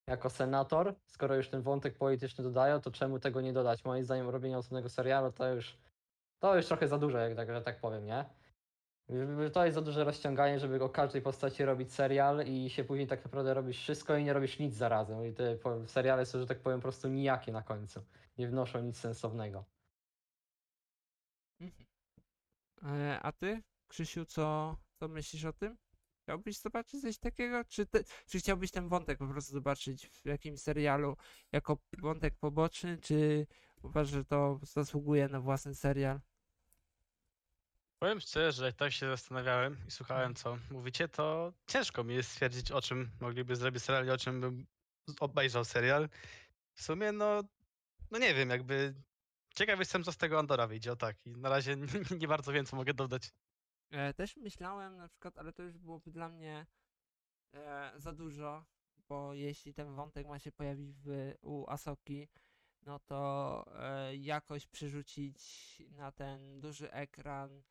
jako 0.06 0.30
senator. 0.30 0.94
Skoro 1.06 1.36
już 1.36 1.48
ten 1.48 1.62
wątek 1.62 1.94
polityczny 1.98 2.44
dodają, 2.44 2.80
to 2.80 2.90
czemu 2.90 3.18
tego 3.18 3.40
nie 3.40 3.52
dodać? 3.52 3.84
Moim 3.84 4.04
zdaniem 4.04 4.28
robienie 4.28 4.58
osobnego 4.58 4.88
serialu 4.88 5.32
to 5.32 5.48
już 5.54 5.76
to 6.38 6.56
już 6.56 6.66
trochę 6.66 6.88
za 6.88 6.98
dużo, 6.98 7.18
jak 7.18 7.36
tak, 7.36 7.48
że 7.52 7.62
tak 7.62 7.80
powiem, 7.80 8.04
nie? 8.06 8.24
To 9.52 9.64
jest 9.64 9.74
za 9.74 9.80
duże 9.80 10.04
rozciąganie, 10.04 10.58
żeby 10.58 10.84
o 10.84 10.88
każdej 10.88 11.22
postaci 11.22 11.64
robić 11.64 11.92
serial 11.92 12.46
i 12.46 12.70
się 12.70 12.84
później 12.84 13.06
tak 13.06 13.24
naprawdę 13.24 13.54
robisz 13.54 13.78
wszystko 13.78 14.16
i 14.16 14.24
nie 14.24 14.32
robisz 14.32 14.58
nic 14.58 14.74
zarazem. 14.74 15.26
I 15.26 15.32
te 15.34 15.58
seriale 15.86 16.26
są, 16.26 16.40
że 16.40 16.46
tak 16.46 16.60
powiem, 16.60 16.78
po 16.78 16.82
prostu 16.82 17.08
nijakie 17.08 17.52
na 17.52 17.62
końcu. 17.62 18.04
Nie 18.38 18.48
wnoszą 18.48 18.82
nic 18.82 18.96
sensownego. 18.96 19.64
Mhm. 21.60 21.86
E, 22.82 23.20
a 23.20 23.32
ty, 23.32 23.62
Krzysiu, 23.88 24.24
co, 24.24 24.76
co 24.94 25.08
myślisz 25.08 25.44
o 25.44 25.52
tym? 25.52 25.78
Chciałbyś 26.22 26.58
zobaczyć 26.60 27.00
coś 27.00 27.18
takiego? 27.18 27.64
Czy, 27.64 27.86
czy 28.26 28.38
chciałbyś 28.38 28.70
ten 28.70 28.88
wątek 28.88 29.18
po 29.18 29.26
prostu 29.26 29.52
zobaczyć 29.52 30.08
w 30.08 30.26
jakimś 30.26 30.60
serialu 30.60 31.16
jako 31.52 31.78
wątek 31.98 32.34
poboczny, 32.34 32.98
czy 32.98 33.46
uważasz, 33.82 34.12
że 34.12 34.24
to 34.24 34.60
zasługuje 34.62 35.28
na 35.28 35.40
własny 35.40 35.74
serial? 35.74 36.20
Powiem 38.02 38.20
szczerze, 38.20 38.52
że 38.52 38.66
jak 38.66 38.76
tak 38.76 38.92
się 38.92 39.06
zastanawiałem 39.06 39.76
i 39.88 39.90
słuchałem, 39.90 40.34
co 40.34 40.58
mówicie, 40.70 41.08
to 41.08 41.52
ciężko 41.66 42.04
mi 42.04 42.14
jest 42.14 42.30
stwierdzić, 42.30 42.72
o 42.72 42.82
czym 42.82 43.10
mogliby 43.20 43.56
zrobić 43.56 43.82
serial 43.82 44.06
i 44.06 44.10
o 44.10 44.16
czym 44.18 44.40
bym 44.40 44.66
obejrzał 45.20 45.64
serial. 45.64 46.08
W 46.74 46.82
sumie, 46.82 47.12
no, 47.12 47.42
no 48.10 48.18
nie 48.18 48.34
wiem, 48.34 48.50
jakby 48.50 48.94
ciekaw 49.54 49.78
jestem, 49.78 50.04
co 50.04 50.12
z 50.12 50.16
tego 50.16 50.38
Andora 50.38 50.66
wyjdzie, 50.66 50.92
o 50.92 50.96
tak. 50.96 51.26
I 51.26 51.30
na 51.30 51.48
razie 51.48 51.76
nie, 52.10 52.16
nie 52.18 52.28
bardzo 52.28 52.52
wiem, 52.52 52.66
co 52.66 52.76
mogę 52.76 52.94
dodać. 52.94 53.30
E, 53.90 54.14
też 54.14 54.36
myślałem 54.36 54.96
na 54.96 55.08
przykład, 55.08 55.38
ale 55.38 55.52
to 55.52 55.62
już 55.62 55.78
byłoby 55.78 56.10
dla 56.10 56.28
mnie 56.28 56.66
e, 57.54 57.92
za 57.96 58.12
dużo, 58.12 58.64
bo 59.08 59.34
jeśli 59.34 59.74
ten 59.74 59.94
wątek 59.94 60.26
ma 60.26 60.38
się 60.38 60.52
pojawić 60.52 60.92
w, 60.92 61.34
u 61.40 61.66
Asoki, 61.68 62.28
no 62.82 62.98
to 62.98 63.64
e, 63.78 64.16
jakoś 64.16 64.66
przerzucić 64.66 65.42
na 65.90 66.12
ten 66.12 66.60
duży 66.60 66.92
ekran 66.92 67.62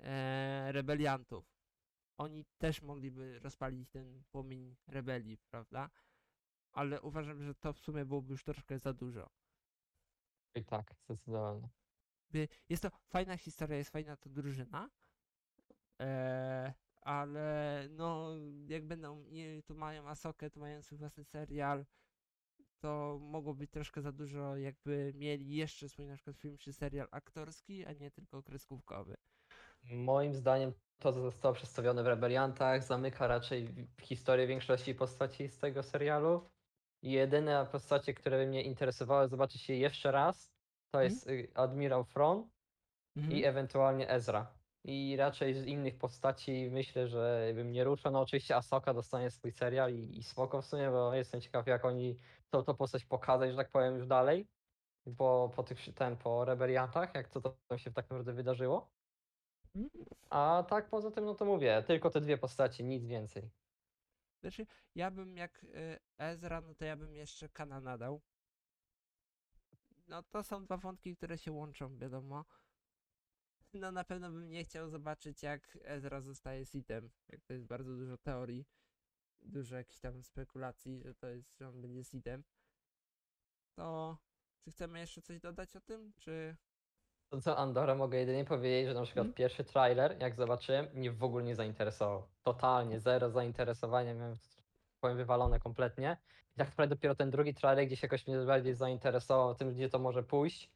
e, 0.00 0.72
rebeliantów. 0.72 1.54
Oni 2.16 2.44
też 2.58 2.82
mogliby 2.82 3.38
rozpalić 3.38 3.90
ten 3.90 4.22
płomień 4.32 4.76
rebelii, 4.86 5.38
prawda? 5.38 5.90
Ale 6.72 7.00
uważam, 7.02 7.42
że 7.42 7.54
to 7.54 7.72
w 7.72 7.78
sumie 7.78 8.04
byłoby 8.04 8.32
już 8.32 8.44
troszkę 8.44 8.78
za 8.78 8.92
dużo. 8.92 9.30
I 10.54 10.64
tak, 10.64 10.94
zdecydowanie. 11.04 11.68
jest 12.68 12.82
to 12.82 12.90
fajna 12.90 13.36
historia, 13.36 13.76
jest 13.76 13.90
fajna 13.90 14.16
to 14.16 14.30
drużyna, 14.30 14.90
e, 16.00 16.74
ale 17.00 17.86
no 17.90 18.34
jak 18.68 18.86
będą, 18.86 19.24
nie, 19.24 19.62
tu 19.62 19.74
mają 19.74 20.08
Asokę, 20.08 20.50
tu 20.50 20.60
mają 20.60 20.82
swój 20.82 20.98
własny 20.98 21.24
serial, 21.24 21.84
to 22.78 23.18
mogło 23.20 23.54
być 23.54 23.70
troszkę 23.70 24.02
za 24.02 24.12
dużo, 24.12 24.56
jakby 24.56 25.12
mieli 25.14 25.54
jeszcze 25.54 25.88
swój 25.88 26.06
na 26.06 26.14
przykład 26.14 26.36
film 26.36 26.58
czy 26.58 26.72
serial 26.72 27.08
aktorski, 27.10 27.86
a 27.86 27.92
nie 27.92 28.10
tylko 28.10 28.42
kreskówkowy. 28.42 29.16
Moim 29.90 30.34
zdaniem 30.34 30.72
to, 30.98 31.12
co 31.12 31.20
zostało 31.20 31.54
przedstawione 31.54 32.02
w 32.02 32.06
Rebeliantach, 32.06 32.82
zamyka 32.82 33.26
raczej 33.26 33.68
historię 34.00 34.46
większości 34.46 34.94
postaci 34.94 35.48
z 35.48 35.58
tego 35.58 35.82
serialu. 35.82 36.50
Jedyne 37.02 37.66
postacie, 37.72 38.14
które 38.14 38.38
by 38.38 38.46
mnie 38.46 38.62
interesowały 38.62 39.28
zobaczyć 39.28 39.68
je 39.68 39.78
jeszcze 39.78 40.12
raz, 40.12 40.52
to 40.90 41.02
Mhm. 41.02 41.04
jest 41.04 41.26
y, 41.28 41.52
Admirał 41.54 42.04
Thrawn 42.04 42.42
Mhm. 43.16 43.38
i 43.38 43.44
ewentualnie 43.44 44.08
Ezra. 44.10 44.58
I 44.84 45.16
raczej 45.16 45.54
z 45.54 45.66
innych 45.66 45.98
postaci 45.98 46.68
myślę, 46.72 47.08
że 47.08 47.52
bym 47.54 47.72
nie 47.72 47.84
ruszał. 47.84 48.12
No 48.12 48.20
oczywiście 48.20 48.56
Asoka 48.56 48.94
dostanie 48.94 49.30
swój 49.30 49.52
serial 49.52 49.94
i, 49.94 50.18
i 50.18 50.22
spoko 50.22 50.62
w 50.62 50.66
sumie, 50.66 50.90
bo 50.90 51.14
jestem 51.14 51.40
ciekaw 51.40 51.66
jak 51.66 51.84
oni 51.84 52.18
tą, 52.50 52.62
tą 52.62 52.74
postać 52.74 53.04
pokazać, 53.04 53.50
że 53.50 53.56
tak 53.56 53.70
powiem, 53.70 53.94
już 53.96 54.06
dalej. 54.06 54.46
Po, 55.18 55.50
po 55.56 55.62
tych 55.62 55.94
ten, 55.94 56.16
po 56.16 56.44
rebeliantach, 56.44 57.14
jak 57.14 57.28
to 57.28 57.40
tam 57.40 57.78
się 57.78 57.92
tak 57.92 58.04
naprawdę 58.10 58.32
wydarzyło. 58.32 58.93
A 60.30 60.64
tak 60.68 60.88
poza 60.88 61.10
tym, 61.10 61.24
no 61.24 61.34
to 61.34 61.44
mówię, 61.44 61.84
tylko 61.86 62.10
te 62.10 62.20
dwie 62.20 62.38
postacie, 62.38 62.84
nic 62.84 63.06
więcej. 63.06 63.50
Znaczy, 64.40 64.66
ja 64.94 65.10
bym 65.10 65.36
jak 65.36 65.64
y, 65.64 65.98
Ezra, 66.18 66.60
no 66.60 66.74
to 66.74 66.84
ja 66.84 66.96
bym 66.96 67.14
jeszcze 67.14 67.48
Kana 67.48 67.80
nadał. 67.80 68.20
No 70.08 70.22
to 70.22 70.42
są 70.42 70.64
dwa 70.64 70.76
wątki, 70.76 71.16
które 71.16 71.38
się 71.38 71.52
łączą, 71.52 71.98
wiadomo. 71.98 72.44
No 73.72 73.92
na 73.92 74.04
pewno 74.04 74.30
bym 74.30 74.50
nie 74.50 74.64
chciał 74.64 74.88
zobaczyć, 74.88 75.42
jak 75.42 75.78
Ezra 75.82 76.20
zostaje 76.20 76.66
Sithem. 76.66 77.10
Jak 77.28 77.42
to 77.44 77.52
jest 77.52 77.66
bardzo 77.66 77.96
dużo 77.96 78.18
teorii, 78.18 78.66
dużo 79.42 79.76
jakichś 79.76 80.00
tam 80.00 80.22
spekulacji, 80.22 81.02
że 81.02 81.14
to 81.14 81.26
jest, 81.26 81.58
że 81.58 81.68
on 81.68 81.82
będzie 81.82 82.04
Sithem. 82.04 82.44
To 83.74 84.18
czy 84.64 84.70
chcemy 84.70 84.98
jeszcze 84.98 85.22
coś 85.22 85.40
dodać 85.40 85.76
o 85.76 85.80
tym, 85.80 86.12
czy... 86.16 86.56
To 87.30 87.40
co 87.40 87.56
Andora 87.56 87.94
mogę 87.94 88.18
jedynie 88.18 88.44
powiedzieć, 88.44 88.88
że 88.88 88.94
na 88.94 89.02
przykład 89.02 89.26
Mhm. 89.26 89.34
pierwszy 89.34 89.64
trailer, 89.64 90.16
jak 90.20 90.34
zobaczyłem, 90.34 90.86
mnie 90.94 91.12
w 91.12 91.24
ogóle 91.24 91.44
nie 91.44 91.54
zainteresował. 91.54 92.22
Totalnie, 92.42 93.00
zero 93.00 93.30
zainteresowania, 93.30 94.14
miałem 94.14 94.36
powiem 95.00 95.16
wywalone 95.16 95.60
kompletnie. 95.60 96.16
I 96.54 96.58
tak 96.58 96.68
naprawdę 96.68 96.96
dopiero 96.96 97.14
ten 97.14 97.30
drugi 97.30 97.54
trailer 97.54 97.86
gdzieś 97.86 98.02
jakoś 98.02 98.26
mnie 98.26 98.38
bardziej 98.38 98.74
zainteresował 98.74 99.54
tym, 99.54 99.74
gdzie 99.74 99.88
to 99.88 99.98
może 99.98 100.22
pójść. 100.22 100.70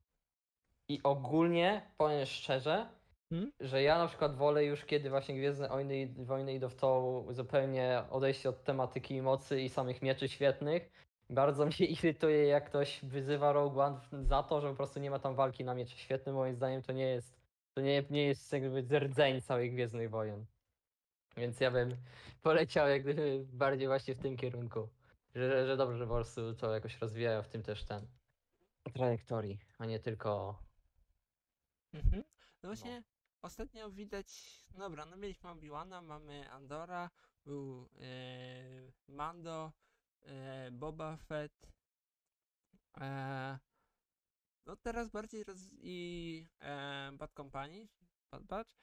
I 0.89 1.01
ogólnie, 1.03 1.83
powiem 1.97 2.27
szczerze, 2.27 2.89
Hmm? 3.31 3.53
że 3.61 3.83
ja 3.83 3.99
na 3.99 4.07
przykład 4.07 4.37
wolę 4.37 4.65
już 4.65 4.85
kiedy 4.85 5.11
właśnie 5.11 5.37
Gwiezdne 5.37 5.69
Wojny, 5.69 6.15
wojny 6.17 6.55
idą 6.55 6.69
w 6.69 6.75
to 6.75 7.25
zupełnie 7.31 8.03
odejście 8.11 8.49
od 8.49 8.65
tematyki 8.65 9.23
mocy 9.23 9.61
i 9.61 9.69
samych 9.69 10.03
mieczy 10.03 10.29
świetnych. 10.29 10.91
Bardzo 11.31 11.67
mnie 11.67 11.87
irytuje, 12.03 12.45
jak 12.47 12.69
ktoś 12.69 13.01
wyzywa 13.05 13.53
Rogue 13.53 13.81
One 13.81 14.01
za 14.23 14.43
to, 14.43 14.61
że 14.61 14.69
po 14.71 14.77
prostu 14.77 15.01
nie 15.01 15.11
ma 15.11 15.19
tam 15.19 15.35
walki 15.35 15.65
na 15.65 15.75
miecze 15.75 15.97
świetnym. 15.97 16.35
Moim 16.35 16.55
zdaniem 16.55 16.83
to 16.83 16.93
nie 16.93 17.07
jest, 17.07 17.41
to 17.75 17.81
nie, 17.81 18.05
nie 18.11 18.27
jest 18.27 18.53
jakby 18.53 18.99
rdzeń 18.99 19.41
całych 19.43 19.73
Gwiezdnych 19.73 20.11
Wojen. 20.11 20.47
Więc 21.37 21.61
ja 21.61 21.71
bym 21.71 21.97
poleciał 22.43 22.89
jak 22.89 23.03
gdyby 23.03 23.47
bardziej 23.53 23.89
właśnie 23.89 24.15
w 24.15 24.23
tym 24.23 24.37
kierunku. 24.37 24.89
Że, 25.35 25.67
że 25.67 25.77
dobrze, 25.77 25.99
że 25.99 26.07
po 26.07 26.15
prostu 26.15 26.55
to 26.55 26.75
jakoś 26.75 27.01
rozwijają 27.01 27.43
w 27.43 27.49
tym 27.49 27.63
też 27.63 27.85
ten 27.85 28.07
trajektorii, 28.95 29.59
a 29.79 29.87
nie 29.87 29.99
tylko 29.99 30.59
Mhm. 31.93 32.25
No 32.63 32.69
właśnie, 32.69 33.03
ostatnio 33.43 33.91
widać, 33.91 34.29
dobra, 34.79 35.07
no 35.07 35.17
mieliśmy 35.17 35.51
Obi-Wana, 35.51 36.03
mamy 36.03 36.51
Andora, 36.51 37.11
był 37.45 37.89
e, 38.01 38.93
Mando, 39.09 39.73
e, 40.23 40.71
Boba 40.71 41.17
Fett, 41.17 41.73
e, 43.01 43.59
no 44.67 44.77
teraz 44.77 45.09
bardziej 45.11 45.45
roz... 45.45 45.59
i 45.73 46.47
e, 46.61 47.13
Bad 47.13 47.33
Company, 47.35 47.89
Bad 48.31 48.43
Batch. 48.43 48.77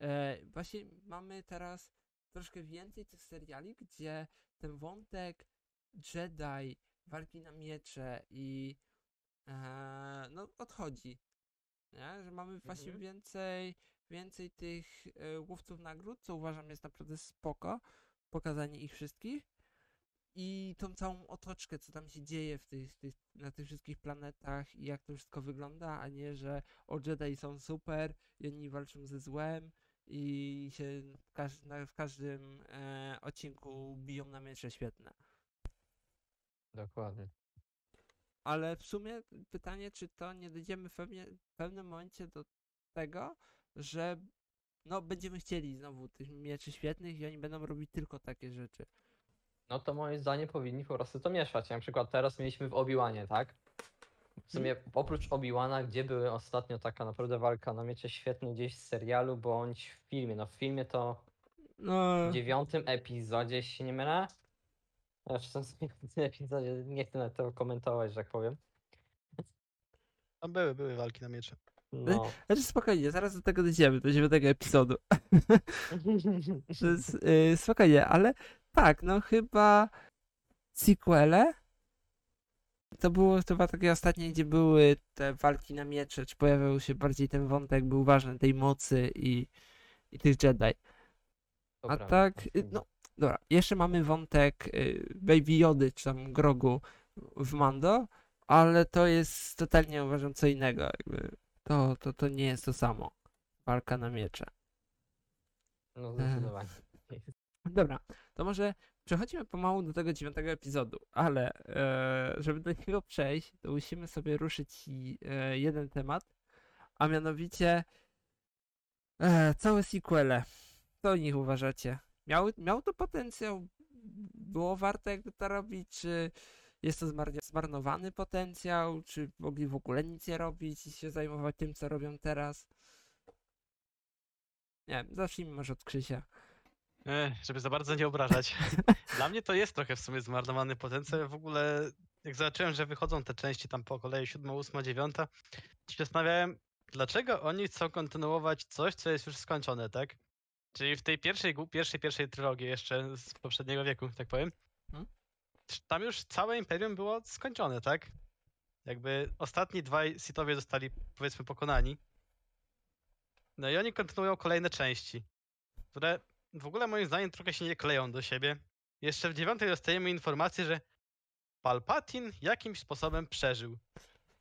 E, 0.00 0.38
właśnie 0.46 0.84
mamy 1.02 1.42
teraz 1.42 1.92
troszkę 2.32 2.62
więcej 2.62 3.06
tych 3.06 3.22
seriali, 3.22 3.76
gdzie 3.80 4.26
ten 4.58 4.76
wątek 4.78 5.46
Jedi, 6.14 6.76
walki 7.06 7.40
na 7.40 7.52
miecze 7.52 8.22
i 8.30 8.76
e, 9.48 10.28
no 10.30 10.48
odchodzi. 10.58 11.18
Nie? 11.92 12.22
Że 12.24 12.30
mamy 12.30 12.58
właśnie 12.58 12.86
Mhm. 12.92 13.00
więcej, 13.00 13.74
więcej 14.10 14.50
tych 14.50 15.06
e, 15.06 15.40
łowców 15.40 15.80
nagród, 15.80 16.20
co 16.22 16.34
uważam 16.34 16.70
jest 16.70 16.82
naprawdę 16.84 17.18
spoko, 17.18 17.80
pokazanie 18.30 18.80
ich 18.80 18.92
wszystkich 18.92 19.51
i 20.34 20.74
tą 20.78 20.94
całą 20.94 21.26
otoczkę, 21.26 21.78
co 21.78 21.92
tam 21.92 22.08
się 22.08 22.22
dzieje 22.22 22.58
w 22.58 22.64
tych, 22.64 22.94
tych, 22.94 23.14
na 23.34 23.50
tych 23.50 23.66
wszystkich 23.66 23.98
planetach 23.98 24.74
i 24.74 24.84
jak 24.84 25.02
to 25.02 25.14
wszystko 25.14 25.42
wygląda, 25.42 26.00
a 26.00 26.08
nie, 26.08 26.36
że 26.36 26.62
o 26.86 26.98
Jedi 27.06 27.36
są 27.36 27.58
super 27.58 28.14
i 28.40 28.48
oni 28.48 28.70
walczą 28.70 29.06
ze 29.06 29.18
złem 29.18 29.70
i 30.06 30.68
się 30.72 31.02
w, 31.18 31.32
każ- 31.32 31.64
na, 31.64 31.86
w 31.86 31.92
każdym 31.92 32.62
e, 32.68 33.18
odcinku 33.20 33.96
biją 33.96 34.24
na 34.24 34.40
miecze 34.40 34.70
świetne. 34.70 35.14
Dokładnie. 36.74 37.28
Ale 38.44 38.76
w 38.76 38.82
sumie 38.82 39.22
pytanie, 39.50 39.90
czy 39.90 40.08
to 40.08 40.32
nie 40.32 40.50
dojdziemy 40.50 40.88
w, 40.88 40.94
pewnie, 40.94 41.26
w 41.26 41.54
pewnym 41.56 41.86
momencie 41.86 42.28
do 42.28 42.44
tego, 42.92 43.36
że 43.76 44.20
no 44.84 45.02
będziemy 45.02 45.38
chcieli 45.38 45.76
znowu 45.76 46.08
tych 46.08 46.30
mieczy 46.30 46.72
świetnych 46.72 47.20
i 47.20 47.26
oni 47.26 47.38
będą 47.38 47.66
robić 47.66 47.90
tylko 47.90 48.18
takie 48.18 48.50
rzeczy. 48.50 48.86
No 49.70 49.78
to 49.78 49.94
moim 49.94 50.18
zdaniem 50.20 50.48
powinni 50.48 50.84
po 50.84 50.94
prostu 50.94 51.20
to 51.20 51.30
mieszać. 51.30 51.70
Na 51.70 51.80
przykład 51.80 52.10
teraz 52.10 52.38
mieliśmy 52.38 52.68
w 52.68 52.74
Obi-Wanie, 52.74 53.26
tak? 53.26 53.54
W 54.46 54.52
sumie 54.52 54.76
oprócz 54.94 55.28
Obi-Wana, 55.30 55.84
gdzie 55.84 56.04
były 56.04 56.32
ostatnio 56.32 56.78
taka 56.78 57.04
naprawdę 57.04 57.38
walka 57.38 57.72
na 57.72 57.84
miecze 57.84 58.08
świetne 58.08 58.54
gdzieś 58.54 58.78
z 58.78 58.86
serialu, 58.86 59.36
bądź 59.36 59.90
w 59.90 60.08
filmie. 60.08 60.36
No 60.36 60.46
w 60.46 60.54
filmie 60.54 60.84
to 60.84 61.24
No, 61.78 62.28
w 62.30 62.32
dziewiątym 62.32 62.82
epizodzie, 62.86 63.56
jeśli 63.56 63.72
się 63.72 63.84
nie 63.84 63.92
mylę. 63.92 64.26
Znaczy 65.26 65.48
w 65.48 65.78
dziewiątym 65.80 66.24
epizodzie, 66.24 66.84
nie 66.86 67.04
chcę 67.04 67.18
nawet 67.18 67.34
tego 67.34 67.52
komentować, 67.52 68.10
że 68.10 68.16
tak 68.16 68.28
powiem. 68.28 68.56
Tam 70.40 70.52
były, 70.52 70.74
były 70.74 70.96
walki 70.96 71.22
na 71.22 71.28
miecze. 71.28 71.56
No. 71.92 72.30
znaczy 72.46 72.62
spokojnie, 72.62 73.10
zaraz 73.10 73.34
do 73.34 73.42
tego 73.42 73.62
dojdziemy, 73.62 74.00
do 74.00 74.12
dziewiątego 74.12 74.48
epizodu. 74.48 74.94
To 76.80 76.86
jest, 76.86 77.14
y, 77.14 77.56
spokojnie, 77.56 78.06
ale 78.06 78.34
tak, 78.72 79.02
no 79.02 79.20
chyba 79.20 79.88
sequele 80.72 81.52
to 82.98 83.10
było 83.10 83.38
chyba 83.48 83.66
takie 83.66 83.92
ostatnie, 83.92 84.30
gdzie 84.30 84.44
były 84.44 84.96
te 85.14 85.34
walki 85.34 85.74
na 85.74 85.84
miecze, 85.84 86.26
czy 86.26 86.36
pojawiał 86.36 86.80
się 86.80 86.94
bardziej 86.94 87.28
ten 87.28 87.46
wątek, 87.46 87.84
był 87.84 88.04
ważny 88.04 88.38
tej 88.38 88.54
mocy 88.54 89.10
i, 89.14 89.46
i 90.12 90.18
tych 90.18 90.42
Jedi. 90.42 90.74
A 91.82 91.96
tak, 91.96 92.46
y, 92.56 92.68
no 92.72 92.86
dobra, 93.18 93.38
jeszcze 93.50 93.76
mamy 93.76 94.04
wątek 94.04 94.68
y, 94.74 95.14
Baby 95.14 95.52
Jody, 95.52 95.92
czy 95.92 96.04
tam 96.04 96.32
Grogu 96.32 96.80
w 97.36 97.52
Mando, 97.52 98.06
ale 98.46 98.84
to 98.84 99.06
jest 99.06 99.58
totalnie 99.58 100.04
uważam 100.04 100.34
co 100.34 100.46
innego, 100.46 100.82
jakby 100.82 101.36
to, 101.62 101.96
to, 101.96 102.12
to 102.12 102.28
nie 102.28 102.44
jest 102.44 102.64
to 102.64 102.72
samo. 102.72 103.10
Walka 103.66 103.98
na 103.98 104.10
miecze. 104.10 104.44
No 105.96 106.12
zdecydowanie. 106.12 106.68
Dobra, 107.64 107.98
to 108.34 108.44
może 108.44 108.74
przechodzimy 109.04 109.44
pomału 109.44 109.82
do 109.82 109.92
tego 109.92 110.12
dziewiątego 110.12 110.50
epizodu, 110.50 110.98
ale 111.12 111.52
e, 111.52 112.34
żeby 112.38 112.60
do 112.60 112.72
niego 112.72 113.02
przejść, 113.02 113.52
to 113.60 113.70
musimy 113.70 114.08
sobie 114.08 114.36
ruszyć 114.36 114.88
e, 115.22 115.58
jeden 115.58 115.88
temat, 115.88 116.34
a 116.94 117.08
mianowicie 117.08 117.84
e, 119.18 119.54
całe 119.54 119.82
sequele. 119.82 120.44
Co 121.02 121.10
o 121.10 121.16
nich 121.16 121.36
uważacie? 121.36 121.98
Miały, 122.26 122.52
miał 122.58 122.82
to 122.82 122.94
potencjał? 122.94 123.68
Było 124.34 124.76
warto 124.76 125.10
jakby 125.10 125.32
to 125.32 125.48
robić? 125.48 125.88
Czy 125.88 126.30
jest 126.82 127.00
to 127.00 127.06
zmarnowany 127.42 128.12
potencjał? 128.12 129.02
Czy 129.02 129.30
mogli 129.38 129.66
w 129.66 129.74
ogóle 129.74 130.04
nic 130.04 130.26
nie 130.26 130.38
robić 130.38 130.86
i 130.86 130.92
się 130.92 131.10
zajmować 131.10 131.56
tym, 131.56 131.74
co 131.74 131.88
robią 131.88 132.18
teraz? 132.18 132.68
Nie 134.88 134.94
wiem, 134.94 135.08
zacznijmy 135.12 135.52
może 135.52 135.72
od 135.72 135.84
Krzysia. 135.84 136.22
Żeby 137.42 137.60
za 137.60 137.70
bardzo 137.70 137.94
nie 137.94 138.06
obrażać. 138.06 138.56
Dla 139.16 139.28
mnie 139.28 139.42
to 139.42 139.54
jest 139.54 139.74
trochę 139.74 139.96
w 139.96 140.00
sumie 140.00 140.20
zmarnowany 140.20 140.76
potencjał. 140.76 141.28
W 141.28 141.34
ogóle 141.34 141.90
jak 142.24 142.34
zobaczyłem, 142.34 142.74
że 142.74 142.86
wychodzą 142.86 143.24
te 143.24 143.34
części 143.34 143.68
tam 143.68 143.84
po 143.84 143.98
kolei 143.98 144.26
7, 144.26 144.50
8, 144.50 144.84
9, 144.84 145.16
to 145.16 145.26
się 145.90 145.96
zastanawiałem, 145.98 146.58
dlaczego 146.86 147.42
oni 147.42 147.68
chcą 147.68 147.90
kontynuować 147.90 148.64
coś, 148.64 148.94
co 148.94 149.10
jest 149.10 149.26
już 149.26 149.36
skończone, 149.36 149.90
tak? 149.90 150.16
Czyli 150.72 150.96
w 150.96 151.02
tej 151.02 151.18
pierwszej, 151.18 151.54
pierwszej, 151.70 152.00
pierwszej 152.00 152.28
trylogii 152.28 152.66
jeszcze 152.66 153.16
z 153.16 153.34
poprzedniego 153.34 153.84
wieku, 153.84 154.08
tak 154.16 154.28
powiem. 154.28 154.52
Mhm. 154.88 155.06
Tam 155.86 156.02
już 156.02 156.24
całe 156.24 156.58
Imperium 156.58 156.94
było 156.94 157.20
skończone, 157.24 157.80
tak? 157.80 158.10
Jakby 158.84 159.30
ostatni 159.38 159.82
dwaj 159.82 160.18
Sithowie 160.18 160.54
zostali 160.54 160.90
powiedzmy 161.14 161.44
pokonani. 161.44 161.96
No 163.58 163.70
i 163.70 163.76
oni 163.76 163.92
kontynuują 163.92 164.36
kolejne 164.36 164.70
części, 164.70 165.24
które 165.90 166.20
w 166.54 166.66
ogóle 166.66 166.86
moim 166.86 167.06
zdaniem 167.06 167.30
trochę 167.30 167.52
się 167.52 167.64
nie 167.64 167.76
kleją 167.76 168.12
do 168.12 168.22
siebie. 168.22 168.56
Jeszcze 169.02 169.30
w 169.30 169.34
dziewiątej 169.34 169.68
dostajemy 169.68 170.10
informację, 170.10 170.64
że 170.64 170.80
Palpatine 171.62 172.32
jakimś 172.42 172.80
sposobem 172.80 173.26
przeżył. 173.26 173.78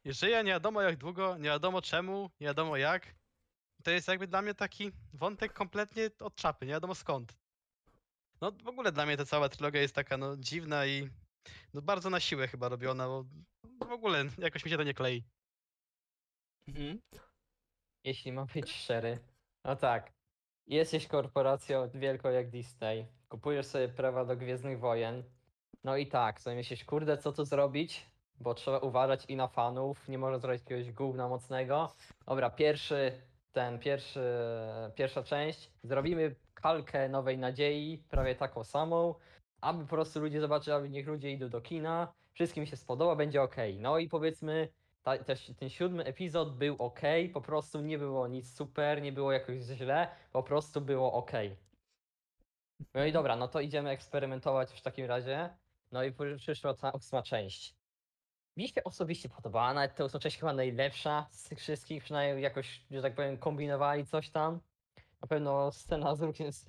Żyje 0.06 0.44
nie 0.44 0.52
wiadomo 0.52 0.82
jak 0.82 0.98
długo, 0.98 1.38
nie 1.38 1.50
wiadomo 1.50 1.82
czemu, 1.82 2.30
nie 2.40 2.48
wiadomo 2.48 2.78
jak. 2.78 3.16
To 3.84 3.92
jest 3.92 4.08
jakby 4.08 4.28
dla 4.28 4.42
mnie 4.42 4.54
taki 4.54 4.92
wątek 5.14 5.54
kompletnie 5.54 6.10
od 6.20 6.36
czapy, 6.36 6.66
nie 6.66 6.72
wiadomo 6.72 6.96
skąd. 6.96 7.38
No 8.42 8.52
w 8.52 8.68
ogóle 8.68 8.92
dla 8.92 9.06
mnie 9.06 9.18
ta 9.18 9.26
cała 9.26 9.50
trylogia 9.50 9.82
jest 9.82 9.96
taka 9.96 10.18
no 10.18 10.38
dziwna 10.38 10.86
i 10.86 11.10
no 11.74 11.82
bardzo 11.82 12.10
na 12.10 12.20
siłę 12.20 12.48
chyba 12.48 12.70
robiona, 12.70 13.08
bo 13.08 13.26
w 13.86 13.92
ogóle 13.92 14.26
jakoś 14.38 14.66
mi 14.66 14.72
się 14.72 14.78
to 14.78 14.84
nie 14.84 14.94
klei. 14.94 15.24
Mhm. 16.68 17.02
Jeśli 18.04 18.32
mam 18.32 18.48
być 18.48 18.72
szczery, 18.72 19.20
no 19.66 19.76
tak. 19.76 20.21
Jesteś 20.72 21.08
korporacją 21.08 21.90
wielką 21.94 22.30
jak 22.30 22.50
Disney, 22.50 23.06
kupujesz 23.30 23.66
sobie 23.66 23.88
prawa 23.88 24.26
do 24.26 24.38
Gwiezdnych 24.38 24.80
Wojen, 24.80 25.24
no 25.84 25.98
i 25.98 26.08
tak, 26.08 26.42
sobie 26.42 26.56
myślisz, 26.56 26.86
kurde, 26.86 27.18
co 27.18 27.32
tu 27.32 27.46
zrobić? 27.46 28.06
Bo 28.40 28.54
trzeba 28.54 28.80
uważać 28.80 29.26
i 29.26 29.36
na 29.36 29.48
fanów, 29.48 30.08
nie 30.08 30.18
można 30.18 30.40
zrobić 30.40 30.62
jakiegoś 30.62 30.92
gówna 30.92 31.28
mocnego. 31.28 31.94
Dobra, 32.28 32.50
pierwszy, 32.50 33.12
ten, 33.52 33.80
pierwszy, 33.80 34.24
pierwsza 34.96 35.24
część, 35.24 35.72
zrobimy 35.84 36.36
kalkę 36.54 37.10
Nowej 37.10 37.38
Nadziei, 37.38 38.04
prawie 38.10 38.36
taką 38.36 38.64
samą, 38.64 39.16
aby 39.62 39.84
po 39.84 39.90
prostu 39.90 40.20
ludzie 40.20 40.42
zobaczyli, 40.42 40.76
aby 40.76 40.90
niech 40.90 41.08
ludzie 41.08 41.32
idą 41.32 41.50
do 41.50 41.62
kina, 41.62 42.14
wszystkim 42.34 42.66
się 42.66 42.78
spodoba, 42.78 43.16
będzie 43.16 43.42
ok. 43.42 43.56
No 43.80 43.98
i 43.98 44.10
powiedzmy, 44.10 44.68
ta, 45.04 45.18
też 45.18 45.52
ten 45.58 45.70
siódmy 45.70 46.04
epizod 46.04 46.58
był 46.58 46.76
ok, 46.80 47.00
po 47.34 47.42
prostu 47.42 47.82
nie 47.82 47.98
było 47.98 48.28
nic 48.28 48.56
super, 48.56 49.02
nie 49.02 49.12
było 49.12 49.32
jakoś 49.32 49.58
źle, 49.58 50.08
po 50.32 50.44
prostu 50.44 50.82
było 50.82 51.14
ok. 51.14 51.32
No 52.94 53.06
i 53.06 53.12
dobra, 53.12 53.36
no 53.36 53.48
to 53.48 53.60
idziemy 53.60 53.90
eksperymentować 53.90 54.72
w 54.72 54.82
takim 54.82 55.06
razie. 55.06 55.58
No 55.92 56.04
i 56.04 56.12
przy- 56.12 56.38
przyszła 56.38 56.74
ta 56.74 56.92
ósma 56.92 57.24
część. 57.24 57.76
Mi 58.58 58.68
się 58.68 58.84
osobiście 58.84 59.30
podobała, 59.30 59.74
nawet 59.74 59.96
ta 59.96 60.06
ósma 60.06 60.20
część 60.20 60.38
chyba 60.40 60.54
najlepsza 60.54 61.28
z 61.32 61.44
tych 61.44 61.60
wszystkich, 61.60 62.04
przynajmniej 62.04 62.44
jakoś, 62.44 62.86
że 62.92 63.02
tak 63.02 63.16
powiem, 63.16 63.38
kombinowali 63.38 64.06
coś 64.06 64.30
tam. 64.30 64.60
Na 65.22 65.28
pewno 65.28 65.72
scena 65.72 66.16
z 66.16 66.20
Luke'em, 66.22 66.52
z 66.52 66.66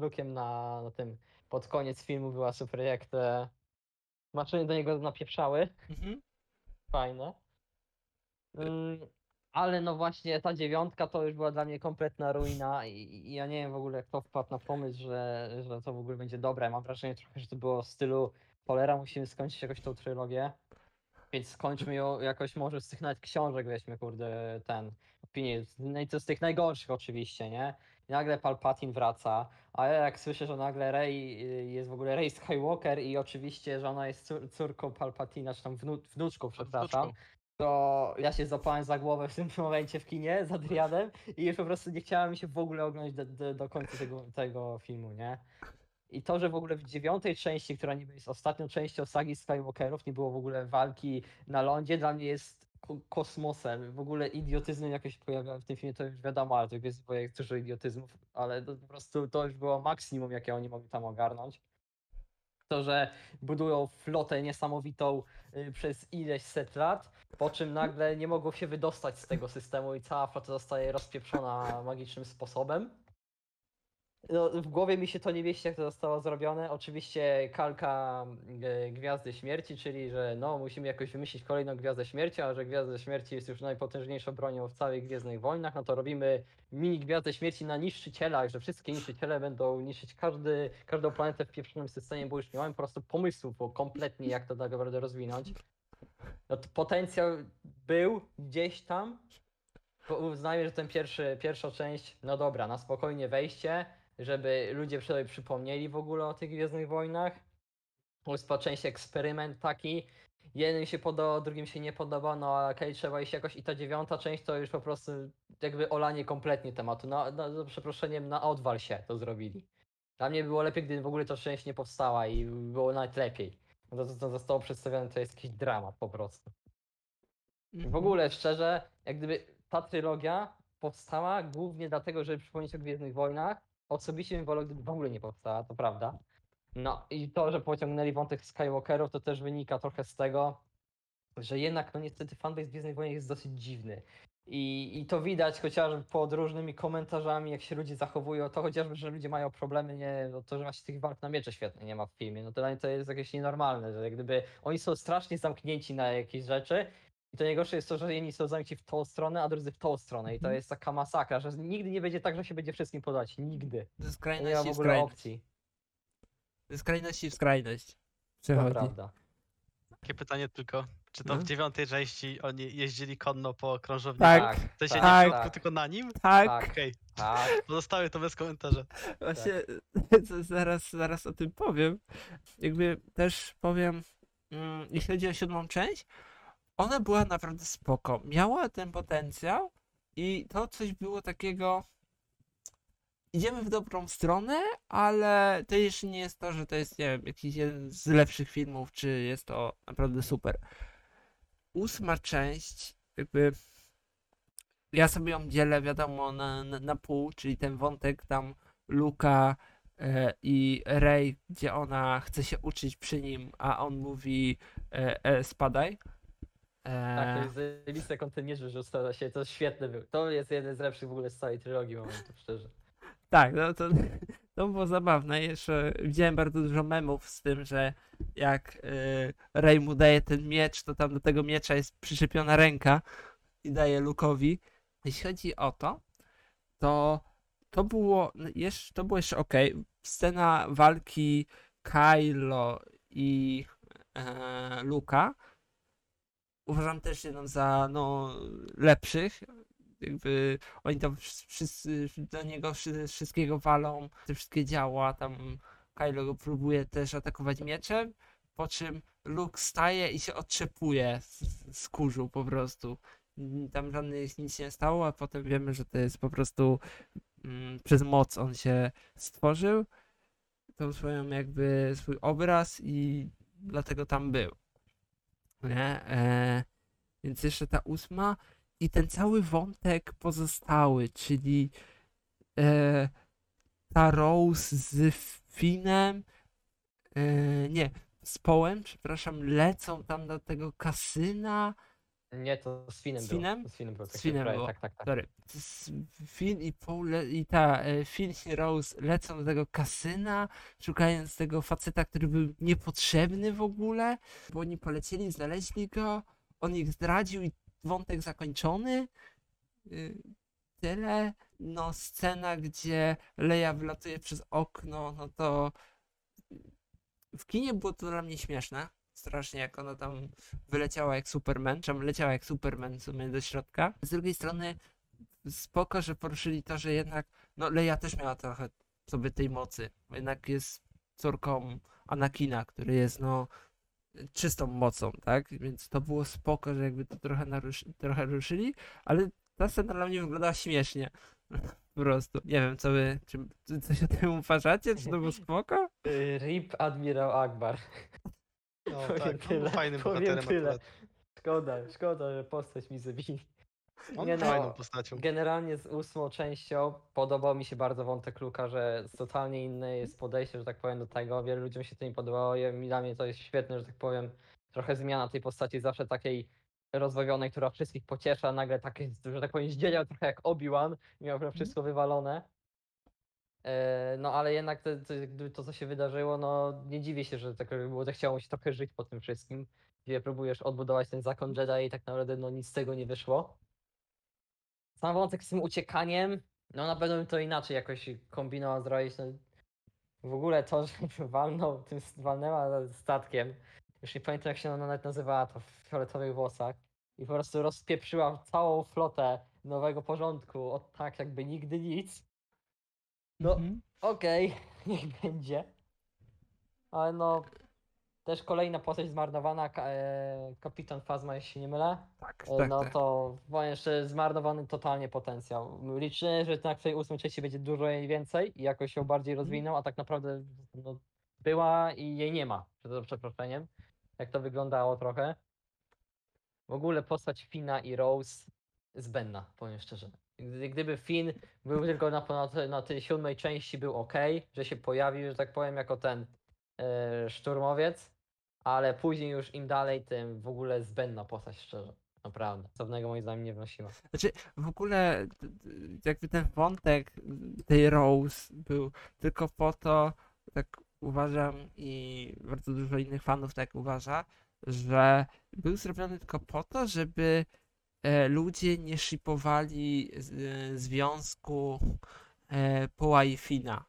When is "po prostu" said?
41.56-41.90, 58.76-59.28, 92.74-93.02, 114.70-115.12, 125.96-126.50, 262.28-262.98, 266.18-266.78, 341.94-342.40, 397.26-397.62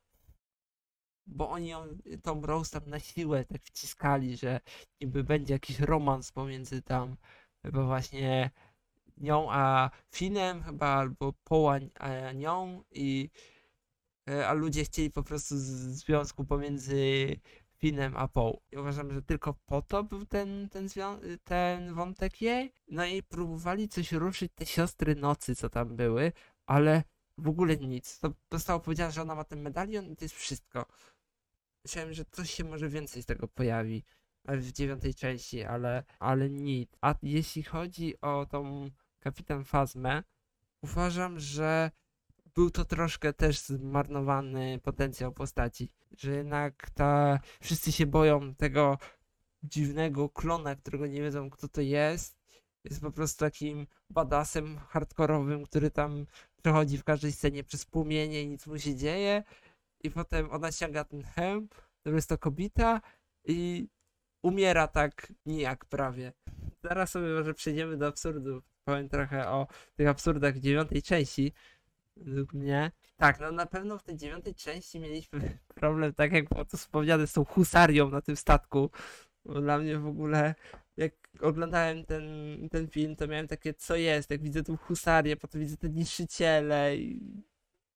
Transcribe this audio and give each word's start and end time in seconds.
Bo 1.27 1.49
oni 1.49 1.67
ją, 1.67 1.87
tą 2.23 2.41
Rose 2.41 2.79
tam 2.79 2.89
na 2.89 2.99
siłę 2.99 3.45
tak 3.45 3.63
wciskali, 3.63 4.37
że 4.37 4.59
niby 5.01 5.23
będzie 5.23 5.53
jakiś 5.53 5.79
romans 5.79 6.31
pomiędzy 6.31 6.81
tam 6.81 7.17
chyba 7.65 7.83
właśnie 7.83 8.51
nią 9.17 9.47
a 9.51 9.89
Finem 10.15 10.63
chyba, 10.63 10.87
albo 10.87 11.33
Poła 11.43 11.79
a 11.99 12.31
nią 12.31 12.83
i 12.91 13.29
e, 14.29 14.47
a 14.47 14.53
ludzie 14.53 14.83
chcieli 14.83 15.11
po 15.11 15.23
prostu 15.23 15.55
związku 15.57 16.45
pomiędzy 16.45 17.35
Finem 17.77 18.17
a 18.17 18.27
Poł. 18.27 18.61
I 18.71 18.77
uważam, 18.77 19.13
że 19.13 19.21
tylko 19.21 19.53
po 19.53 19.81
to 19.81 20.03
był 20.03 20.25
ten, 20.25 20.69
ten, 20.69 20.87
ten 21.43 21.93
wątek 21.93 22.41
jej. 22.41 22.73
No 22.87 23.05
i 23.05 23.23
próbowali 23.23 23.89
coś 23.89 24.11
ruszyć, 24.11 24.51
te 24.55 24.65
siostry 24.65 25.15
nocy, 25.15 25.55
co 25.55 25.69
tam 25.69 25.95
były, 25.95 26.31
ale 26.65 27.03
w 27.37 27.47
ogóle 27.47 27.77
nic. 27.77 28.19
To 28.19 28.33
zostało 28.51 28.79
powiedziane, 28.79 29.11
że 29.11 29.21
ona 29.21 29.35
ma 29.35 29.43
ten 29.43 29.61
medalion 29.61 30.11
i 30.11 30.15
to 30.15 30.25
jest 30.25 30.35
wszystko. 30.35 30.85
Myślałem, 31.85 32.13
że 32.13 32.25
coś 32.25 32.51
się 32.51 32.63
może 32.63 32.89
więcej 32.89 33.23
z 33.23 33.25
tego 33.25 33.47
pojawi 33.47 34.03
e, 34.47 34.57
w 34.57 34.71
dziewiątej 34.71 35.13
części, 35.13 35.63
ale, 35.63 36.03
ale 36.19 36.49
nic. 36.49 36.91
A 37.01 37.15
jeśli 37.23 37.63
chodzi 37.63 38.21
o 38.21 38.45
tą 38.45 38.89
kapitan 39.19 39.65
Fazmę, 39.65 40.23
uważam, 40.81 41.39
że 41.39 41.91
był 42.57 42.71
to 42.71 42.85
troszkę 42.85 43.33
też 43.33 43.59
zmarnowany 43.59 44.79
potencjał 44.83 45.31
postaci. 45.31 45.89
Że 46.17 46.31
jednak 46.31 46.89
ta, 46.89 47.39
wszyscy 47.61 47.91
się 47.91 48.05
boją 48.05 48.55
tego 48.55 48.97
dziwnego 49.63 50.29
klona, 50.29 50.75
którego 50.75 51.07
nie 51.07 51.21
wiedzą 51.21 51.49
kto 51.49 51.67
to 51.67 51.81
jest. 51.81 52.37
Jest 52.83 53.01
po 53.01 53.11
prostu 53.11 53.39
takim 53.39 53.87
badasem 54.09 54.77
hardkorowym, 54.77 55.65
który 55.65 55.91
tam 55.91 56.25
przechodzi 56.61 56.97
w 56.97 57.03
każdej 57.03 57.31
scenie 57.31 57.63
przez 57.63 57.85
płomienie 57.85 58.43
i 58.43 58.47
nic 58.47 58.67
mu 58.67 58.79
się 58.79 58.95
dzieje. 58.95 59.43
I 60.03 60.11
potem 60.11 60.51
ona 60.51 60.71
ściąga 60.71 61.03
ten 61.03 61.23
hełm, 61.23 61.67
to 62.03 62.09
jest 62.09 62.29
to 62.29 62.37
kobieta 62.37 63.01
i 63.45 63.87
umiera 64.43 64.87
tak 64.87 65.33
nijak 65.45 65.85
prawie. 65.85 66.33
Zaraz 66.83 67.11
sobie 67.11 67.27
może 67.27 67.53
przejdziemy 67.53 67.97
do 67.97 68.07
absurdów. 68.07 68.63
Powiem 68.83 69.09
trochę 69.09 69.49
o 69.49 69.67
tych 69.95 70.07
absurdach 70.07 70.55
w 70.55 70.59
dziewiątej 70.59 71.01
części. 71.01 71.53
Według 72.21 72.53
mnie. 72.53 72.91
Tak, 73.17 73.39
no 73.39 73.51
na 73.51 73.65
pewno 73.65 73.97
w 73.97 74.03
tej 74.03 74.17
dziewiątej 74.17 74.55
części 74.55 74.99
mieliśmy 74.99 75.57
problem, 75.75 76.13
tak 76.13 76.31
jak 76.31 76.49
było 76.49 76.65
to 76.65 76.77
wspomniane, 76.77 77.27
z 77.27 77.33
tą 77.33 77.45
husarią 77.45 78.09
na 78.09 78.21
tym 78.21 78.35
statku. 78.35 78.89
Bo 79.45 79.61
dla 79.61 79.77
mnie 79.77 79.99
w 79.99 80.07
ogóle, 80.07 80.55
jak 80.97 81.13
oglądałem 81.41 82.05
ten, 82.05 82.23
ten 82.71 82.87
film, 82.87 83.15
to 83.15 83.27
miałem 83.27 83.47
takie, 83.47 83.73
co 83.73 83.95
jest, 83.95 84.31
jak 84.31 84.41
widzę 84.41 84.63
tą 84.63 84.77
husarię, 84.77 85.37
potem 85.37 85.61
widzę 85.61 85.77
te 85.77 85.89
niszczyciele 85.89 86.97
i... 86.97 87.43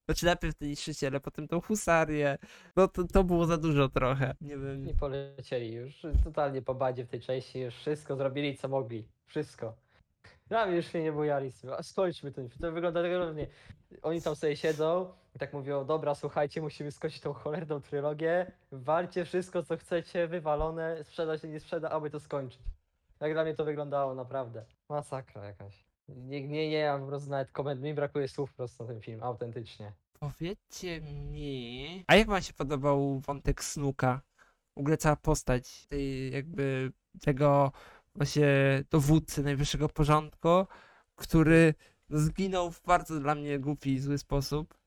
Znaczy 0.05 0.25
najpierw 0.25 0.55
te 0.55 0.65
niszczyciele, 0.67 1.19
potem 1.19 1.47
tą 1.47 1.61
husarię. 1.61 2.37
No 2.75 2.87
to, 2.87 3.03
to 3.03 3.23
było 3.23 3.45
za 3.45 3.57
dużo 3.57 3.89
trochę. 3.89 4.35
Nie 4.41 4.57
wiem. 4.57 4.89
I 4.89 4.93
polecieli 4.93 5.73
już 5.73 6.01
totalnie 6.23 6.61
po 6.61 6.75
badzie 6.75 7.05
w 7.05 7.09
tej 7.09 7.21
części, 7.21 7.59
już 7.59 7.75
wszystko 7.75 8.15
zrobili 8.15 8.57
co 8.57 8.67
mogli. 8.67 9.07
Wszystko. 9.25 9.75
Mnie 10.51 10.75
już 10.75 10.91
się 10.91 11.03
nie 11.03 11.11
bojali. 11.11 11.51
A 11.77 11.83
skończmy 11.83 12.31
ten 12.31 12.49
film. 12.49 12.61
To 12.61 12.71
wygląda 12.71 13.01
tak 13.01 13.11
równie. 13.11 13.47
Oni 14.01 14.21
tam 14.21 14.35
sobie 14.35 14.55
siedzą 14.55 15.13
i 15.35 15.39
tak 15.39 15.53
mówią, 15.53 15.85
dobra, 15.85 16.15
słuchajcie, 16.15 16.61
musimy 16.61 16.91
skończyć 16.91 17.21
tą 17.21 17.33
cholerną 17.33 17.81
trylogię. 17.81 18.51
Walcie 18.71 19.25
wszystko 19.25 19.63
co 19.63 19.77
chcecie, 19.77 20.27
wywalone, 20.27 21.03
sprzeda 21.03 21.37
się, 21.37 21.47
nie 21.47 21.59
sprzeda, 21.59 21.89
aby 21.89 22.09
to 22.09 22.19
skończyć. 22.19 22.61
Tak 23.17 23.33
dla 23.33 23.43
mnie 23.43 23.55
to 23.55 23.65
wyglądało 23.65 24.15
naprawdę. 24.15 24.65
Masakra 24.89 25.45
jakaś. 25.45 25.85
Nie, 26.07 26.47
nie, 26.47 26.69
nie, 26.69 26.79
ja 26.79 26.99
po 26.99 27.07
prostu 27.07 27.29
nawet 27.29 27.51
komend, 27.51 27.81
mi 27.81 27.93
brakuje 27.93 28.27
słów 28.27 28.51
po 28.51 28.57
prostu 28.57 28.83
na 28.83 28.89
ten 28.89 29.01
film, 29.01 29.23
autentycznie. 29.23 29.91
Powiedzcie 30.19 31.01
mi. 31.01 32.03
A 32.07 32.15
jak 32.15 32.27
wam 32.27 32.41
się 32.41 32.53
podobał 32.53 33.19
wątek 33.19 33.63
Snuka? 33.63 34.21
W 34.75 34.79
ogóle 34.79 34.97
cała 34.97 35.15
postać 35.15 35.87
tej 35.87 36.31
jakby 36.31 36.91
tego 37.21 37.71
właśnie 38.15 38.47
dowódcy 38.89 39.43
najwyższego 39.43 39.89
porządku, 39.89 40.67
który 41.15 41.73
zginął 42.09 42.71
w 42.71 42.81
bardzo 42.81 43.19
dla 43.19 43.35
mnie 43.35 43.59
głupi 43.59 43.93
i 43.93 43.99
zły 43.99 44.17
sposób. 44.17 44.77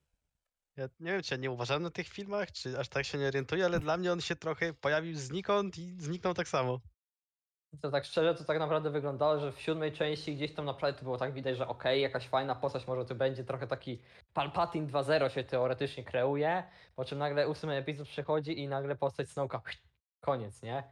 Ja 0.77 0.89
nie 1.01 1.13
wiem, 1.13 1.23
czy 1.23 1.35
ja 1.35 1.41
nie 1.41 1.51
uważałem 1.51 1.83
na 1.83 1.91
tych 1.91 2.09
filmach, 2.09 2.53
czy 2.53 2.79
aż 2.79 2.89
tak 2.89 3.05
się 3.05 3.19
nie 3.19 3.27
orientuję, 3.27 3.65
ale 3.65 3.81
dla 3.81 3.97
mnie 3.97 4.13
on 4.13 4.21
się 4.21 4.37
trochę 4.37 4.73
pojawił 4.73 5.17
znikąd 5.17 5.79
i 5.79 5.97
zniknął 5.99 6.35
tak 6.35 6.49
samo. 6.49 6.81
To 7.81 7.91
tak 7.91 8.05
szczerze, 8.05 8.35
to 8.35 8.45
tak 8.45 8.59
naprawdę 8.59 8.91
wyglądało, 8.91 9.41
że 9.41 9.53
w 9.53 9.61
siódmej 9.61 9.93
części 9.93 10.37
gdzieś 10.37 10.55
tam 10.55 10.65
naprawdę 10.65 10.99
to 10.99 11.05
było 11.05 11.19
tak 11.19 11.33
widać, 11.33 11.57
że 11.57 11.69
okej, 11.69 12.03
jakaś 12.03 12.29
fajna 12.29 12.55
postać 12.55 12.87
może 12.87 13.05
tu 13.05 13.15
będzie, 13.15 13.45
trochę 13.45 13.67
taki 13.67 14.03
Palpatine 14.33 14.87
2.0 14.87 15.29
się 15.29 15.45
teoretycznie 15.45 16.05
kreuje, 16.05 16.63
po 16.97 17.05
czym 17.05 17.19
nagle 17.19 17.49
ósmy 17.49 17.77
epizod 17.77 18.09
przychodzi 18.09 18.59
i 18.61 18.69
nagle 18.69 18.97
postać 18.97 19.31
Snowka, 19.31 19.63
koniec, 20.21 20.63
nie? 20.63 20.85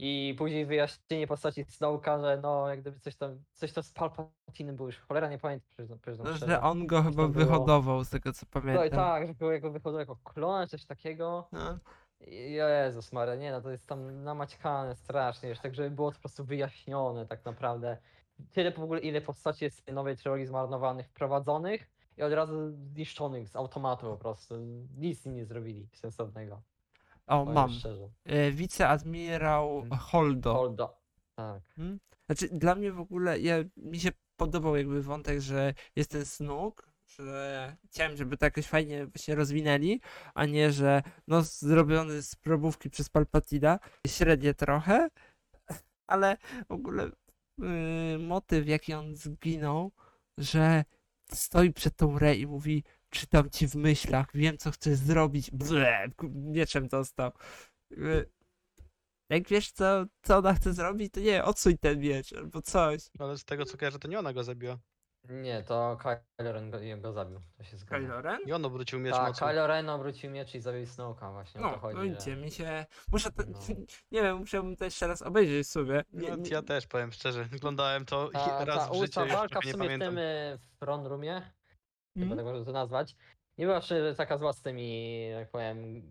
I 0.00 0.34
później 0.38 0.66
wyjaśnienie 0.66 1.26
postaci 1.26 1.64
Snowka, 1.64 2.18
że 2.20 2.38
no 2.42 2.68
jak 2.68 2.80
gdyby 2.80 3.00
coś 3.00 3.16
tam, 3.16 3.42
coś 3.52 3.72
to 3.72 3.82
z 3.82 3.92
Palpatinem 3.92 4.76
było 4.76 4.88
już, 4.88 4.98
cholera 4.98 5.28
nie 5.28 5.38
pamiętam, 5.38 5.68
przyznam, 5.70 5.98
przyznam 5.98 6.26
No, 6.26 6.36
szczerze. 6.36 6.52
że 6.52 6.60
on 6.62 6.86
go 6.86 7.02
chyba 7.02 7.22
tam 7.22 7.32
było- 7.32 7.44
wyhodował 7.46 8.04
z 8.04 8.10
tego 8.10 8.32
co 8.32 8.46
No 8.54 8.60
i 8.60 8.62
pamiętam. 8.62 8.90
tak, 8.90 9.26
że 9.26 9.34
go 9.34 9.52
jako 9.52 9.70
wychodził 9.70 9.98
jako 9.98 10.16
klona, 10.24 10.66
coś 10.66 10.84
takiego. 10.84 11.48
No. 11.52 11.78
I- 12.20 12.52
Jezus 12.52 13.12
Maria, 13.12 13.34
nie 13.34 13.52
no, 13.52 13.60
to 13.60 13.70
jest 13.70 13.86
tam 13.86 14.24
namaćkane 14.24 14.96
strasznie, 14.96 15.48
już 15.48 15.58
tak 15.58 15.74
żeby 15.74 15.90
było 15.90 16.10
to 16.10 16.14
po 16.16 16.20
prostu 16.20 16.44
wyjaśnione 16.44 17.26
tak 17.26 17.44
naprawdę. 17.44 17.98
Tyle 18.52 18.72
w 18.72 18.78
ogóle, 18.78 19.00
ile 19.00 19.20
postaci 19.20 19.64
jest 19.64 19.78
w 19.80 19.82
tej 19.84 19.94
nowej 19.94 20.16
trylogii 20.16 20.46
zmarnowanych, 20.46 21.08
wprowadzonych 21.08 21.90
i 22.16 22.22
od 22.22 22.32
razu 22.32 22.70
zniszczonych 22.70 23.48
z 23.48 23.56
automatu 23.56 24.06
po 24.06 24.16
prostu. 24.16 24.54
Nic 24.96 25.26
im 25.26 25.34
nie 25.34 25.44
zrobili 25.46 25.88
sensownego, 25.92 26.62
O, 27.28 27.38
powiem 27.40 27.54
mam. 27.54 27.70
szczerze. 27.70 28.08
E, 28.24 28.50
Wiceadmirał 28.52 29.78
Mhm. 29.78 30.00
Holdo. 30.00 30.54
Holdo. 30.54 30.98
Tak. 31.34 31.62
Znaczy, 32.26 32.48
dla 32.52 32.74
mnie 32.74 32.92
w 32.92 33.00
ogóle, 33.00 33.40
ja, 33.40 33.56
mi 33.76 34.00
się 34.00 34.10
podobał 34.36 34.76
jakby 34.76 35.02
wątek, 35.02 35.40
że 35.40 35.74
jest 35.96 36.10
ten 36.10 36.24
snuk, 36.26 36.88
że 37.06 37.76
chciałem, 37.90 38.16
żeby 38.16 38.36
to 38.36 38.46
jakoś 38.46 38.66
fajnie 38.66 39.06
właśnie 39.06 39.34
rozwinęli, 39.34 40.00
a 40.34 40.46
nie, 40.46 40.72
że 40.72 41.02
no 41.26 41.42
zrobiony 41.42 42.22
z 42.22 42.34
probówki 42.36 42.90
przez 42.90 43.08
Palpatina, 43.08 43.78
średnie 44.06 44.54
trochę, 44.54 45.08
ale 46.06 46.36
w 46.68 46.72
ogóle 46.72 47.10
yy, 47.58 48.18
motyw, 48.18 48.68
jaki 48.68 48.94
on 48.94 49.16
zginął, 49.16 49.92
że 50.38 50.84
stoi 51.32 51.72
przed 51.72 51.96
tą 51.96 52.18
Rey 52.18 52.40
i 52.40 52.46
mówi, 52.46 52.84
czytam 53.10 53.50
ci 53.50 53.68
w 53.68 53.74
myślach, 53.74 54.26
wiem 54.34 54.58
co 54.58 54.70
chcesz 54.70 54.98
zrobić, 54.98 55.50
Ble, 55.50 56.08
mieczem 56.22 56.88
dostał. 56.88 57.30
Jak 59.30 59.48
wiesz, 59.48 59.72
co, 59.72 60.04
co 60.22 60.38
ona 60.38 60.54
chce 60.54 60.72
zrobić, 60.72 61.12
to 61.12 61.20
nie, 61.20 61.44
odsuń 61.44 61.78
ten 61.78 62.00
miecz 62.00 62.32
albo 62.32 62.62
coś. 62.62 63.00
Ale 63.18 63.38
z 63.38 63.44
tego 63.44 63.64
co 63.64 63.78
kojarzę, 63.78 63.98
to 63.98 64.08
nie 64.08 64.18
ona 64.18 64.32
go 64.32 64.44
zabiła. 64.44 64.78
Nie, 65.28 65.62
to 65.62 65.98
Kylo 66.36 66.52
Ren 66.52 66.70
go, 66.70 66.78
go 66.98 67.12
zabił, 67.12 67.40
to 67.56 67.64
się 67.64 67.76
zgadza. 67.76 68.06
Kylo 68.06 68.22
Ren? 68.22 68.38
I 68.46 68.52
on 68.52 68.64
obrócił 68.64 68.98
miecz 69.00 69.14
Tak. 69.14 69.36
Kylo 69.36 69.66
Ren 69.66 69.88
obrócił 69.88 70.30
miecz 70.30 70.54
i 70.54 70.60
zabił 70.60 70.86
Snowka 70.86 71.32
właśnie, 71.32 71.60
o 71.60 71.64
to 71.64 71.70
No, 71.70 71.78
chodzi. 71.78 72.10
no 72.10 72.20
że- 72.20 72.36
mi 72.36 72.50
się... 72.50 72.86
Muszę 73.12 73.30
to... 73.32 73.42
No. 73.46 73.58
Nie 74.12 74.22
wiem, 74.22 74.36
musiałbym 74.38 74.76
to 74.76 74.84
jeszcze 74.84 75.06
raz 75.06 75.22
obejrzeć 75.22 75.68
sobie. 75.68 76.04
Nie, 76.12 76.30
No, 76.30 76.36
nie... 76.36 76.50
ja 76.50 76.62
też 76.62 76.86
powiem 76.86 77.12
szczerze, 77.12 77.48
oglądałem 77.56 78.04
to 78.04 78.28
Ta, 78.28 78.64
raz 78.64 78.76
ta 78.78 78.90
w 78.90 78.94
życiu, 78.94 79.04
ósma 79.04 79.22
już 79.22 79.32
walka 79.32 79.46
w 79.46 79.50
trochę 79.50 79.66
nie 79.66 79.72
sumie 79.72 79.84
w 79.84 79.86
pamiętam. 79.86 80.08
tym 80.08 80.18
y, 80.18 80.58
w 80.80 81.06
Roomie, 81.06 81.52
chyba 82.18 82.32
Mhm. 82.32 82.36
tak 82.38 82.46
można 82.46 82.64
to 82.64 82.72
nazwać, 82.72 83.16
nie 83.58 83.66
była 83.66 83.80
szczerze 83.80 84.14
taka 84.14 84.38
zła 84.38 84.52
z 84.52 84.62
tymi, 84.62 85.20
jak 85.28 85.50
powiem, 85.50 86.02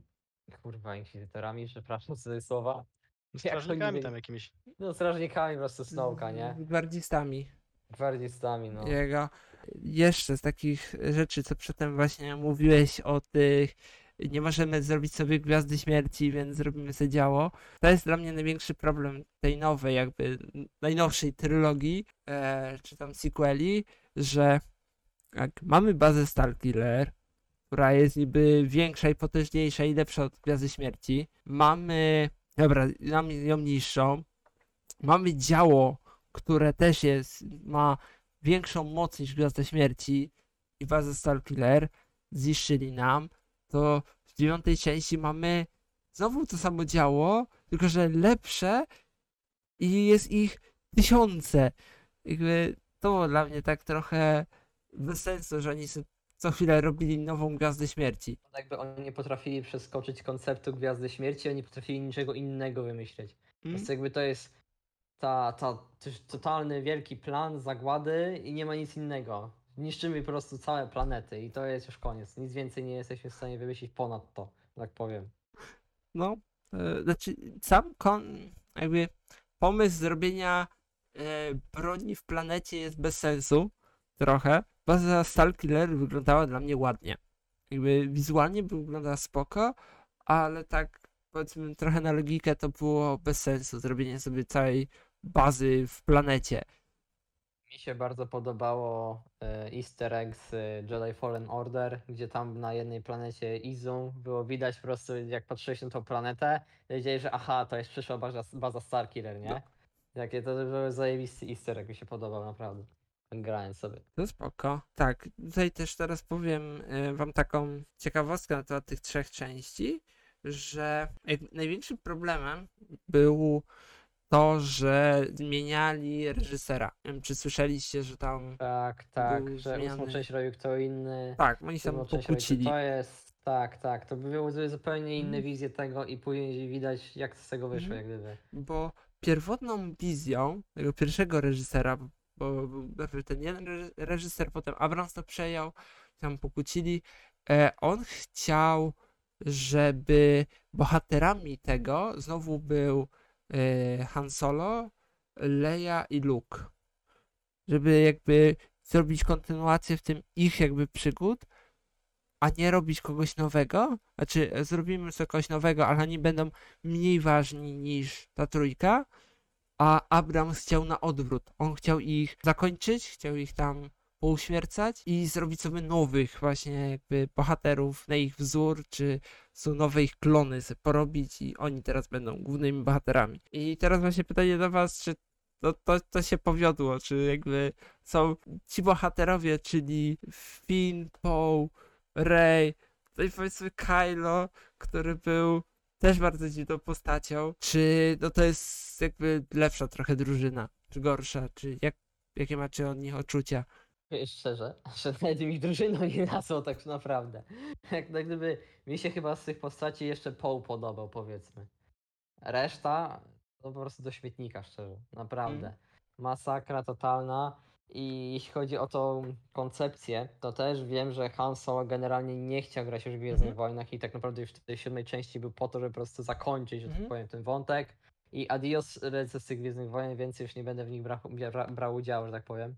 kurwa, 0.61 0.95
inkwizytorami, 0.95 1.65
przepraszam 1.67 2.15
za 2.15 2.31
te 2.31 2.41
słowa. 2.41 2.85
Oni 3.33 3.39
strażnikami 3.39 4.01
tam 4.01 4.15
jakimiś. 4.15 4.51
No 4.79 4.93
strażnikami 4.93 5.55
po 5.55 5.59
prostu 5.59 5.85
Snowka, 5.85 6.31
nie? 6.31 6.55
Gwardzistami 6.59 7.47
Gwardzistami, 7.89 8.69
no. 8.69 8.87
jego. 8.87 9.29
Jeszcze 9.75 10.37
z 10.37 10.41
takich 10.41 10.95
rzeczy, 11.11 11.43
co 11.43 11.55
przedtem 11.55 11.95
właśnie 11.95 12.35
mówiłeś 12.35 12.99
o 12.99 13.21
tych... 13.21 13.75
Nie 14.19 14.41
możemy 14.41 14.81
zrobić 14.83 15.15
sobie 15.15 15.39
Gwiazdy 15.39 15.77
Śmierci, 15.77 16.31
więc 16.31 16.55
zrobimy 16.55 16.93
sobie 16.93 17.09
działo. 17.09 17.51
To 17.79 17.89
jest 17.89 18.05
dla 18.05 18.17
mnie 18.17 18.33
największy 18.33 18.73
problem 18.73 19.23
tej 19.39 19.57
nowej, 19.57 19.95
jakby 19.95 20.37
najnowszej 20.81 21.33
trylogii, 21.33 22.05
e, 22.29 22.79
czy 22.83 22.97
tam 22.97 23.13
sequeli, 23.13 23.85
że 24.15 24.59
jak 25.35 25.61
mamy 25.61 25.93
bazę 25.93 26.27
Starkiller, 26.27 27.11
która 27.67 27.93
jest 27.93 28.15
niby 28.15 28.63
większa 28.67 29.09
i 29.09 29.15
potężniejsza 29.15 29.85
i 29.85 29.93
lepsza 29.93 30.23
od 30.23 30.39
Gwiazdy 30.39 30.69
Śmierci. 30.69 31.27
Mamy, 31.45 32.29
dobra, 32.57 32.87
mamy 33.01 33.33
ją 33.33 33.57
niższą. 33.57 34.23
Mamy 35.03 35.35
działo, 35.35 35.97
które 36.31 36.73
też 36.73 37.03
jest, 37.03 37.43
ma 37.63 37.97
większą 38.41 38.83
moc 38.83 39.19
niż 39.19 39.35
Gwiazda 39.35 39.63
Śmierci 39.63 40.31
i 40.79 40.85
bazę 40.85 41.15
Starkiller. 41.15 41.89
Zniszczyli 42.31 42.91
nam. 42.91 43.29
To 43.67 44.03
w 44.23 44.33
dziewiątej 44.33 44.77
części 44.77 45.17
mamy 45.17 45.65
znowu 46.13 46.45
to 46.45 46.57
samo 46.57 46.85
działo, 46.85 47.47
tylko 47.69 47.89
że 47.89 48.09
lepsze 48.09 48.85
i 49.79 50.05
jest 50.05 50.31
ich 50.31 50.61
tysiące. 50.95 51.71
Jakby 52.25 52.75
to 52.99 53.27
dla 53.27 53.45
mnie 53.45 53.61
tak 53.61 53.83
trochę 53.83 54.45
bez 54.93 55.21
sensu, 55.21 55.61
że 55.61 55.69
oni 55.69 55.87
sobie 55.87 56.05
co 56.37 56.51
chwilę 56.51 56.81
robili 56.81 57.19
nową 57.19 57.55
Gwiazdę 57.55 57.87
Śmierci. 57.87 58.37
Jakby 58.57 58.77
oni 58.77 59.03
nie 59.03 59.11
potrafili 59.11 59.61
przeskoczyć 59.61 60.23
konceptu 60.23 60.73
Gwiazdy 60.73 61.09
Śmierci, 61.09 61.49
oni 61.49 61.63
potrafili 61.63 62.01
niczego 62.01 62.33
innego 62.33 62.83
wymyśleć. 62.83 63.35
Mm? 63.65 63.75
prostu 63.77 63.91
jakby 63.91 64.11
to 64.11 64.21
jest 64.21 64.53
ta, 65.17 65.53
ta 65.53 65.77
totalny 66.27 66.81
wielki 66.81 67.17
plan 67.17 67.59
zagłady 67.59 68.41
i 68.43 68.53
nie 68.53 68.65
ma 68.65 68.75
nic 68.75 68.97
innego. 68.97 69.51
Niszczymy 69.77 70.21
po 70.21 70.31
prostu 70.31 70.57
całe 70.57 70.87
planety 70.87 71.41
i 71.41 71.51
to 71.51 71.65
jest 71.65 71.85
już 71.85 71.97
koniec. 71.97 72.37
Nic 72.37 72.53
więcej 72.53 72.83
nie 72.83 72.95
jesteśmy 72.95 73.29
w 73.29 73.33
stanie 73.33 73.57
wymyślić 73.57 73.91
ponad 73.91 74.33
to, 74.33 74.51
tak 74.75 74.91
powiem. 74.91 75.29
No, 76.15 76.37
e, 76.73 77.03
znaczy 77.03 77.35
sam 77.61 77.95
kon, 77.97 78.37
jakby 78.75 79.07
pomysł 79.59 79.97
zrobienia 79.97 80.67
e, 81.15 81.21
broni 81.73 82.15
w 82.15 82.23
planecie 82.23 82.77
jest 82.77 83.01
bez 83.01 83.17
sensu, 83.17 83.71
trochę. 84.17 84.63
Baza 84.87 85.23
Starkiller 85.23 85.89
wyglądała 85.89 86.47
dla 86.47 86.59
mnie 86.59 86.77
ładnie. 86.77 87.15
Jakby 87.71 88.07
wizualnie 88.07 88.63
wyglądała 88.63 89.17
spoko, 89.17 89.73
ale 90.25 90.63
tak 90.63 90.99
powiedzmy 91.31 91.75
trochę 91.75 92.01
na 92.01 92.11
logikę 92.11 92.55
to 92.55 92.69
było 92.69 93.17
bez 93.17 93.41
sensu, 93.41 93.79
zrobienie 93.79 94.19
sobie 94.19 94.45
całej 94.45 94.87
bazy 95.23 95.87
w 95.87 96.03
planecie. 96.03 96.61
Mi 97.71 97.79
się 97.79 97.95
bardzo 97.95 98.27
podobało 98.27 99.23
e, 99.43 99.71
easter 99.73 100.13
egg 100.13 100.35
z 100.35 100.53
e, 100.53 100.57
Jedi 100.93 101.13
Fallen 101.13 101.49
Order, 101.49 102.01
gdzie 102.09 102.27
tam 102.27 102.59
na 102.59 102.73
jednej 102.73 103.01
planecie 103.01 103.57
Izum 103.57 104.11
było 104.15 104.45
widać 104.45 104.75
po 104.75 104.81
prostu, 104.81 105.17
jak 105.17 105.45
patrzyłeś 105.45 105.81
na 105.81 105.89
tą 105.89 106.03
planetę, 106.03 106.61
wiedzieli, 106.89 107.19
że 107.19 107.31
aha, 107.31 107.65
to 107.65 107.77
jest 107.77 107.89
przyszła 107.89 108.17
baza, 108.17 108.43
baza 108.53 108.79
Starkiller, 108.79 109.39
nie? 109.39 109.49
No. 109.49 109.61
Jakie 110.15 110.41
to 110.41 110.55
był 110.55 110.91
zajebisty 110.91 111.45
easter 111.45 111.79
egg, 111.79 111.89
mi 111.89 111.95
się 111.95 112.05
podobał 112.05 112.45
naprawdę. 112.45 112.96
Grając 113.31 113.77
sobie. 113.77 114.01
To 114.15 114.27
spoko. 114.27 114.81
Tak, 114.95 115.29
tutaj 115.41 115.71
też 115.71 115.95
teraz 115.95 116.23
powiem 116.23 116.81
e, 116.87 117.13
wam 117.13 117.33
taką 117.33 117.81
ciekawostkę 117.97 118.55
na 118.55 118.63
temat 118.63 118.85
tych 118.85 118.99
trzech 118.99 119.31
części, 119.31 120.01
że 120.43 121.07
największym 121.51 121.97
problemem 121.97 122.67
był 123.07 123.63
to, 124.29 124.59
że 124.59 125.25
zmieniali 125.33 126.33
reżysera. 126.33 126.91
Nie 127.05 127.11
wiem, 127.13 127.21
czy 127.21 127.35
słyszeliście, 127.35 128.03
że 128.03 128.17
tam... 128.17 128.57
Tak, 128.57 129.03
tak, 129.03 129.43
że 129.59 129.79
ósmą 129.79 129.95
zmieniany- 129.95 130.11
część 130.11 130.29
robił 130.29 130.51
kto 130.51 130.77
inny. 130.77 131.35
Tak, 131.37 131.61
oni 131.61 131.79
się 131.79 131.91
pokłócili. 132.05 132.65
To 132.65 132.77
jest 132.77 133.27
Tak, 133.43 133.77
tak. 133.77 134.05
To 134.05 134.15
by 134.15 134.29
były 134.29 134.69
zupełnie 134.69 135.19
inne 135.19 135.37
Mm. 135.37 135.43
wizje 135.43 135.69
tego 135.69 136.05
i 136.05 136.17
później 136.17 136.69
widać 136.69 137.15
jak 137.17 137.37
z 137.37 137.49
tego 137.49 137.69
wyszło, 137.69 137.95
Mhm. 137.95 137.97
jak 138.09 138.19
gdyby. 138.19 138.37
Bo 138.53 138.91
pierwotną 139.19 139.93
wizją 139.99 140.61
tego 140.73 140.93
pierwszego 140.93 141.41
reżysera, 141.41 141.97
bo- 142.37 142.67
najpierw 142.97 143.25
ten 143.25 143.41
jeden 143.41 143.65
reży- 143.65 143.91
reżyser, 143.97 144.51
potem 144.51 144.75
Abrams 144.77 145.13
to 145.13 145.23
przejął, 145.23 145.71
tam 146.19 146.37
pokłócili, 146.37 147.01
e, 147.49 147.71
on 147.77 148.03
chciał, 148.05 148.93
żeby 149.41 150.45
bohaterami 150.73 151.57
tego 151.57 152.13
znowu 152.21 152.59
był 152.59 153.07
e, 153.53 154.05
Han 154.05 154.29
Solo, 154.29 154.89
Leia 155.35 156.05
i 156.09 156.19
Luke. 156.21 156.65
Żeby 157.67 158.01
jakby 158.01 158.55
zrobić 158.83 159.23
kontynuację 159.23 159.97
w 159.97 160.01
tym 160.01 160.21
ich 160.35 160.59
jakby 160.59 160.87
przygód, 160.87 161.45
a 162.39 162.49
nie 162.57 162.71
robić 162.71 163.01
kogoś 163.01 163.37
nowego. 163.37 163.97
Znaczy, 164.15 164.51
zrobimy 164.61 165.11
kogoś 165.27 165.49
nowego, 165.49 165.87
ale 165.87 166.03
oni 166.03 166.19
będą 166.19 166.51
mniej 166.83 167.19
ważni 167.19 167.73
niż 167.73 168.27
ta 168.33 168.47
trójka, 168.47 169.05
a 169.77 170.09
Abrams 170.09 170.59
chciał 170.59 170.85
na 170.85 171.01
odwrót. 171.01 171.53
On 171.57 171.75
chciał 171.75 171.99
ich 171.99 172.37
zakończyć, 172.43 173.09
chciał 173.09 173.35
ich 173.35 173.53
tam 173.53 173.89
pouśmiercać 174.19 175.03
i 175.05 175.27
zrobić 175.27 175.61
sobie 175.61 175.81
nowych 175.81 176.37
właśnie 176.39 176.89
jakby 176.89 177.29
bohaterów 177.35 178.07
na 178.07 178.15
ich 178.15 178.35
wzór, 178.35 178.83
czy 178.89 179.19
są 179.53 179.75
nowe 179.75 180.03
ich 180.03 180.17
klony 180.17 180.61
sobie 180.61 180.79
porobić 180.81 181.41
i 181.41 181.57
oni 181.57 181.83
teraz 181.83 182.07
będą 182.07 182.43
głównymi 182.43 182.83
bohaterami. 182.83 183.41
I 183.51 183.77
teraz 183.77 184.01
właśnie 184.01 184.23
pytanie 184.23 184.57
do 184.57 184.69
was, 184.69 185.01
czy 185.03 185.15
to, 185.59 185.73
to, 185.73 185.99
to 185.99 186.21
się 186.21 186.37
powiodło, 186.37 186.99
czy 186.99 187.23
jakby 187.23 187.73
są 188.03 188.35
ci 188.67 188.83
bohaterowie, 188.83 189.59
czyli 189.59 190.17
Finn, 190.33 191.09
Poe, 191.21 191.67
Rey, 192.15 192.73
no 193.17 193.23
i 193.23 193.31
powiedzmy 193.31 193.71
Kylo, 193.71 194.49
który 194.77 195.15
był 195.15 195.63
też 195.97 196.19
bardzo 196.19 196.49
dziwną 196.49 196.79
postacią. 196.79 197.53
Czy 197.59 198.17
no 198.21 198.29
to 198.29 198.43
jest 198.43 199.01
jakby 199.01 199.45
lepsza 199.53 199.87
trochę 199.87 200.15
drużyna, 200.15 200.69
czy 200.89 201.01
gorsza, 201.01 201.49
czy 201.53 201.77
jak, 201.81 201.95
jakie 202.35 202.57
macie 202.57 202.89
od 202.89 202.97
nich 202.97 203.15
odczucia? 203.15 203.65
Wiesz, 204.11 204.31
Szczerze, 204.31 204.75
że 205.01 205.13
nawet 205.21 205.39
mi 205.39 205.59
drużyną 205.59 206.05
nie 206.05 206.25
nazwał 206.25 206.61
tak 206.61 206.85
naprawdę. 206.85 207.43
Jak 207.91 208.11
tak 208.11 208.25
gdyby 208.25 208.57
mi 208.87 208.97
się 208.97 209.09
chyba 209.09 209.35
z 209.35 209.45
tych 209.45 209.59
postaci 209.59 210.05
jeszcze 210.05 210.31
Poe 210.31 210.61
podobał, 210.61 211.09
powiedzmy. 211.09 211.67
Reszta 212.41 213.21
to 213.61 213.71
po 213.71 213.79
prostu 213.79 214.03
do 214.03 214.11
śmietnika, 214.11 214.63
szczerze. 214.63 214.97
Naprawdę. 215.13 215.73
Masakra 216.17 216.83
totalna. 216.83 217.61
I 217.89 218.33
jeśli 218.33 218.51
chodzi 218.51 218.77
o 218.77 218.87
tą 218.87 219.33
koncepcję, 219.53 220.29
to 220.39 220.51
też 220.51 220.85
wiem, 220.85 221.11
że 221.11 221.29
Han 221.29 221.55
Solo 221.55 221.85
generalnie 221.85 222.35
nie 222.35 222.61
chciał 222.61 222.85
grać 222.85 223.05
już 223.05 223.15
w 223.15 223.19
Gwiezdnych 223.19 223.49
Mhm. 223.49 223.55
Wojnach 223.57 223.93
i 223.93 223.99
tak 223.99 224.13
naprawdę 224.13 224.41
już 224.41 224.51
w 224.51 224.59
tej 224.59 224.77
siódmej 224.77 225.05
części 225.05 225.39
był 225.39 225.51
po 225.51 225.67
to, 225.67 225.79
żeby 225.79 225.89
po 225.91 225.95
prostu 225.95 226.23
zakończyć, 226.23 226.81
że 226.81 226.87
Mhm. 226.87 227.03
tak 227.03 227.09
powiem, 227.09 227.27
ten 227.27 227.43
wątek. 227.43 227.97
I 228.31 228.49
adios 228.49 229.01
lecę 229.01 229.39
z 229.39 229.45
tych 229.45 229.59
Gwiezdnych 229.59 229.89
Wojen, 229.89 230.17
więcej 230.17 230.45
już 230.45 230.55
nie 230.55 230.63
będę 230.63 230.85
w 230.85 230.89
nich 230.89 231.01
brał, 231.01 231.19
bra, 231.51 231.67
brał 231.67 231.95
udziału, 231.95 232.25
że 232.25 232.31
tak 232.31 232.43
powiem. 232.43 232.75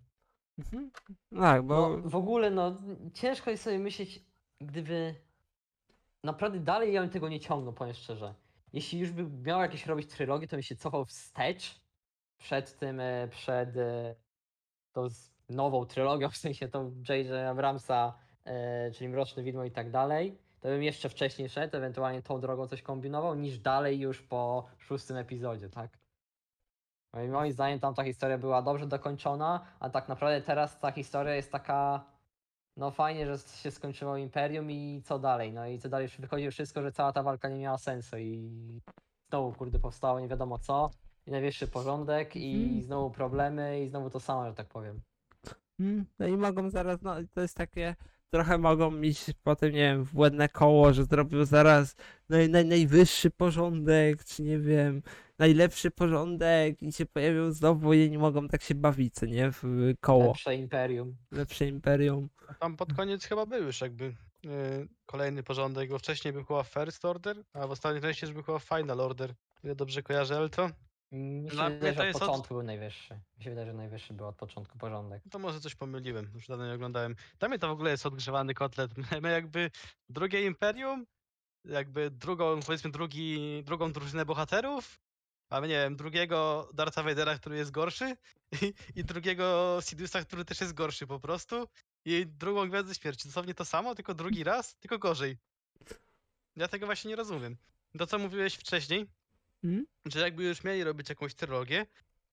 Mhm. 0.60 0.91
Tak, 1.39 1.64
bo 1.64 1.89
No, 1.89 2.10
w 2.10 2.16
ogóle, 2.16 2.49
no, 2.51 2.78
ciężko 3.14 3.51
jest 3.51 3.64
sobie 3.64 3.80
myśleć, 3.80 4.26
gdyby 4.62 5.16
naprawdę 6.24 6.60
dalej 6.60 6.93
ja 6.93 7.01
bym 7.01 7.10
tego 7.10 7.30
nie 7.30 7.39
ciągnął, 7.39 7.74
powiem 7.74 7.93
szczerze. 7.93 8.34
Jeśli 8.74 8.99
już 8.99 9.12
by 9.12 9.24
miał 9.47 9.62
jakieś 9.62 9.86
robić 9.86 10.10
trylogię, 10.10 10.47
to 10.47 10.55
bym 10.55 10.64
się 10.64 10.76
cofał 10.76 11.05
wstecz 11.05 11.82
przed 12.38 12.78
tym, 12.78 12.99
e, 12.99 13.28
przed 13.28 13.78
e, 13.78 14.16
tą 14.91 15.07
nową 15.49 15.85
trylogią, 15.85 16.29
w 16.29 16.37
sensie 16.37 16.67
tą 16.67 17.03
J.J. 17.09 17.31
Abramsa, 17.31 18.13
e, 18.45 18.91
czyli 18.91 19.09
Mroczny 19.09 19.43
Widmo 19.43 19.63
i 19.63 19.71
tak 19.71 19.91
dalej. 19.91 20.37
To 20.61 20.67
bym 20.67 20.83
jeszcze 20.83 21.09
wcześniej 21.09 21.49
szedł, 21.49 21.77
ewentualnie 21.77 22.21
tą 22.21 22.39
drogą 22.39 22.67
coś 22.67 22.81
kombinował, 22.81 23.35
niż 23.35 23.59
dalej 23.59 23.99
już 23.99 24.21
po 24.21 24.65
szóstym 24.77 25.17
epizodzie, 25.17 25.69
tak? 25.69 25.99
I 27.25 27.27
moim 27.27 27.51
zdaniem 27.51 27.79
tam 27.79 27.93
ta 27.93 28.03
historia 28.03 28.37
była 28.37 28.61
dobrze 28.61 28.87
dokończona, 28.87 29.65
a 29.79 29.89
tak 29.89 30.09
naprawdę 30.09 30.41
teraz 30.41 30.79
ta 30.79 30.91
historia 30.91 31.35
jest 31.35 31.51
taka. 31.51 32.05
No 32.77 32.91
fajnie, 32.91 33.25
że 33.25 33.37
się 33.37 33.71
skończyło 33.71 34.17
Imperium 34.17 34.71
i 34.71 35.01
co 35.05 35.19
dalej? 35.19 35.53
No 35.53 35.67
i 35.67 35.79
co 35.79 35.89
dalej? 35.89 36.07
Wychodzi 36.19 36.51
wszystko, 36.51 36.81
że 36.81 36.91
cała 36.91 37.13
ta 37.13 37.23
walka 37.23 37.49
nie 37.49 37.59
miała 37.59 37.77
sensu 37.77 38.17
i 38.17 38.81
znowu 39.29 39.53
kurde 39.53 39.79
powstało 39.79 40.19
nie 40.19 40.27
wiadomo 40.27 40.57
co. 40.59 40.89
I 41.30 41.32
najwyższy 41.32 41.67
porządek 41.67 42.36
i 42.36 42.63
Mhm. 42.63 42.84
znowu 42.84 43.11
problemy 43.11 43.84
i 43.84 43.89
znowu 43.89 44.09
to 44.09 44.19
samo, 44.19 44.49
że 44.49 44.55
tak 44.55 44.67
powiem. 44.67 45.01
Mm, 45.80 46.05
No 46.19 46.27
i 46.27 46.38
mogą 46.38 46.69
zaraz, 46.69 47.01
no 47.01 47.15
to 47.34 47.41
jest 47.41 47.55
takie, 47.57 47.95
trochę 48.30 48.57
mogą 48.57 48.91
mieć 48.91 49.25
potem, 49.43 49.71
nie 49.71 49.80
wiem, 49.80 50.03
błędne 50.13 50.49
koło, 50.49 50.93
że 50.93 51.03
zrobią 51.05 51.45
zaraz 51.45 51.95
naj, 52.30 52.49
naj, 52.49 52.65
najwyższy 52.65 53.32
porządek, 53.32 54.23
czy 54.25 54.43
nie 54.43 54.59
wiem, 54.59 55.01
najlepszy 55.39 55.91
porządek 55.91 56.82
i 56.82 56.91
się 56.91 57.05
pojawią 57.05 57.51
znowu 57.51 57.93
i 57.93 58.09
nie 58.09 58.19
mogą 58.19 58.47
tak 58.47 58.61
się 58.61 58.75
bawić, 58.75 59.13
co 59.13 59.25
nie, 59.25 59.51
w 59.51 59.63
koło, 60.01 60.27
Lepsze 60.27 60.55
Imperium. 60.55 61.15
lepsze 61.32 61.67
imperium. 61.67 62.30
Tam 62.59 62.77
pod 62.77 62.93
koniec 62.93 63.25
chyba 63.25 63.45
był 63.45 63.63
już 63.63 63.82
jakby 63.82 64.05
y, 64.05 64.13
kolejny 65.05 65.43
porządek, 65.43 65.89
bo 65.89 65.99
wcześniej 65.99 66.34
był 66.34 66.43
chyba 66.43 66.63
First 66.63 67.05
Order, 67.05 67.43
a 67.53 67.67
w 67.67 67.71
ostatniej 67.71 68.01
części 68.01 68.25
już 68.25 68.34
był 68.34 68.43
chyba 68.43 68.59
Final 68.59 69.01
Order. 69.01 69.34
Ile 69.63 69.75
dobrze 69.75 70.03
kojarzę 70.03 70.38
Elto? 70.38 70.69
Mi 71.12 71.49
się 71.49 71.55
Dla 71.55 71.70
mnie 71.70 71.80
to 71.80 71.86
że 72.01 72.07
jest 72.07 72.16
od 72.18 72.24
od- 72.24 72.30
początku 72.30 72.53
był 72.53 72.64
najwyższy. 72.64 73.20
Mi 73.38 73.43
się 73.43 73.49
wydaje, 73.49 73.68
że 73.68 73.74
najwyższy 73.74 74.14
był 74.14 74.28
od 74.28 74.36
początku 74.36 74.78
porządek. 74.78 75.24
To 75.32 75.39
może 75.39 75.60
coś 75.60 75.76
pomyliłem, 75.76 76.32
już 76.34 76.47
dawno 76.47 76.68
nie 76.68 76.74
oglądałem. 76.74 77.16
Dla 77.39 77.49
mnie 77.49 77.60
to 77.60 77.68
w 77.68 77.72
ogóle 77.72 77.91
jest 77.91 78.05
odgrzewany 78.05 78.53
kotlet. 78.53 78.91
My 79.22 79.32
jakby 79.32 79.72
drugie 80.10 80.45
Imperium, 80.45 81.05
jakby 81.66 82.12
drugą, 82.12 82.60
powiedzmy 82.60 82.91
drugi, 82.91 83.64
drugą 83.64 83.91
drużynę 83.91 84.26
bohaterów, 84.26 84.99
a 85.49 85.60
nie 85.60 85.68
wiem, 85.68 85.95
drugiego 85.95 86.70
Dartha 86.74 87.03
Vadera, 87.03 87.38
który 87.38 87.57
jest 87.57 87.72
gorszy 87.72 88.16
i, 88.62 88.74
i 88.95 89.03
drugiego 89.03 89.78
Sidiousa, 89.82 90.26
który 90.26 90.45
też 90.45 90.62
jest 90.62 90.74
gorszy 90.74 91.07
po 91.07 91.20
prostu 91.20 91.68
i 92.05 92.26
drugą 92.28 92.70
Gwiazdę 92.70 92.95
Śmierci. 92.95 93.28
Dosłownie 93.28 93.53
to 93.53 93.66
samo, 93.66 93.95
tylko 93.95 94.14
drugi 94.14 94.43
raz, 94.43 94.76
tylko 94.76 94.99
gorzej. 94.99 95.38
Ja 96.55 96.68
tego 96.68 96.86
właśnie 96.86 97.10
nie 97.10 97.16
rozumiem. 97.16 97.57
To, 97.97 98.07
co 98.07 98.20
mówiłeś 98.20 98.55
wcześniej, 98.55 99.07
Mhm. 99.64 99.86
że 100.05 100.20
jakby 100.20 100.43
już 100.43 100.64
mieli 100.64 100.84
robić 100.84 101.10
jakąś 101.10 101.36
trylogię, 101.36 101.86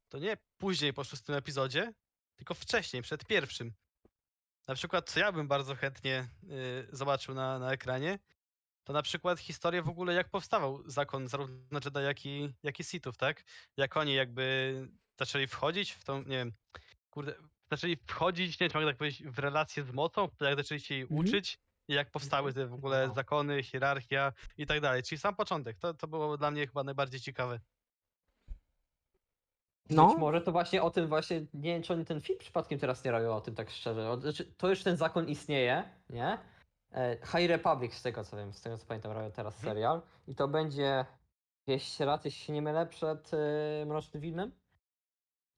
to 0.09 0.18
nie 0.18 0.37
później 0.59 0.93
po 0.93 1.05
szóstym 1.05 1.35
epizodzie, 1.35 1.93
tylko 2.37 2.55
wcześniej, 2.55 3.03
przed 3.03 3.24
pierwszym. 3.24 3.72
Na 4.68 4.74
przykład, 4.74 5.11
co 5.11 5.20
ja 5.20 5.33
bym 5.33 5.49
bardzo 5.49 5.74
chętnie 5.74 6.29
y, 6.45 6.97
zobaczył 6.97 7.35
na, 7.35 7.59
na 7.59 7.72
ekranie, 7.72 8.18
to 8.85 8.93
na 8.93 9.03
przykład 9.03 9.41
historię 9.41 9.83
w 9.83 9.89
ogóle, 9.89 10.14
jak 10.14 10.31
powstawał 10.31 10.91
zakon 10.91 11.29
zarówno 11.29 11.81
Jedi, 11.85 12.01
jak 12.01 12.27
i, 12.27 12.55
jak 12.62 12.81
i 12.81 12.85
Sithów, 12.85 13.16
tak? 13.16 13.45
Jak 13.77 13.97
oni 13.97 14.14
jakby 14.14 14.74
zaczęli 15.18 15.47
wchodzić 15.47 15.91
w 15.93 16.05
tą, 16.05 16.18
nie 16.18 16.37
wiem, 16.37 16.53
kurde, 17.11 17.35
zaczęli 17.70 17.97
wchodzić, 18.07 18.61
nie 18.61 18.64
wiem, 18.64 18.70
czy 18.70 18.79
mogę 18.79 18.87
tak 18.91 18.97
powiedzieć, 18.97 19.22
w 19.22 19.39
relacje 19.39 19.85
z 19.85 19.91
mocą, 19.91 20.29
jak 20.41 20.57
zaczęli 20.57 20.81
się 20.81 20.95
jej 20.95 21.03
Mhm. 21.03 21.20
uczyć 21.20 21.59
jak 21.89 22.11
powstały 22.11 22.53
te 22.53 22.66
w 22.66 22.74
ogóle 22.74 23.07
No. 23.09 23.14
zakony, 23.14 23.62
hierarchia 23.62 24.32
i 24.57 24.66
tak 24.66 24.80
dalej. 24.80 25.03
Czyli 25.03 25.18
sam 25.18 25.34
początek, 25.37 25.78
to, 25.78 25.95
to 25.95 26.09
było 26.09 26.37
dla 26.39 26.51
mnie 26.51 26.66
chyba 26.66 26.84
najbardziej 26.84 27.20
ciekawe. 27.20 27.61
No. 29.91 30.09
Być 30.09 30.18
może 30.18 30.41
to 30.41 30.53
właśnie 30.53 30.82
o 30.82 30.91
tym 30.91 31.07
właśnie, 31.07 31.41
nie 31.55 31.72
wiem 31.74 31.82
czy 31.82 31.93
oni 31.93 32.05
ten 32.05 32.20
film 32.20 32.39
przypadkiem 32.39 32.78
teraz 32.78 33.05
nie 33.05 33.11
robią 33.11 33.34
o 33.37 33.41
tym 33.41 33.55
tak 33.55 33.70
szczerze. 33.70 34.16
Znaczy, 34.20 34.45
to 34.57 34.68
już 34.68 34.82
ten 34.82 34.97
zakon 34.97 35.28
istnieje, 35.28 35.84
nie? 36.11 36.39
E, 36.93 37.16
High 37.24 37.49
Republic 37.49 37.95
z 37.95 38.03
tego 38.03 38.24
co 38.24 38.37
wiem, 38.37 38.53
z 38.53 38.61
tego 38.61 38.78
co 38.78 38.87
pamiętam 38.87 39.12
robią 39.12 39.30
teraz 39.32 39.55
Mhm. 39.55 39.74
serial. 39.74 40.03
I 40.28 40.34
to 40.34 40.49
będzie 40.49 41.07
200 41.66 42.05
lat, 42.05 42.24
jeśli 42.24 42.41
się 42.47 42.53
nie 42.53 42.62
mylę, 42.62 42.87
przed 42.87 43.30
e, 43.34 43.87
Mrocznym 43.87 44.20
Widmem. 44.22 44.53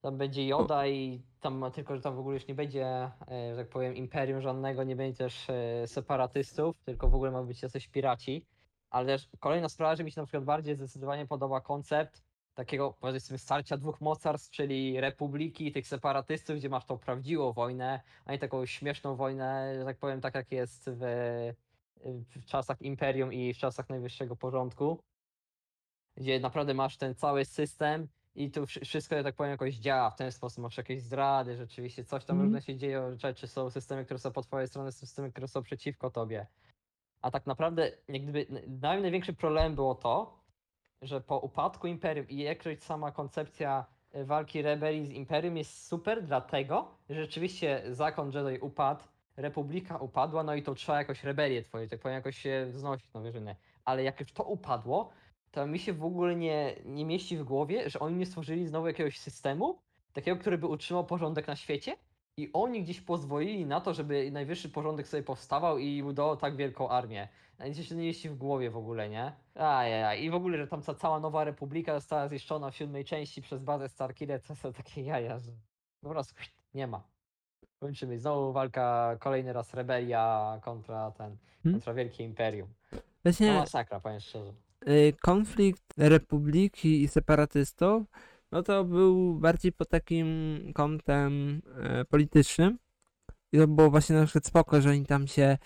Tam 0.00 0.18
będzie 0.18 0.46
Joda 0.46 0.86
i 0.86 1.22
tam 1.40 1.64
tylko, 1.74 1.96
że 1.96 2.02
tam 2.02 2.16
w 2.16 2.18
ogóle 2.18 2.34
już 2.34 2.46
nie 2.46 2.54
będzie, 2.54 2.86
e, 2.86 3.10
że 3.50 3.56
tak 3.56 3.68
powiem, 3.68 3.94
imperium 3.94 4.40
żadnego, 4.40 4.84
nie 4.84 4.96
będzie 4.96 5.18
też 5.18 5.50
e, 5.50 5.86
separatystów, 5.86 6.76
tylko 6.84 7.08
w 7.08 7.14
ogóle 7.14 7.30
ma 7.30 7.42
być 7.42 7.62
jacyś 7.62 7.88
piraci. 7.88 8.46
Ale 8.90 9.06
też 9.06 9.28
kolejna 9.40 9.68
sprawa, 9.68 9.96
że 9.96 10.04
mi 10.04 10.10
się 10.10 10.20
na 10.20 10.26
przykład 10.26 10.44
bardziej 10.44 10.74
zdecydowanie 10.74 11.26
podoba 11.26 11.60
koncept 11.60 12.22
takiego, 12.54 12.94
powiedzmy, 13.00 13.38
starcia 13.38 13.76
dwóch 13.76 14.00
mocarstw, 14.00 14.50
czyli 14.50 15.00
republiki 15.00 15.66
i 15.66 15.72
tych 15.72 15.88
separatystów, 15.88 16.56
gdzie 16.56 16.68
masz 16.68 16.84
tą 16.84 16.98
prawdziwą 16.98 17.52
wojnę, 17.52 18.00
a 18.24 18.32
nie 18.32 18.38
taką 18.38 18.66
śmieszną 18.66 19.16
wojnę, 19.16 19.74
że 19.78 19.84
tak 19.84 19.98
powiem, 19.98 20.20
tak 20.20 20.34
jak 20.34 20.52
jest 20.52 20.90
w, 20.90 21.02
w 22.04 22.44
czasach 22.44 22.82
imperium 22.82 23.32
i 23.32 23.54
w 23.54 23.58
czasach 23.58 23.88
najwyższego 23.88 24.36
porządku, 24.36 24.98
gdzie 26.16 26.40
naprawdę 26.40 26.74
masz 26.74 26.96
ten 26.96 27.14
cały 27.14 27.44
system 27.44 28.08
i 28.38 28.50
tu 28.50 28.66
wszy- 28.66 28.80
wszystko, 28.80 29.16
że 29.16 29.24
tak 29.24 29.34
powiem, 29.34 29.50
jakoś 29.50 29.74
działa 29.74 30.10
w 30.10 30.16
ten 30.16 30.32
sposób. 30.32 30.62
Masz 30.62 30.76
jakieś 30.76 31.02
zdrady, 31.02 31.56
rzeczywiście 31.56 32.04
coś 32.04 32.24
tam 32.24 32.36
Mhm. 32.36 32.44
różne 32.48 32.62
się 32.62 32.76
dzieją, 32.76 33.16
rzeczy 33.16 33.46
są 33.46 33.70
systemy, 33.70 34.04
które 34.04 34.18
są 34.18 34.32
po 34.32 34.42
twojej 34.42 34.68
stronie, 34.68 34.92
są 34.92 34.98
systemy, 35.06 35.30
które 35.30 35.48
są 35.48 35.62
przeciwko 35.62 36.10
tobie. 36.10 36.46
A 37.22 37.30
tak 37.30 37.46
naprawdę, 37.46 37.90
jak 38.08 38.22
gdyby, 38.22 38.46
dla 38.66 38.92
mnie 38.92 39.02
największym 39.02 39.34
problemem 39.36 39.74
było 39.74 39.94
to, 39.94 40.38
że 41.02 41.20
po 41.20 41.38
upadku 41.38 41.86
Imperium 41.86 42.28
i 42.28 42.36
jakoś 42.38 42.78
sama 42.78 43.12
koncepcja 43.12 43.84
e, 44.12 44.24
walki 44.24 44.62
rebelii 44.62 45.06
z 45.06 45.10
Imperium 45.10 45.56
jest 45.56 45.86
super, 45.86 46.24
dlatego, 46.24 46.94
że 47.10 47.14
rzeczywiście 47.22 47.82
zakon 47.90 48.32
Jedi 48.32 48.58
upadł, 48.60 49.04
Republika 49.36 49.96
upadła, 49.96 50.42
no 50.42 50.54
i 50.54 50.62
to 50.62 50.74
trzeba 50.74 50.98
jakoś 50.98 51.24
rebelię 51.24 51.62
tworzyć, 51.62 51.90
tak 51.90 52.00
powiem, 52.00 52.14
jakoś 52.14 52.36
się 52.38 52.66
wznosić 52.70 53.12
na 53.12 53.20
wyżynę. 53.20 53.56
Ale 53.84 54.02
jak 54.02 54.20
już 54.20 54.32
to 54.32 54.44
upadło, 54.44 55.10
to 55.50 55.66
mi 55.66 55.78
się 55.78 55.92
w 55.92 56.04
ogóle 56.04 56.36
nie, 56.36 56.76
nie 56.84 57.04
mieści 57.04 57.38
w 57.38 57.44
głowie, 57.44 57.90
że 57.90 57.98
oni 57.98 58.16
nie 58.16 58.26
stworzyli 58.26 58.66
znowu 58.66 58.86
jakiegoś 58.86 59.18
systemu, 59.18 59.78
takiego, 60.12 60.40
który 60.40 60.58
by 60.58 60.66
utrzymał 60.66 61.06
porządek 61.06 61.46
na 61.46 61.56
świecie 61.56 61.96
i 62.36 62.50
oni 62.52 62.82
gdzieś 62.82 63.00
pozwolili 63.00 63.66
na 63.66 63.80
to, 63.80 63.94
żeby 63.94 64.30
najwyższy 64.30 64.68
porządek 64.68 65.08
sobie 65.08 65.22
powstawał 65.22 65.78
i 65.78 66.02
budował 66.02 66.36
tak 66.36 66.56
wielką 66.56 66.88
armię. 66.88 67.28
Nic 67.64 67.80
się 67.80 67.94
nie 67.94 68.02
mieści 68.02 68.28
w 68.28 68.34
głowie 68.34 68.70
w 68.70 68.76
ogóle, 68.76 69.08
nie? 69.08 69.32
Ajajaj. 69.54 70.24
I 70.24 70.30
w 70.30 70.34
ogóle, 70.34 70.58
że 70.58 70.66
tam 70.66 70.82
ta 70.82 70.94
cała 70.94 71.20
nowa 71.20 71.44
republika 71.44 71.94
została 71.94 72.28
zniszczona 72.28 72.70
w 72.70 72.76
siódmej 72.76 73.04
części 73.04 73.42
przez 73.42 73.62
bazę 73.62 73.88
Starkiller, 73.88 74.42
to 74.42 74.54
są 74.54 74.72
takie 74.72 75.02
jaja, 75.02 75.38
że 75.38 75.52
po 76.00 76.08
prostu 76.08 76.34
nie 76.74 76.86
ma. 76.86 77.02
Kończymy. 77.80 78.18
Znowu 78.18 78.52
walka, 78.52 79.16
kolejny 79.20 79.52
raz 79.52 79.74
rebelia 79.74 80.58
kontra 80.62 81.10
ten, 81.10 81.36
Hmm? 81.62 81.80
kontra 81.80 81.94
Wielkie 81.94 82.24
Imperium. 82.24 82.68
Właśnie 83.22 83.52
masakra, 83.52 84.00
powiem 84.00 84.20
szczerze. 84.20 84.52
Y, 84.88 85.14
konflikt 85.22 85.94
Republiki 85.96 87.02
i 87.02 87.08
separatystów, 87.08 88.06
no 88.52 88.62
to 88.62 88.84
był 88.84 89.34
bardziej 89.34 89.72
pod 89.72 89.88
takim 89.88 90.26
kątem 90.74 91.62
e, 91.82 92.04
politycznym. 92.04 92.78
I 93.52 93.58
to 93.58 93.68
było 93.68 93.90
właśnie 93.90 94.16
na 94.16 94.24
przykład 94.24 94.46
spoko, 94.46 94.80
że 94.80 94.90
oni 94.90 95.06
tam 95.06 95.26
się, 95.26 95.58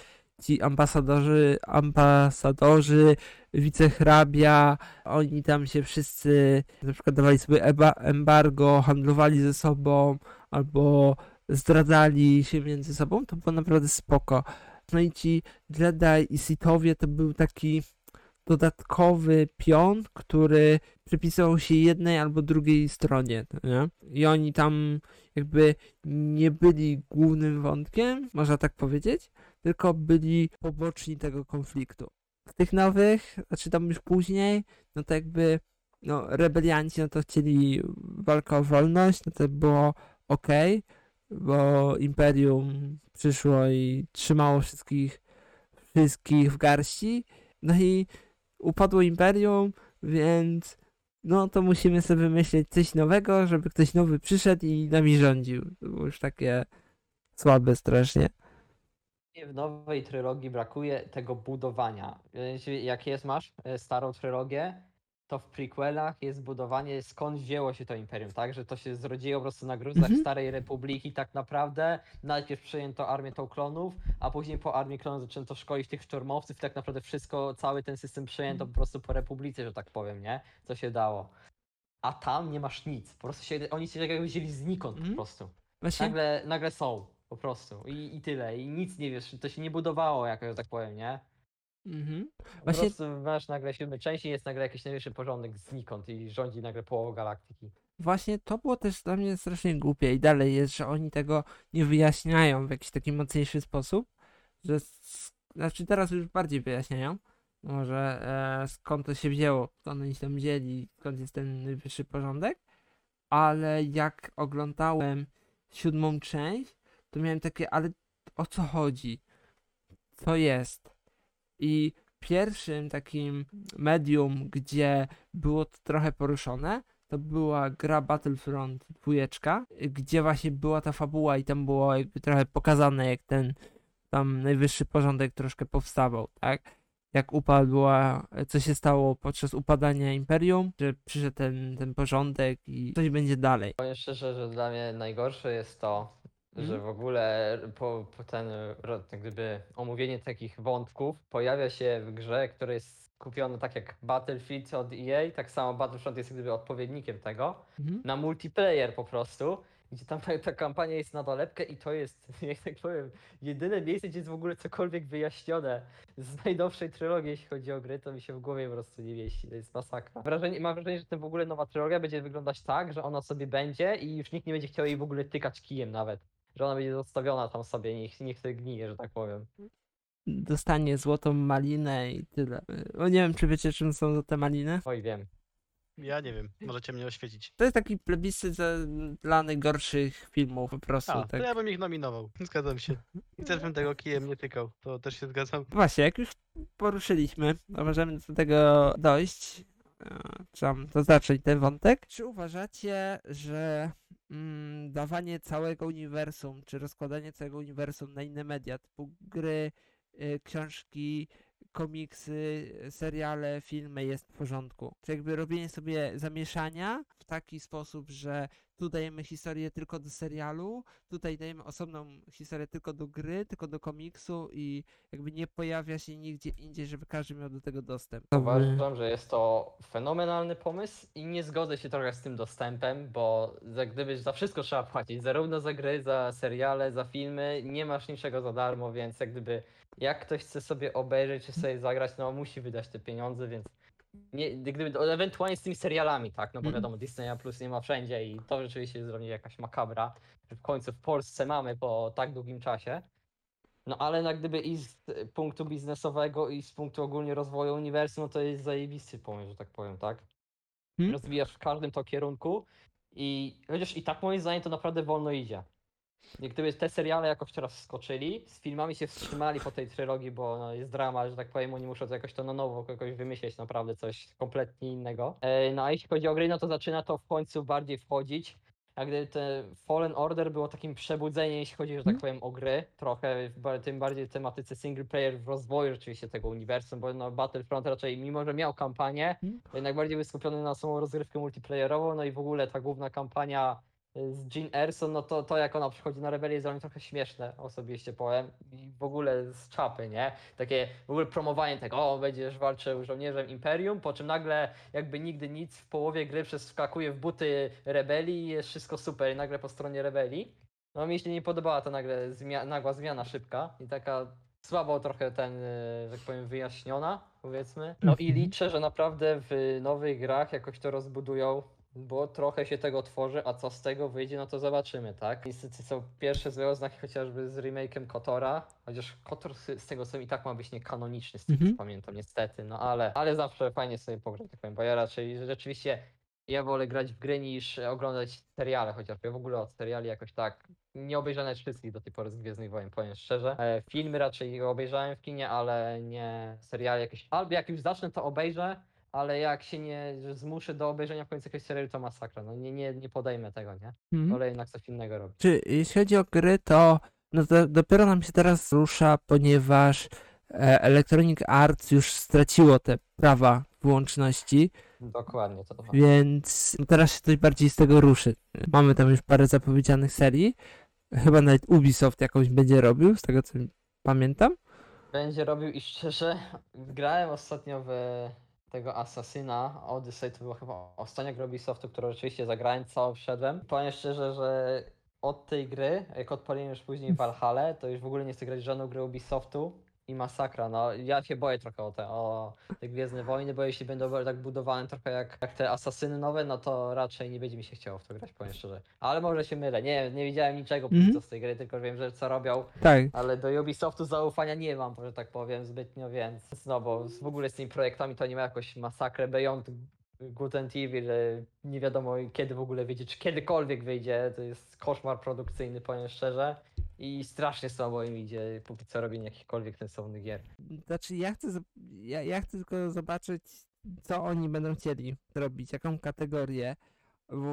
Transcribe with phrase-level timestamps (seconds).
[0.43, 3.17] ci ambasadorzy, ambasadorzy,
[3.55, 7.65] wicehrabia, oni tam się wszyscy na przykład dawali sobie
[7.97, 10.19] embargo, handlowali ze sobą,
[10.51, 11.17] albo
[11.49, 14.45] zdradzali się między sobą, to było naprawdę spoko.
[14.93, 15.43] No i ci
[15.79, 17.83] Jedi i Sithowie to był taki
[18.47, 23.89] dodatkowy pion, który przypisywał się jednej albo drugiej stronie, nie?
[24.11, 25.01] I oni tam
[25.35, 25.75] jakby
[26.05, 29.31] nie byli głównym wątkiem, można tak powiedzieć,
[29.63, 32.09] tylko byli poboczni tego konfliktu.
[32.49, 34.65] W tych nowych, znaczy tam już później,
[34.97, 35.61] no to jakby
[36.03, 39.95] no, rebelianci no to chcieli walkę o wolność, no to było
[40.29, 40.49] ok,
[41.31, 45.23] bo Imperium przyszło i trzymało wszystkich,
[45.95, 47.25] wszystkich w garści,
[47.63, 48.07] no i
[48.63, 50.79] upadło Imperium, więc
[51.25, 55.63] no to musimy sobie wymyślić coś nowego, żeby ktoś nowy przyszedł i nami rządził.
[55.81, 56.65] To było już takie
[57.35, 58.29] słabe strasznie.
[59.47, 62.19] W nowej trylogii brakuje tego budowania.
[62.83, 64.83] Jak jest, masz e, starą trylogię,
[65.33, 68.55] to w prequelach jest budowanie skąd wzięło się to imperium, tak?
[68.55, 70.21] Że to się zrodziło po prostu na gruzach Mhm.
[70.21, 71.99] Starej Republiki tak naprawdę.
[72.23, 76.61] Najpierw przejęto armię tą klonów, a później po armii klonów zaczęto szkolić tych sztormowców i
[76.61, 80.41] tak naprawdę wszystko, cały ten system przejęto po prostu po Republice, że tak powiem, nie?
[80.65, 81.29] Co się dało.
[82.05, 83.15] A tam nie masz nic.
[83.15, 85.15] Po prostu się, oni się jakby wzięli znikąd Mhm.
[85.15, 85.49] po prostu.
[85.83, 87.83] Właśnie Nagle, nagle są, po prostu.
[87.87, 88.57] I, I tyle.
[88.59, 91.21] I nic nie wiesz, to się nie budowało jakoś, że tak powiem, nie?
[91.87, 92.29] Mhm.
[92.37, 96.63] Po Właśnie- prostu masz nagle siódmy części, jest nagle jakiś najwyższy porządek znikąd i rządzi
[96.63, 97.71] nagle połową galaktyki.
[97.99, 101.85] Właśnie to było też dla mnie strasznie głupie i dalej jest, że oni tego nie
[101.85, 104.09] wyjaśniają w jakiś taki mocniejszy sposób,
[104.65, 107.17] że s- znaczy teraz już bardziej wyjaśniają,
[107.63, 108.21] może
[108.63, 112.59] e, skąd to się wzięło, skąd oni się tam wzięli, skąd jest ten najwyższy porządek,
[113.31, 115.27] ale jak oglądałem
[115.71, 116.77] siódmą część,
[117.11, 117.91] to miałem takie, ale
[118.37, 119.21] o co chodzi?
[120.17, 120.92] Co jest?
[121.63, 123.45] I pierwszym takim
[123.79, 130.93] medium, gdzie było to trochę poruszone, to była gra Battlefront 2, gdzie właśnie była ta
[130.93, 133.55] fabuła i tam było jakby trochę pokazane, jak ten
[134.11, 136.63] tam najwyższy porządek troszkę powstawał, tak?
[137.13, 143.11] Jak upadła, co się stało podczas upadania Imperium, że przyszedł ten, ten porządek i coś
[143.11, 143.75] będzie dalej.
[143.77, 146.19] Powiem szczerze, że dla mnie najgorsze jest to,
[146.57, 146.81] że Mhm.
[146.83, 148.47] w ogóle po, po ten
[149.13, 154.75] jak gdyby omówienie takich wątków pojawia się w grze, która jest skupiona tak jak Battlefield
[154.75, 158.03] od EA, tak samo Battlefront jest gdyby odpowiednikiem tego, Mhm.
[158.05, 159.59] na multiplayer po prostu,
[159.93, 163.11] gdzie tam ta, ta kampania jest na dolepkę i to jest, jak tak powiem,
[163.43, 165.83] jedyne miejsce, gdzie jest w ogóle cokolwiek wyjaśnione
[166.19, 169.15] z najnowszej trylogii, jeśli chodzi o gry, to mi się w głowie po prostu nie
[169.15, 170.23] mieści, to jest masakra.
[170.23, 173.47] Wrażenie, mam wrażenie, że ten w ogóle nowa trylogia będzie wyglądać tak, że ona sobie
[173.47, 176.21] będzie i już nikt nie będzie chciał jej w ogóle tykać kijem nawet.
[176.57, 179.47] Że ona będzie zostawiona tam sobie, niech, niech sobie gnije, że tak powiem.
[180.27, 182.63] Dostanie złotą malinę i tyle.
[182.95, 184.81] Bo nie wiem, czy wiecie, czym są te maliny?
[184.85, 185.27] Oj, wiem.
[185.99, 187.53] Ja nie wiem, możecie mnie oświecić.
[187.57, 188.77] To jest taki plebiscyt za,
[189.23, 191.13] dla najgorszych filmów po prostu.
[191.13, 191.31] A, tak.
[191.31, 192.31] to ja bym ich nominował.
[192.41, 192.97] Zgadzam się.
[193.39, 194.71] I też bym tego kijem nie tykał.
[194.81, 195.65] To też się zgadzam.
[195.69, 196.31] Właśnie, jak już
[196.77, 199.65] poruszyliśmy, to możemy do tego dojść.
[200.63, 202.07] e, to zacząć ten wątek?
[202.07, 203.91] Czy uważacie, że
[204.33, 209.73] mm, dawanie całego uniwersum, czy rozkładanie całego uniwersum na inne media, typu gry,
[210.15, 211.29] y, książki,
[211.73, 214.95] komiksy, seriale, filmy jest w porządku?
[215.03, 220.85] Czy jakby robienie sobie zamieszania w taki sposób, że tu dajemy historię tylko do serialu,
[221.09, 226.17] tutaj dajemy osobną historię tylko do gry, tylko do komiksu i jakby nie pojawia się
[226.17, 228.25] nigdzie indziej, żeby każdy miał do tego dostęp.
[228.35, 233.55] Uważam, że jest to fenomenalny pomysł i nie zgodzę się trochę z tym dostępem, bo
[233.77, 238.09] jak gdyby za wszystko trzeba płacić, zarówno za gry, za seriale, za filmy, nie masz
[238.09, 239.63] niczego za darmo, więc jak gdyby
[239.99, 243.67] jak ktoś chce sobie obejrzeć czy sobie zagrać, no musi wydać te pieniądze, więc
[244.33, 246.75] nie, gdyby, ewentualnie z tymi serialami, tak, no bo Mhm.
[246.75, 250.15] wiadomo, Disney Plus nie ma wszędzie i to rzeczywiście jest dla mnie jakaś makabra,
[250.51, 253.03] że w końcu w Polsce mamy po tak długim czasie,
[253.87, 254.99] No ale jak gdyby i z
[255.35, 259.69] punktu biznesowego i z punktu ogólnie rozwoju uniwersum, no to jest zajebisty pomysł, że tak
[259.69, 260.23] powiem, tak?
[260.97, 261.13] Hmm?
[261.13, 262.65] Rozwijasz w każdym to kierunku
[263.17, 265.63] i chociaż i tak moim zdaniem to naprawdę wolno idzie.
[266.41, 270.59] I gdyby te seriale jakoś teraz skoczyli, z filmami się wstrzymali po tej trylogii, bo
[270.59, 273.57] no, jest drama, że tak powiem, oni muszą to jakoś to na nowo jakoś wymyśleć
[273.57, 275.37] naprawdę coś kompletnie innego.
[275.41, 278.59] E, no a jeśli chodzi o gry, no to zaczyna to w końcu bardziej wchodzić.
[278.95, 282.21] A gdy ten Fallen Order było takim przebudzeniem, jeśli chodzi, że tak Mhm.
[282.21, 283.51] powiem, o gry, trochę
[283.85, 288.19] tym bardziej w tematyce single player w rozwoju rzeczywiście tego uniwersum, bo no Battlefront raczej,
[288.19, 289.61] mimo że miał kampanię, Mhm.
[289.71, 293.11] to jednak bardziej był skupiony na samą rozgrywkę multiplayerową, no i w ogóle ta główna
[293.11, 293.81] kampania
[294.15, 297.01] z Jean Erson, no to, to jak ona przychodzi na rebelię jest dla mnie trochę
[297.01, 298.51] śmieszne, osobiście powiem.
[298.73, 300.33] I w ogóle z czapy, nie?
[300.57, 305.49] Takie w ogóle promowanie tego, o, będziesz walczył żołnierzem Imperium, po czym nagle jakby nigdy
[305.49, 309.69] nic w połowie gry przeskakuje w buty rebelii i jest wszystko super i nagle po
[309.69, 310.57] stronie rebelii.
[310.95, 314.27] No mi się nie podobała ta nagle zmia- nagła zmiana szybka i taka
[314.61, 317.95] słabo trochę ten, y, że tak powiem, wyjaśniona, powiedzmy.
[318.03, 318.35] No i Mhm.
[318.45, 321.63] liczę, że naprawdę w nowych grach jakoś to rozbudują,
[321.95, 325.47] bo trochę się tego tworzy, a co z tego wyjdzie, no to zobaczymy, tak?
[325.47, 330.27] Niestety są pierwsze złe oznaki chociażby z remake'em Kotora, chociaż Kotor z, tego co i
[330.27, 331.73] tak ma być niekanoniczny, z tego Mhm.
[331.73, 335.47] co pamiętam, niestety, no ale, ale zawsze fajnie sobie pograć, tak powiem, bo ja raczej
[335.47, 335.99] rzeczywiście
[336.49, 339.29] ja wolę grać w gry niż oglądać seriale chociażby.
[339.29, 342.71] Ja w ogóle od seriali jakoś tak nie obejrzałem wszystkich do tej pory z Gwiezdnych
[342.71, 343.57] Wojen, powiem szczerze.
[343.59, 347.27] E, filmy raczej obejrzałem w kinie, ale nie seriale jakieś.
[347.31, 348.81] Albo jak już zacznę, to obejrzę,
[349.13, 352.43] ale jak się nie zmuszę do obejrzenia w końcu jakiegoś serialu, to masakra.
[352.43, 353.93] No nie, nie, nie podejmę tego, nie?
[354.13, 354.31] Mhm.
[354.31, 355.39] Wolę jednak coś innego robić.
[355.39, 357.01] Czy jeśli chodzi o gry, to
[357.33, 360.09] no to dopiero nam się teraz rusza, ponieważ
[360.51, 365.75] e, Electronic Arts już straciło te prawa wyłączności, Dokładnie to.
[365.75, 365.83] to.
[365.93, 368.35] więc teraz się coś bardziej z tego ruszy.
[368.73, 370.55] Mamy tam już parę zapowiedzianych serii.
[371.15, 373.59] Chyba nawet Ubisoft jakąś będzie robił, z tego co
[374.03, 374.57] pamiętam.
[375.13, 376.37] Będzie robił i szczerze,
[376.75, 377.91] grałem ostatnio w
[378.73, 383.61] tego Assassina Odyssey, to była chyba ostatnia gra Ubisoftu, którą rzeczywiście zagrałem, całą wszedłem.
[383.61, 384.83] Powiem szczerze, że
[385.23, 388.63] od tej gry, jak odpaliłem już później Valhalla, to już w ogóle nie chcę grać
[388.63, 389.73] żadną grę Ubisoftu
[390.09, 393.87] i masakra, no ja się boję trochę o te, o te Gwiezdne Wojny, bo jeśli
[393.87, 397.65] będą tak budowane trochę jak, jak te Asasyny nowe, no to raczej nie będzie mi
[397.65, 398.81] się chciało w to grać, powiem szczerze.
[399.01, 401.13] Ale może się mylę, nie nie widziałem niczego Mhm.
[401.13, 403.05] co z tej gry, tylko wiem, że co robią, Tak.
[403.13, 407.51] ale do Ubisoftu zaufania nie mam, że tak powiem, zbytnio, więc no bo w ogóle
[407.51, 409.67] z tymi projektami to nie ma jakąś masakrę Beyond
[410.21, 411.15] Good and Evil, e,
[411.65, 416.57] nie wiadomo kiedy w ogóle wyjdzie, czy kiedykolwiek wyjdzie, to jest koszmar produkcyjny, powiem szczerze.
[416.99, 420.43] I strasznie słabo im idzie póki co robienie jakichkolwiek sensownych gier.
[420.87, 421.49] Znaczy ja chcę,
[422.01, 423.43] ja, ja chcę tylko zobaczyć,
[424.03, 426.77] co oni będą chcieli robić, jaką kategorię,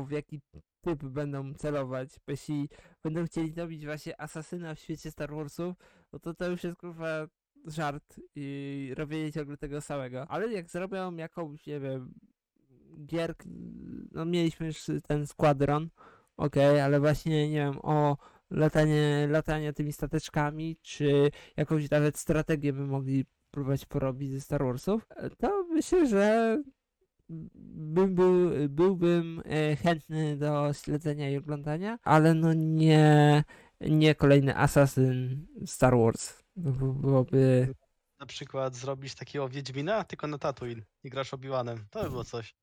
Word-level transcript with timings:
w 0.07 0.11
jaki 0.11 0.41
typ 0.81 1.03
będą 1.03 1.53
celować. 1.53 2.09
Bo 2.25 2.31
jeśli 2.31 2.69
będą 3.03 3.25
chcieli 3.25 3.53
robić 3.55 3.85
właśnie 3.85 4.21
asasyna 4.21 4.75
w 4.75 4.79
świecie 4.79 5.11
Star 5.11 5.35
Warsów, 5.35 5.75
no 6.13 6.19
to 6.19 6.33
to 6.33 6.49
już 6.49 6.63
jest 6.63 6.77
kurwa 6.77 7.27
żart 7.65 8.19
i 8.35 8.93
robienie 8.97 9.31
ciągle 9.31 9.57
tego 9.57 9.81
samego. 9.81 10.27
Ale 10.27 10.53
jak 10.53 10.69
zrobią 10.69 11.15
jakąś, 11.15 11.65
nie 11.65 11.79
wiem, 11.79 12.13
gierk, 13.05 13.43
no 14.11 14.25
mieliśmy 14.25 14.65
już 14.67 14.85
ten 15.07 15.27
Squadron, 15.27 15.89
okej, 16.37 16.81
ale 16.81 16.99
właśnie, 16.99 17.49
nie 17.49 17.57
wiem, 17.57 17.79
o 17.81 18.17
latanie, 18.51 19.27
latanie 19.29 19.73
tymi 19.73 19.93
stateczkami, 19.93 20.77
czy 20.81 21.31
jakąś 21.57 21.89
nawet 21.89 22.17
strategię 22.17 22.73
by 22.73 22.85
mogli 22.85 23.25
próbować 23.51 23.85
porobić 23.85 24.31
ze 24.31 24.41
Star 24.41 24.63
Warsów, 24.63 25.05
e, 25.09 25.29
to 25.29 25.65
myślę, 25.69 26.07
że 26.07 26.57
bym 27.29 28.15
był, 28.15 28.51
byłbym 28.69 29.41
e, 29.45 29.75
chętny 29.75 30.37
do 30.37 30.73
śledzenia 30.73 31.29
i 31.29 31.37
oglądania, 31.37 31.99
ale 32.03 32.33
no 32.33 32.53
nie, 32.53 33.43
nie 33.81 34.15
kolejny 34.15 34.57
Assassin 34.57 35.45
Star 35.65 35.97
Wars. 35.97 36.43
By- 36.55 36.93
byłoby... 36.93 37.73
Na 38.19 38.25
przykład 38.25 38.75
zrobić 38.75 39.15
takiego 39.15 39.49
Wiedźmina, 39.49 40.03
tylko 40.03 40.27
na 40.27 40.37
Tatooine 40.37 40.83
i 41.03 41.09
grasz 41.09 41.33
Obi-Wanem. 41.33 41.77
To 41.89 42.03
by 42.03 42.09
było 42.09 42.23
coś. 42.23 42.55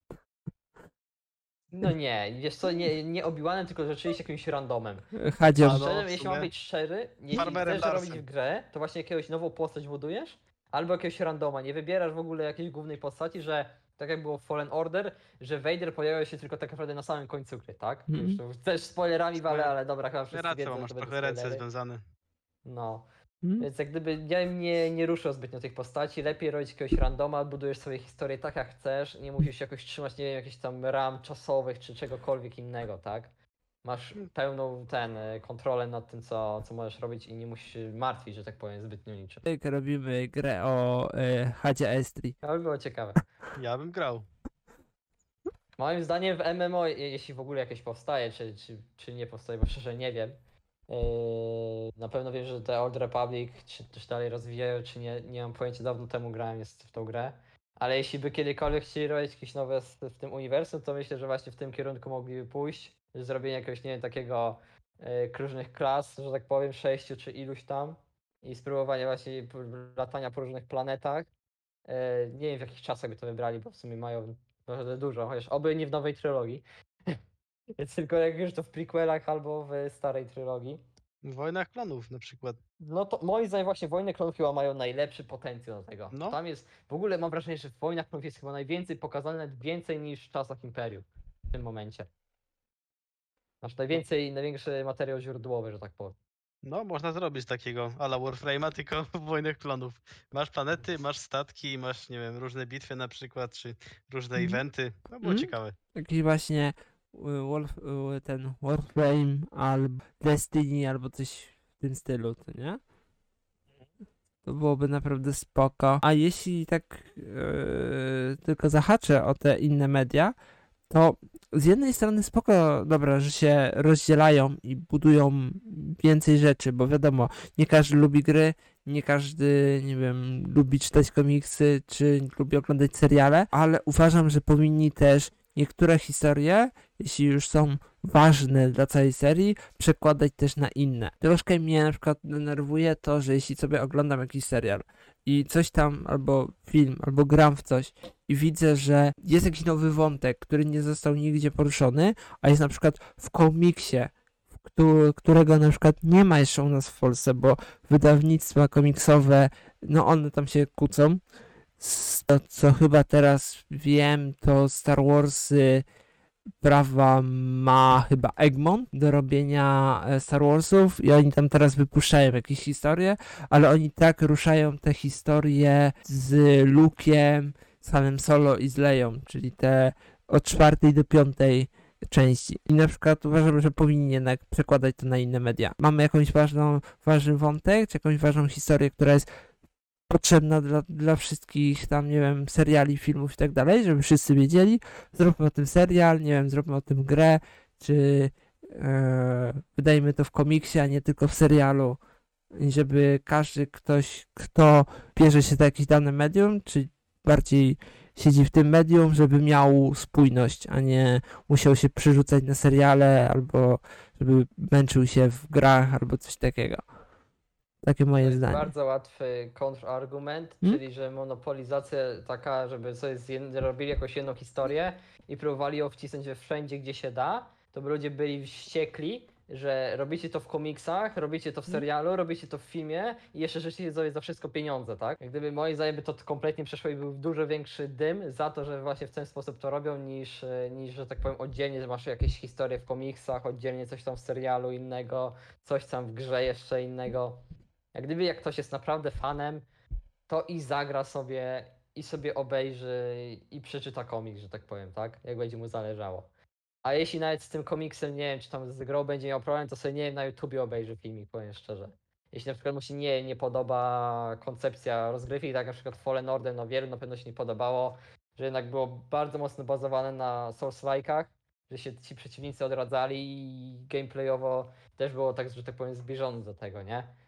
No 1.83 1.91
nie, 1.91 2.35
wiesz 2.41 2.57
co, 2.57 2.70
nie, 2.72 3.05
nie 3.05 3.24
obiłanem, 3.24 3.66
tylko 3.66 3.85
rzeczywiście 3.87 4.22
jakimś 4.22 4.47
randomem. 4.47 4.97
Hadzior. 5.39 5.70
A, 5.70 5.72
no, 5.72 5.79
Szczerze, 5.79 6.01
w 6.07 6.11
jeśli 6.11 6.18
sumie. 6.18 6.31
mam 6.31 6.41
być 6.41 6.57
szczery, 6.57 7.09
jeśli 7.20 7.37
Farmerem 7.37 7.79
chcesz 7.79 7.93
robić 7.93 8.09
Larsem. 8.11 8.22
w 8.27 8.31
grę, 8.31 8.62
to 8.72 8.79
właśnie 8.79 9.01
jakiegoś 9.03 9.29
nową 9.29 9.51
postać 9.51 9.89
budujesz, 9.89 10.39
albo 10.70 10.95
jakiegoś 10.95 11.20
randoma. 11.20 11.61
Nie 11.62 11.74
wybierasz 11.74 12.12
w 12.12 12.18
ogóle 12.18 12.45
jakiejś 12.45 12.70
głównej 12.70 12.99
postaci, 12.99 13.43
że 13.43 13.64
tak 13.97 14.09
jak 14.09 14.22
było 14.22 14.39
w 14.39 14.43
Fallen 14.45 14.68
Order, 14.70 15.14
że 15.41 15.59
Vader 15.61 15.95
pojawia 15.95 16.24
się 16.24 16.39
tylko 16.39 16.57
tak 16.57 16.70
naprawdę 16.70 16.95
na 16.95 17.03
samym 17.03 17.27
końcu 17.27 17.59
gry, 17.59 17.74
tak? 17.74 18.05
Mhm. 18.09 18.29
Już 18.29 18.37
to 18.39 18.51
też 18.64 18.83
spoilerami 18.83 19.41
walę, 19.43 19.62
Spoiler- 19.62 19.66
ale 19.68 19.87
dobra, 19.87 20.11
chyba 20.11 20.24
wszyscy 20.24 20.43
Racja, 20.43 20.57
wiedzą, 20.64 20.70
bo 20.70 20.77
że 20.77 20.83
masz 20.83 20.89
to 20.89 20.95
będą 20.95 21.07
trochę 21.11 21.20
ręce 21.20 21.41
spoilery. 21.41 21.61
związane. 21.61 21.99
No, 22.64 23.07
Hmm? 23.49 23.62
więc 23.62 23.78
jak 23.78 23.90
gdyby 23.90 24.18
ja 24.28 24.38
bym 24.38 24.61
nie, 24.61 24.90
nie 24.90 25.07
ruszał 25.07 25.32
zbytnio 25.32 25.61
tych 25.61 25.74
postaci, 25.74 26.22
lepiej 26.22 26.51
robić 26.51 26.70
jakiegoś 26.70 26.92
randoma, 26.92 27.44
budujesz 27.44 27.78
sobie 27.78 27.99
historię 27.99 28.38
tak 28.38 28.57
jak 28.57 28.68
chcesz, 28.70 29.14
nie 29.20 29.32
musisz 29.32 29.57
się 29.57 29.64
jakoś 29.64 29.84
trzymać, 29.84 30.18
nie 30.18 30.24
wiem, 30.24 30.34
jakichś 30.34 30.57
tam 30.57 30.84
ram 30.84 31.22
czasowych 31.22 31.78
czy 31.78 31.94
czegokolwiek 31.94 32.59
innego, 32.59 32.99
tak? 32.99 33.30
Masz 33.84 34.14
pełną 34.34 34.86
ten 34.86 35.16
e, 35.16 35.40
kontrolę 35.40 35.86
nad 35.86 36.11
tym, 36.11 36.22
co, 36.22 36.62
co 36.62 36.74
możesz 36.74 37.01
robić 37.01 37.26
i 37.26 37.34
nie 37.34 37.47
musisz 37.47 37.72
się 37.72 37.92
martwić, 37.92 38.34
że 38.34 38.44
tak 38.44 38.57
powiem, 38.57 38.82
zbytnio 38.82 39.14
niczym. 39.14 39.42
Jak 39.47 39.64
robimy 39.64 40.28
grę 40.28 40.64
o 40.64 41.09
e, 41.14 41.53
Hadzie 41.57 41.90
Estri. 41.90 42.34
To 42.40 42.49
by 42.49 42.59
było 42.59 42.78
ciekawe. 42.78 43.12
Ja 43.62 43.78
bym 43.78 43.90
grał. 43.90 44.22
Moim 45.78 46.05
zdaniem 46.05 46.36
w 46.36 46.40
MMO, 46.55 46.86
je- 46.86 47.11
jeśli 47.11 47.34
w 47.34 47.40
ogóle 47.40 47.61
jakieś 47.61 47.82
powstaje, 47.82 48.32
czy, 48.32 48.55
czy, 48.55 48.76
czy 48.97 49.14
nie 49.14 49.26
powstaje, 49.26 49.59
bo 49.59 49.66
szczerze 49.66 49.97
nie 49.97 50.12
wiem. 50.12 50.30
Yy, 50.89 50.97
na 51.97 52.09
pewno 52.09 52.32
wiem, 52.32 52.47
że 52.47 52.61
te 52.61 52.80
Old 52.80 52.97
Republic 52.97 53.64
czy 53.64 53.84
też 53.84 54.07
dalej 54.07 54.28
rozwijają, 54.28 54.82
czy 54.82 54.99
nie, 54.99 55.20
nie 55.20 55.43
mam 55.43 55.53
pojęcia, 55.53 55.84
dawno 55.84 56.07
temu 56.07 56.30
grałem 56.30 56.59
jest 56.59 56.82
w 56.82 56.93
tą 56.93 57.05
grę. 57.05 57.32
Ale 57.74 57.97
jeśli 57.97 58.18
by 58.18 58.30
kiedykolwiek 58.30 58.84
chcieli 58.84 59.07
robić 59.07 59.32
jakieś 59.32 59.55
nowe 59.55 59.80
w 59.80 60.18
tym 60.18 60.32
uniwersum, 60.32 60.82
to 60.82 60.95
myślę, 60.95 61.18
że 61.18 61.26
właśnie 61.26 61.53
w 61.53 61.57
tym 61.57 61.72
kierunku 61.72 62.11
mogliby 62.11 62.47
pójść. 62.47 62.97
Zrobienie 63.14 63.55
jakiegoś, 63.55 63.84
nie 63.84 63.91
wiem, 63.91 64.01
takiego 64.01 64.59
yy, 65.01 65.32
różnych 65.39 65.72
klas, 65.72 66.16
że 66.16 66.30
tak 66.30 66.45
powiem, 66.45 66.72
sześciu 66.72 67.16
czy 67.16 67.30
iluś 67.30 67.64
tam. 67.64 67.95
I 68.43 68.55
spróbowanie 68.55 69.05
właśnie 69.05 69.47
latania 69.97 70.30
po 70.30 70.41
różnych 70.41 70.64
planetach. 70.64 71.26
Yy, 71.89 71.95
nie 72.32 72.49
wiem 72.49 72.59
w 72.59 72.61
jakich 72.61 72.82
czasach 72.82 73.11
by 73.11 73.16
to 73.16 73.26
wybrali, 73.26 73.59
bo 73.59 73.70
w 73.70 73.76
sumie 73.76 73.97
mają 73.97 74.34
naprawdę 74.61 74.97
dużo, 74.97 75.26
chociaż 75.28 75.49
oby 75.49 75.76
nie 75.76 75.87
w 75.87 75.91
nowej 75.91 76.14
trylogii. 76.14 76.62
Tylko 77.94 78.16
jak 78.16 78.38
już 78.38 78.52
to 78.52 78.62
w 78.62 78.70
prequelach 78.70 79.28
albo 79.28 79.64
w 79.70 79.92
starej 79.92 80.26
trylogii. 80.26 80.78
W 81.22 81.34
Wojnach 81.34 81.70
Klonów 81.70 82.10
na 82.10 82.18
przykład. 82.18 82.56
No 82.80 83.04
to 83.06 83.20
moim 83.22 83.48
zdaniem 83.48 83.64
właśnie 83.64 83.88
Wojny 83.88 84.14
Klonów 84.14 84.36
chyba 84.36 84.52
mają 84.52 84.74
najlepszy 84.74 85.24
potencjał 85.24 85.82
do 85.82 85.88
tego. 85.88 86.10
No. 86.12 86.30
Tam 86.30 86.46
jest, 86.46 86.68
w 86.88 86.92
ogóle 86.92 87.18
mam 87.18 87.30
wrażenie, 87.30 87.56
że 87.58 87.70
w 87.70 87.78
Wojnach 87.78 88.08
Klonów 88.08 88.24
jest 88.24 88.40
chyba 88.40 88.52
najwięcej 88.52 88.96
pokazane, 88.96 89.38
nawet 89.38 89.58
więcej 89.58 90.00
niż 90.00 90.28
w 90.28 90.30
czasach 90.30 90.64
Imperium 90.64 91.04
w 91.44 91.52
tym 91.52 91.62
momencie. 91.62 92.06
Masz 93.62 93.76
najwięcej, 93.76 94.32
największy 94.32 94.84
materiał 94.84 95.20
źródłowy, 95.20 95.72
że 95.72 95.78
tak 95.78 95.92
powiem. 95.92 96.14
No, 96.62 96.84
można 96.84 97.12
zrobić 97.12 97.46
takiego 97.46 97.92
ala 97.98 98.16
Warframe'a, 98.18 98.72
tylko 98.72 99.04
w 99.14 99.20
Wojnach 99.20 99.58
Klonów. 99.58 100.00
Masz 100.32 100.50
planety, 100.50 100.98
masz 100.98 101.18
statki, 101.18 101.78
masz, 101.78 102.08
nie 102.08 102.18
wiem, 102.20 102.36
różne 102.38 102.66
bitwy 102.66 102.96
na 102.96 103.08
przykład, 103.08 103.52
czy 103.52 103.74
różne 104.12 104.36
Mhm. 104.36 104.54
eventy. 104.54 104.92
No, 105.10 105.20
było 105.20 105.32
Mhm. 105.32 105.38
ciekawe. 105.38 105.72
Taki 105.92 106.22
właśnie 106.22 106.72
y, 107.18 107.42
Wolf, 107.42 107.78
y, 108.16 108.20
ten 108.20 108.52
Warframe 108.62 109.38
albo 109.50 110.04
Destiny 110.20 110.88
albo 110.88 111.10
coś 111.10 111.58
w 111.76 111.80
tym 111.80 111.94
stylu, 111.94 112.34
to 112.34 112.52
nie? 112.54 112.78
To 114.42 114.54
byłoby 114.54 114.88
naprawdę 114.88 115.34
spoko. 115.34 115.98
A 116.02 116.12
jeśli 116.12 116.66
tak 116.66 117.02
yy, 117.16 118.36
tylko 118.44 118.70
zahaczę 118.70 119.24
o 119.24 119.34
te 119.34 119.58
inne 119.58 119.88
media, 119.88 120.34
to 120.88 121.16
z 121.52 121.64
jednej 121.64 121.92
strony 121.92 122.22
spoko, 122.22 122.84
dobra, 122.84 123.20
że 123.20 123.30
się 123.30 123.70
rozdzielają 123.74 124.56
i 124.62 124.76
budują 124.76 125.50
więcej 126.04 126.38
rzeczy, 126.38 126.72
bo 126.72 126.88
wiadomo, 126.88 127.28
nie 127.58 127.66
każdy 127.66 127.96
lubi 127.96 128.22
gry, 128.22 128.54
nie 128.86 129.02
każdy, 129.02 129.82
nie 129.84 129.96
wiem, 129.96 130.44
lubi 130.54 130.80
czytać 130.80 131.10
komiksy, 131.10 131.82
czy 131.86 132.28
lubi 132.38 132.56
oglądać 132.56 132.96
seriale, 132.96 133.46
ale 133.50 133.78
uważam, 133.84 134.30
że 134.30 134.40
powinni 134.40 134.92
też 134.92 135.30
niektóre 135.56 135.98
historie, 135.98 136.70
jeśli 136.99 137.24
już 137.26 137.49
są 137.49 137.76
ważne 138.05 138.70
dla 138.70 138.86
całej 138.86 139.12
serii, 139.12 139.57
przekładać 139.78 140.32
też 140.36 140.57
na 140.57 140.68
inne. 140.68 141.11
Troszkę 141.18 141.59
mnie 141.59 141.84
na 141.84 141.90
przykład 141.90 142.18
denerwuje 142.24 142.97
to, 142.97 143.20
że 143.20 143.34
jeśli 143.34 143.57
sobie 143.57 143.82
oglądam 143.82 144.20
jakiś 144.20 144.44
serial 144.44 144.80
i 145.26 145.44
coś 145.44 145.70
tam, 145.70 146.05
albo 146.07 146.49
film, 146.70 146.97
albo 147.03 147.24
gram 147.24 147.57
w 147.57 147.62
coś 147.62 147.92
i 148.28 148.36
widzę, 148.36 148.76
że 148.76 149.12
jest 149.24 149.47
jakiś 149.47 149.64
nowy 149.64 149.92
wątek, 149.92 150.38
który 150.38 150.64
nie 150.64 150.82
został 150.82 151.14
nigdzie 151.14 151.51
poruszony, 151.51 152.14
a 152.42 152.49
jest 152.49 152.61
na 152.61 152.68
przykład 152.68 152.99
w 153.20 153.30
komiksie, 153.30 153.97
któ- 154.62 155.12
którego 155.16 155.59
na 155.59 155.70
przykład 155.70 155.97
nie 156.03 156.24
ma 156.24 156.38
jeszcze 156.38 156.62
u 156.62 156.68
nas 156.68 156.88
w 156.88 157.01
Polsce, 157.01 157.34
bo 157.34 157.57
wydawnictwa 157.90 158.68
komiksowe, 158.68 159.51
no 159.82 160.07
one 160.07 160.30
tam 160.30 160.47
się 160.47 160.66
kłócą. 160.74 161.18
To, 162.26 162.40
co 162.49 162.72
chyba 162.72 163.05
teraz 163.05 163.64
wiem, 163.70 164.34
to 164.40 164.68
Star 164.68 164.99
Warsy 165.05 165.84
prawa 166.61 167.22
ma 167.22 168.07
chyba 168.09 168.30
Egmont 168.36 168.88
do 168.92 169.11
robienia 169.11 170.01
e, 170.07 170.20
Star 170.20 170.42
Warsów 170.42 171.05
i 171.05 171.12
oni 171.12 171.32
tam 171.32 171.49
teraz 171.49 171.74
wypuszczają 171.74 172.32
jakieś 172.32 172.61
historie, 172.61 173.16
ale 173.51 173.70
oni 173.70 173.90
tak 173.90 174.22
ruszają 174.22 174.78
te 174.78 174.94
historie 174.94 175.92
z 176.05 176.32
Luke'iem, 176.68 177.53
z 177.80 177.90
Hanem 177.90 178.18
Solo 178.18 178.57
i 178.57 178.68
z 178.68 178.76
Leją, 178.76 179.12
czyli 179.26 179.53
te 179.53 179.92
od 180.28 180.44
czwartej 180.44 180.94
do 180.94 181.05
piątej 181.05 181.68
części. 182.09 182.59
I 182.68 182.74
na 182.74 182.88
przykład 182.88 183.26
uważam, 183.26 183.61
że 183.61 183.70
powinni 183.70 184.12
jednak 184.12 184.44
przekładać 184.44 184.97
to 184.97 185.07
na 185.07 185.18
inne 185.18 185.40
media. 185.40 185.72
Mamy 185.78 186.03
jakąś 186.03 186.32
ważną, 186.32 186.80
ważny 187.07 187.36
wątek, 187.36 187.90
czy 187.90 187.97
jakąś 187.97 188.16
ważną 188.16 188.49
historię, 188.49 188.90
która 188.90 189.12
jest 189.12 189.30
potrzebna 190.09 190.61
dla, 190.61 190.82
dla 190.88 191.16
wszystkich 191.16 191.86
tam, 191.86 192.09
nie 192.09 192.20
wiem, 192.20 192.48
seriali, 192.48 192.96
filmów 192.96 193.32
i 193.32 193.36
tak 193.36 193.52
dalej, 193.52 193.84
żeby 193.84 194.02
wszyscy 194.02 194.34
wiedzieli. 194.34 194.80
Zróbmy 195.12 195.46
o 195.46 195.50
tym 195.50 195.66
serial, 195.66 196.20
nie 196.20 196.32
wiem, 196.32 196.50
zróbmy 196.50 196.76
o 196.76 196.80
tym 196.80 197.04
grę, 197.04 197.40
czy 197.78 198.30
e, 198.70 199.62
wydajmy 199.76 200.12
to 200.12 200.24
w 200.24 200.30
komiksie, 200.30 200.78
a 200.80 200.86
nie 200.86 201.00
tylko 201.00 201.28
w 201.28 201.34
serialu. 201.34 201.96
Żeby 202.68 203.20
każdy 203.24 203.66
ktoś, 203.66 204.26
kto 204.34 204.84
bierze 205.16 205.42
się 205.42 205.57
za 205.57 205.64
jakieś 205.64 205.86
dane 205.86 206.12
medium, 206.12 206.61
czy 206.61 206.88
bardziej 207.24 207.76
siedzi 208.16 208.44
w 208.44 208.50
tym 208.50 208.68
medium, 208.68 209.14
żeby 209.14 209.42
miał 209.42 209.94
spójność, 209.94 210.66
a 210.66 210.80
nie 210.80 211.20
musiał 211.48 211.76
się 211.76 211.88
przerzucać 211.88 212.44
na 212.44 212.54
seriale, 212.54 213.28
albo 213.28 213.78
żeby 214.20 214.46
męczył 214.72 215.07
się 215.07 215.30
w 215.30 215.46
grach, 215.50 215.94
albo 215.94 216.18
coś 216.18 216.36
takiego. 216.36 216.95
Takie 217.87 218.05
To 218.05 218.11
moje 218.11 218.24
jest 218.24 218.37
zdanie. 218.37 218.53
bardzo 218.53 218.84
łatwy 218.84 219.51
kontrargument, 219.55 220.57
Hmm? 220.61 220.78
czyli 220.78 220.93
że 220.93 221.11
monopolizacja 221.11 221.99
taka, 222.26 222.68
żeby 222.68 222.95
sobie 222.95 223.16
zjed- 223.16 223.61
robili 223.61 223.91
jakąś 223.91 224.16
jedną 224.16 224.34
historię 224.34 224.93
i 225.28 225.37
próbowali 225.37 225.78
ją 225.78 225.91
wcisnąć 225.91 226.26
we 226.26 226.34
wszędzie, 226.34 226.78
gdzie 226.78 226.95
się 226.95 227.11
da, 227.11 227.47
to 227.72 227.82
by 227.82 227.89
ludzie 227.89 228.11
byli 228.11 228.47
wściekli, 228.47 229.26
że 229.51 229.93
robicie 229.97 230.30
to 230.30 230.41
w 230.41 230.47
komiksach, 230.47 231.16
robicie 231.16 231.53
to 231.53 231.62
w 231.62 231.64
Hmm? 231.64 231.80
serialu, 231.80 232.16
robicie 232.16 232.47
to 232.47 232.59
w 232.59 232.62
filmie 232.62 233.14
i 233.34 233.41
jeszcze 233.41 233.61
żeście 233.61 233.93
sobie 233.93 234.12
za 234.12 234.20
wszystko 234.20 234.49
pieniądze, 234.49 234.97
tak? 234.97 235.20
Jak 235.20 235.30
gdyby 235.30 235.53
moim 235.53 235.74
zdaniem 235.76 235.97
by 235.97 236.03
to 236.03 236.14
kompletnie 236.24 236.64
przeszło 236.64 236.91
i 236.91 236.97
był 236.97 237.12
dużo 237.12 237.47
większy 237.47 237.89
dym 237.89 238.32
za 238.32 238.51
to, 238.51 238.64
że 238.64 238.82
właśnie 238.82 239.07
w 239.07 239.11
ten 239.11 239.26
sposób 239.26 239.59
to 239.59 239.70
robią, 239.70 239.99
niż, 239.99 240.45
niż 240.70 240.95
że 240.95 241.07
tak 241.07 241.18
powiem 241.20 241.41
oddzielnie, 241.41 241.80
że 241.80 241.87
masz 241.87 242.07
jakieś 242.07 242.41
historie 242.41 242.78
w 242.78 242.84
komiksach, 242.84 243.47
oddzielnie 243.47 243.87
coś 243.87 244.03
tam 244.03 244.16
w 244.16 244.20
serialu 244.20 244.70
innego, 244.72 245.32
coś 245.64 245.84
tam 245.87 246.07
w 246.07 246.12
grze 246.14 246.45
jeszcze 246.45 246.82
innego. 246.82 247.37
Jak 247.97 248.05
gdyby 248.05 248.24
jak 248.24 248.40
ktoś 248.40 248.59
jest 248.59 248.72
naprawdę 248.72 249.11
fanem, 249.11 249.61
to 250.26 250.42
i 250.42 250.61
zagra 250.61 251.05
sobie, 251.05 251.64
i 251.94 252.03
sobie 252.03 252.34
obejrzy, 252.34 253.16
i 253.51 253.61
przeczyta 253.61 254.05
komiks, 254.05 254.40
że 254.40 254.49
tak 254.49 254.64
powiem, 254.64 254.92
tak? 254.92 255.20
Jak 255.24 255.38
będzie 255.38 255.57
mu 255.57 255.68
zależało. 255.68 256.28
A 256.82 256.94
jeśli 256.94 257.20
nawet 257.20 257.42
z 257.42 257.49
tym 257.49 257.64
komiksem, 257.64 258.16
nie 258.16 258.24
wiem, 258.32 258.40
czy 258.40 258.51
tam 258.51 258.72
z 258.72 258.78
grą 258.78 259.05
będzie 259.05 259.28
miał 259.28 259.40
problem, 259.40 259.68
to 259.68 259.76
sobie 259.76 259.94
nie 259.94 260.03
wiem, 260.03 260.14
na 260.14 260.24
YouTubie 260.24 260.62
obejrzy 260.62 260.97
filmik, 260.97 261.30
powiem 261.30 261.55
szczerze. 261.55 261.88
Jeśli 262.32 262.49
na 262.49 262.55
przykład 262.55 262.74
mu 262.74 262.80
się 262.80 262.94
nie, 262.94 263.24
nie 263.24 263.36
podoba 263.36 264.36
koncepcja 264.40 265.11
rozgrywki, 265.11 265.53
tak 265.53 265.66
na 265.66 265.72
przykład 265.72 265.97
Fallen 265.97 266.28
Order, 266.28 266.55
no 266.55 266.66
wielu 266.66 266.86
na 266.86 266.97
pewno 266.97 267.16
się 267.16 267.24
nie 267.24 267.32
podobało, 267.32 267.97
że 268.38 268.44
jednak 268.44 268.70
było 268.70 268.86
bardzo 268.86 269.38
mocno 269.38 269.64
bazowane 269.64 270.12
na 270.12 270.53
Souls-like'ach, 270.53 271.24
że 271.70 271.78
się 271.78 271.97
ci 271.97 272.14
przeciwnicy 272.14 272.64
odradzali 272.64 273.16
i 273.18 273.78
gameplayowo 273.88 274.70
też 274.97 275.12
było 275.12 275.32
tak, 275.32 275.51
że 275.51 275.64
tak 275.64 275.74
powiem, 275.74 275.94
zbliżone 275.94 276.40
do 276.40 276.55
tego, 276.55 276.82
nie? 276.82 277.26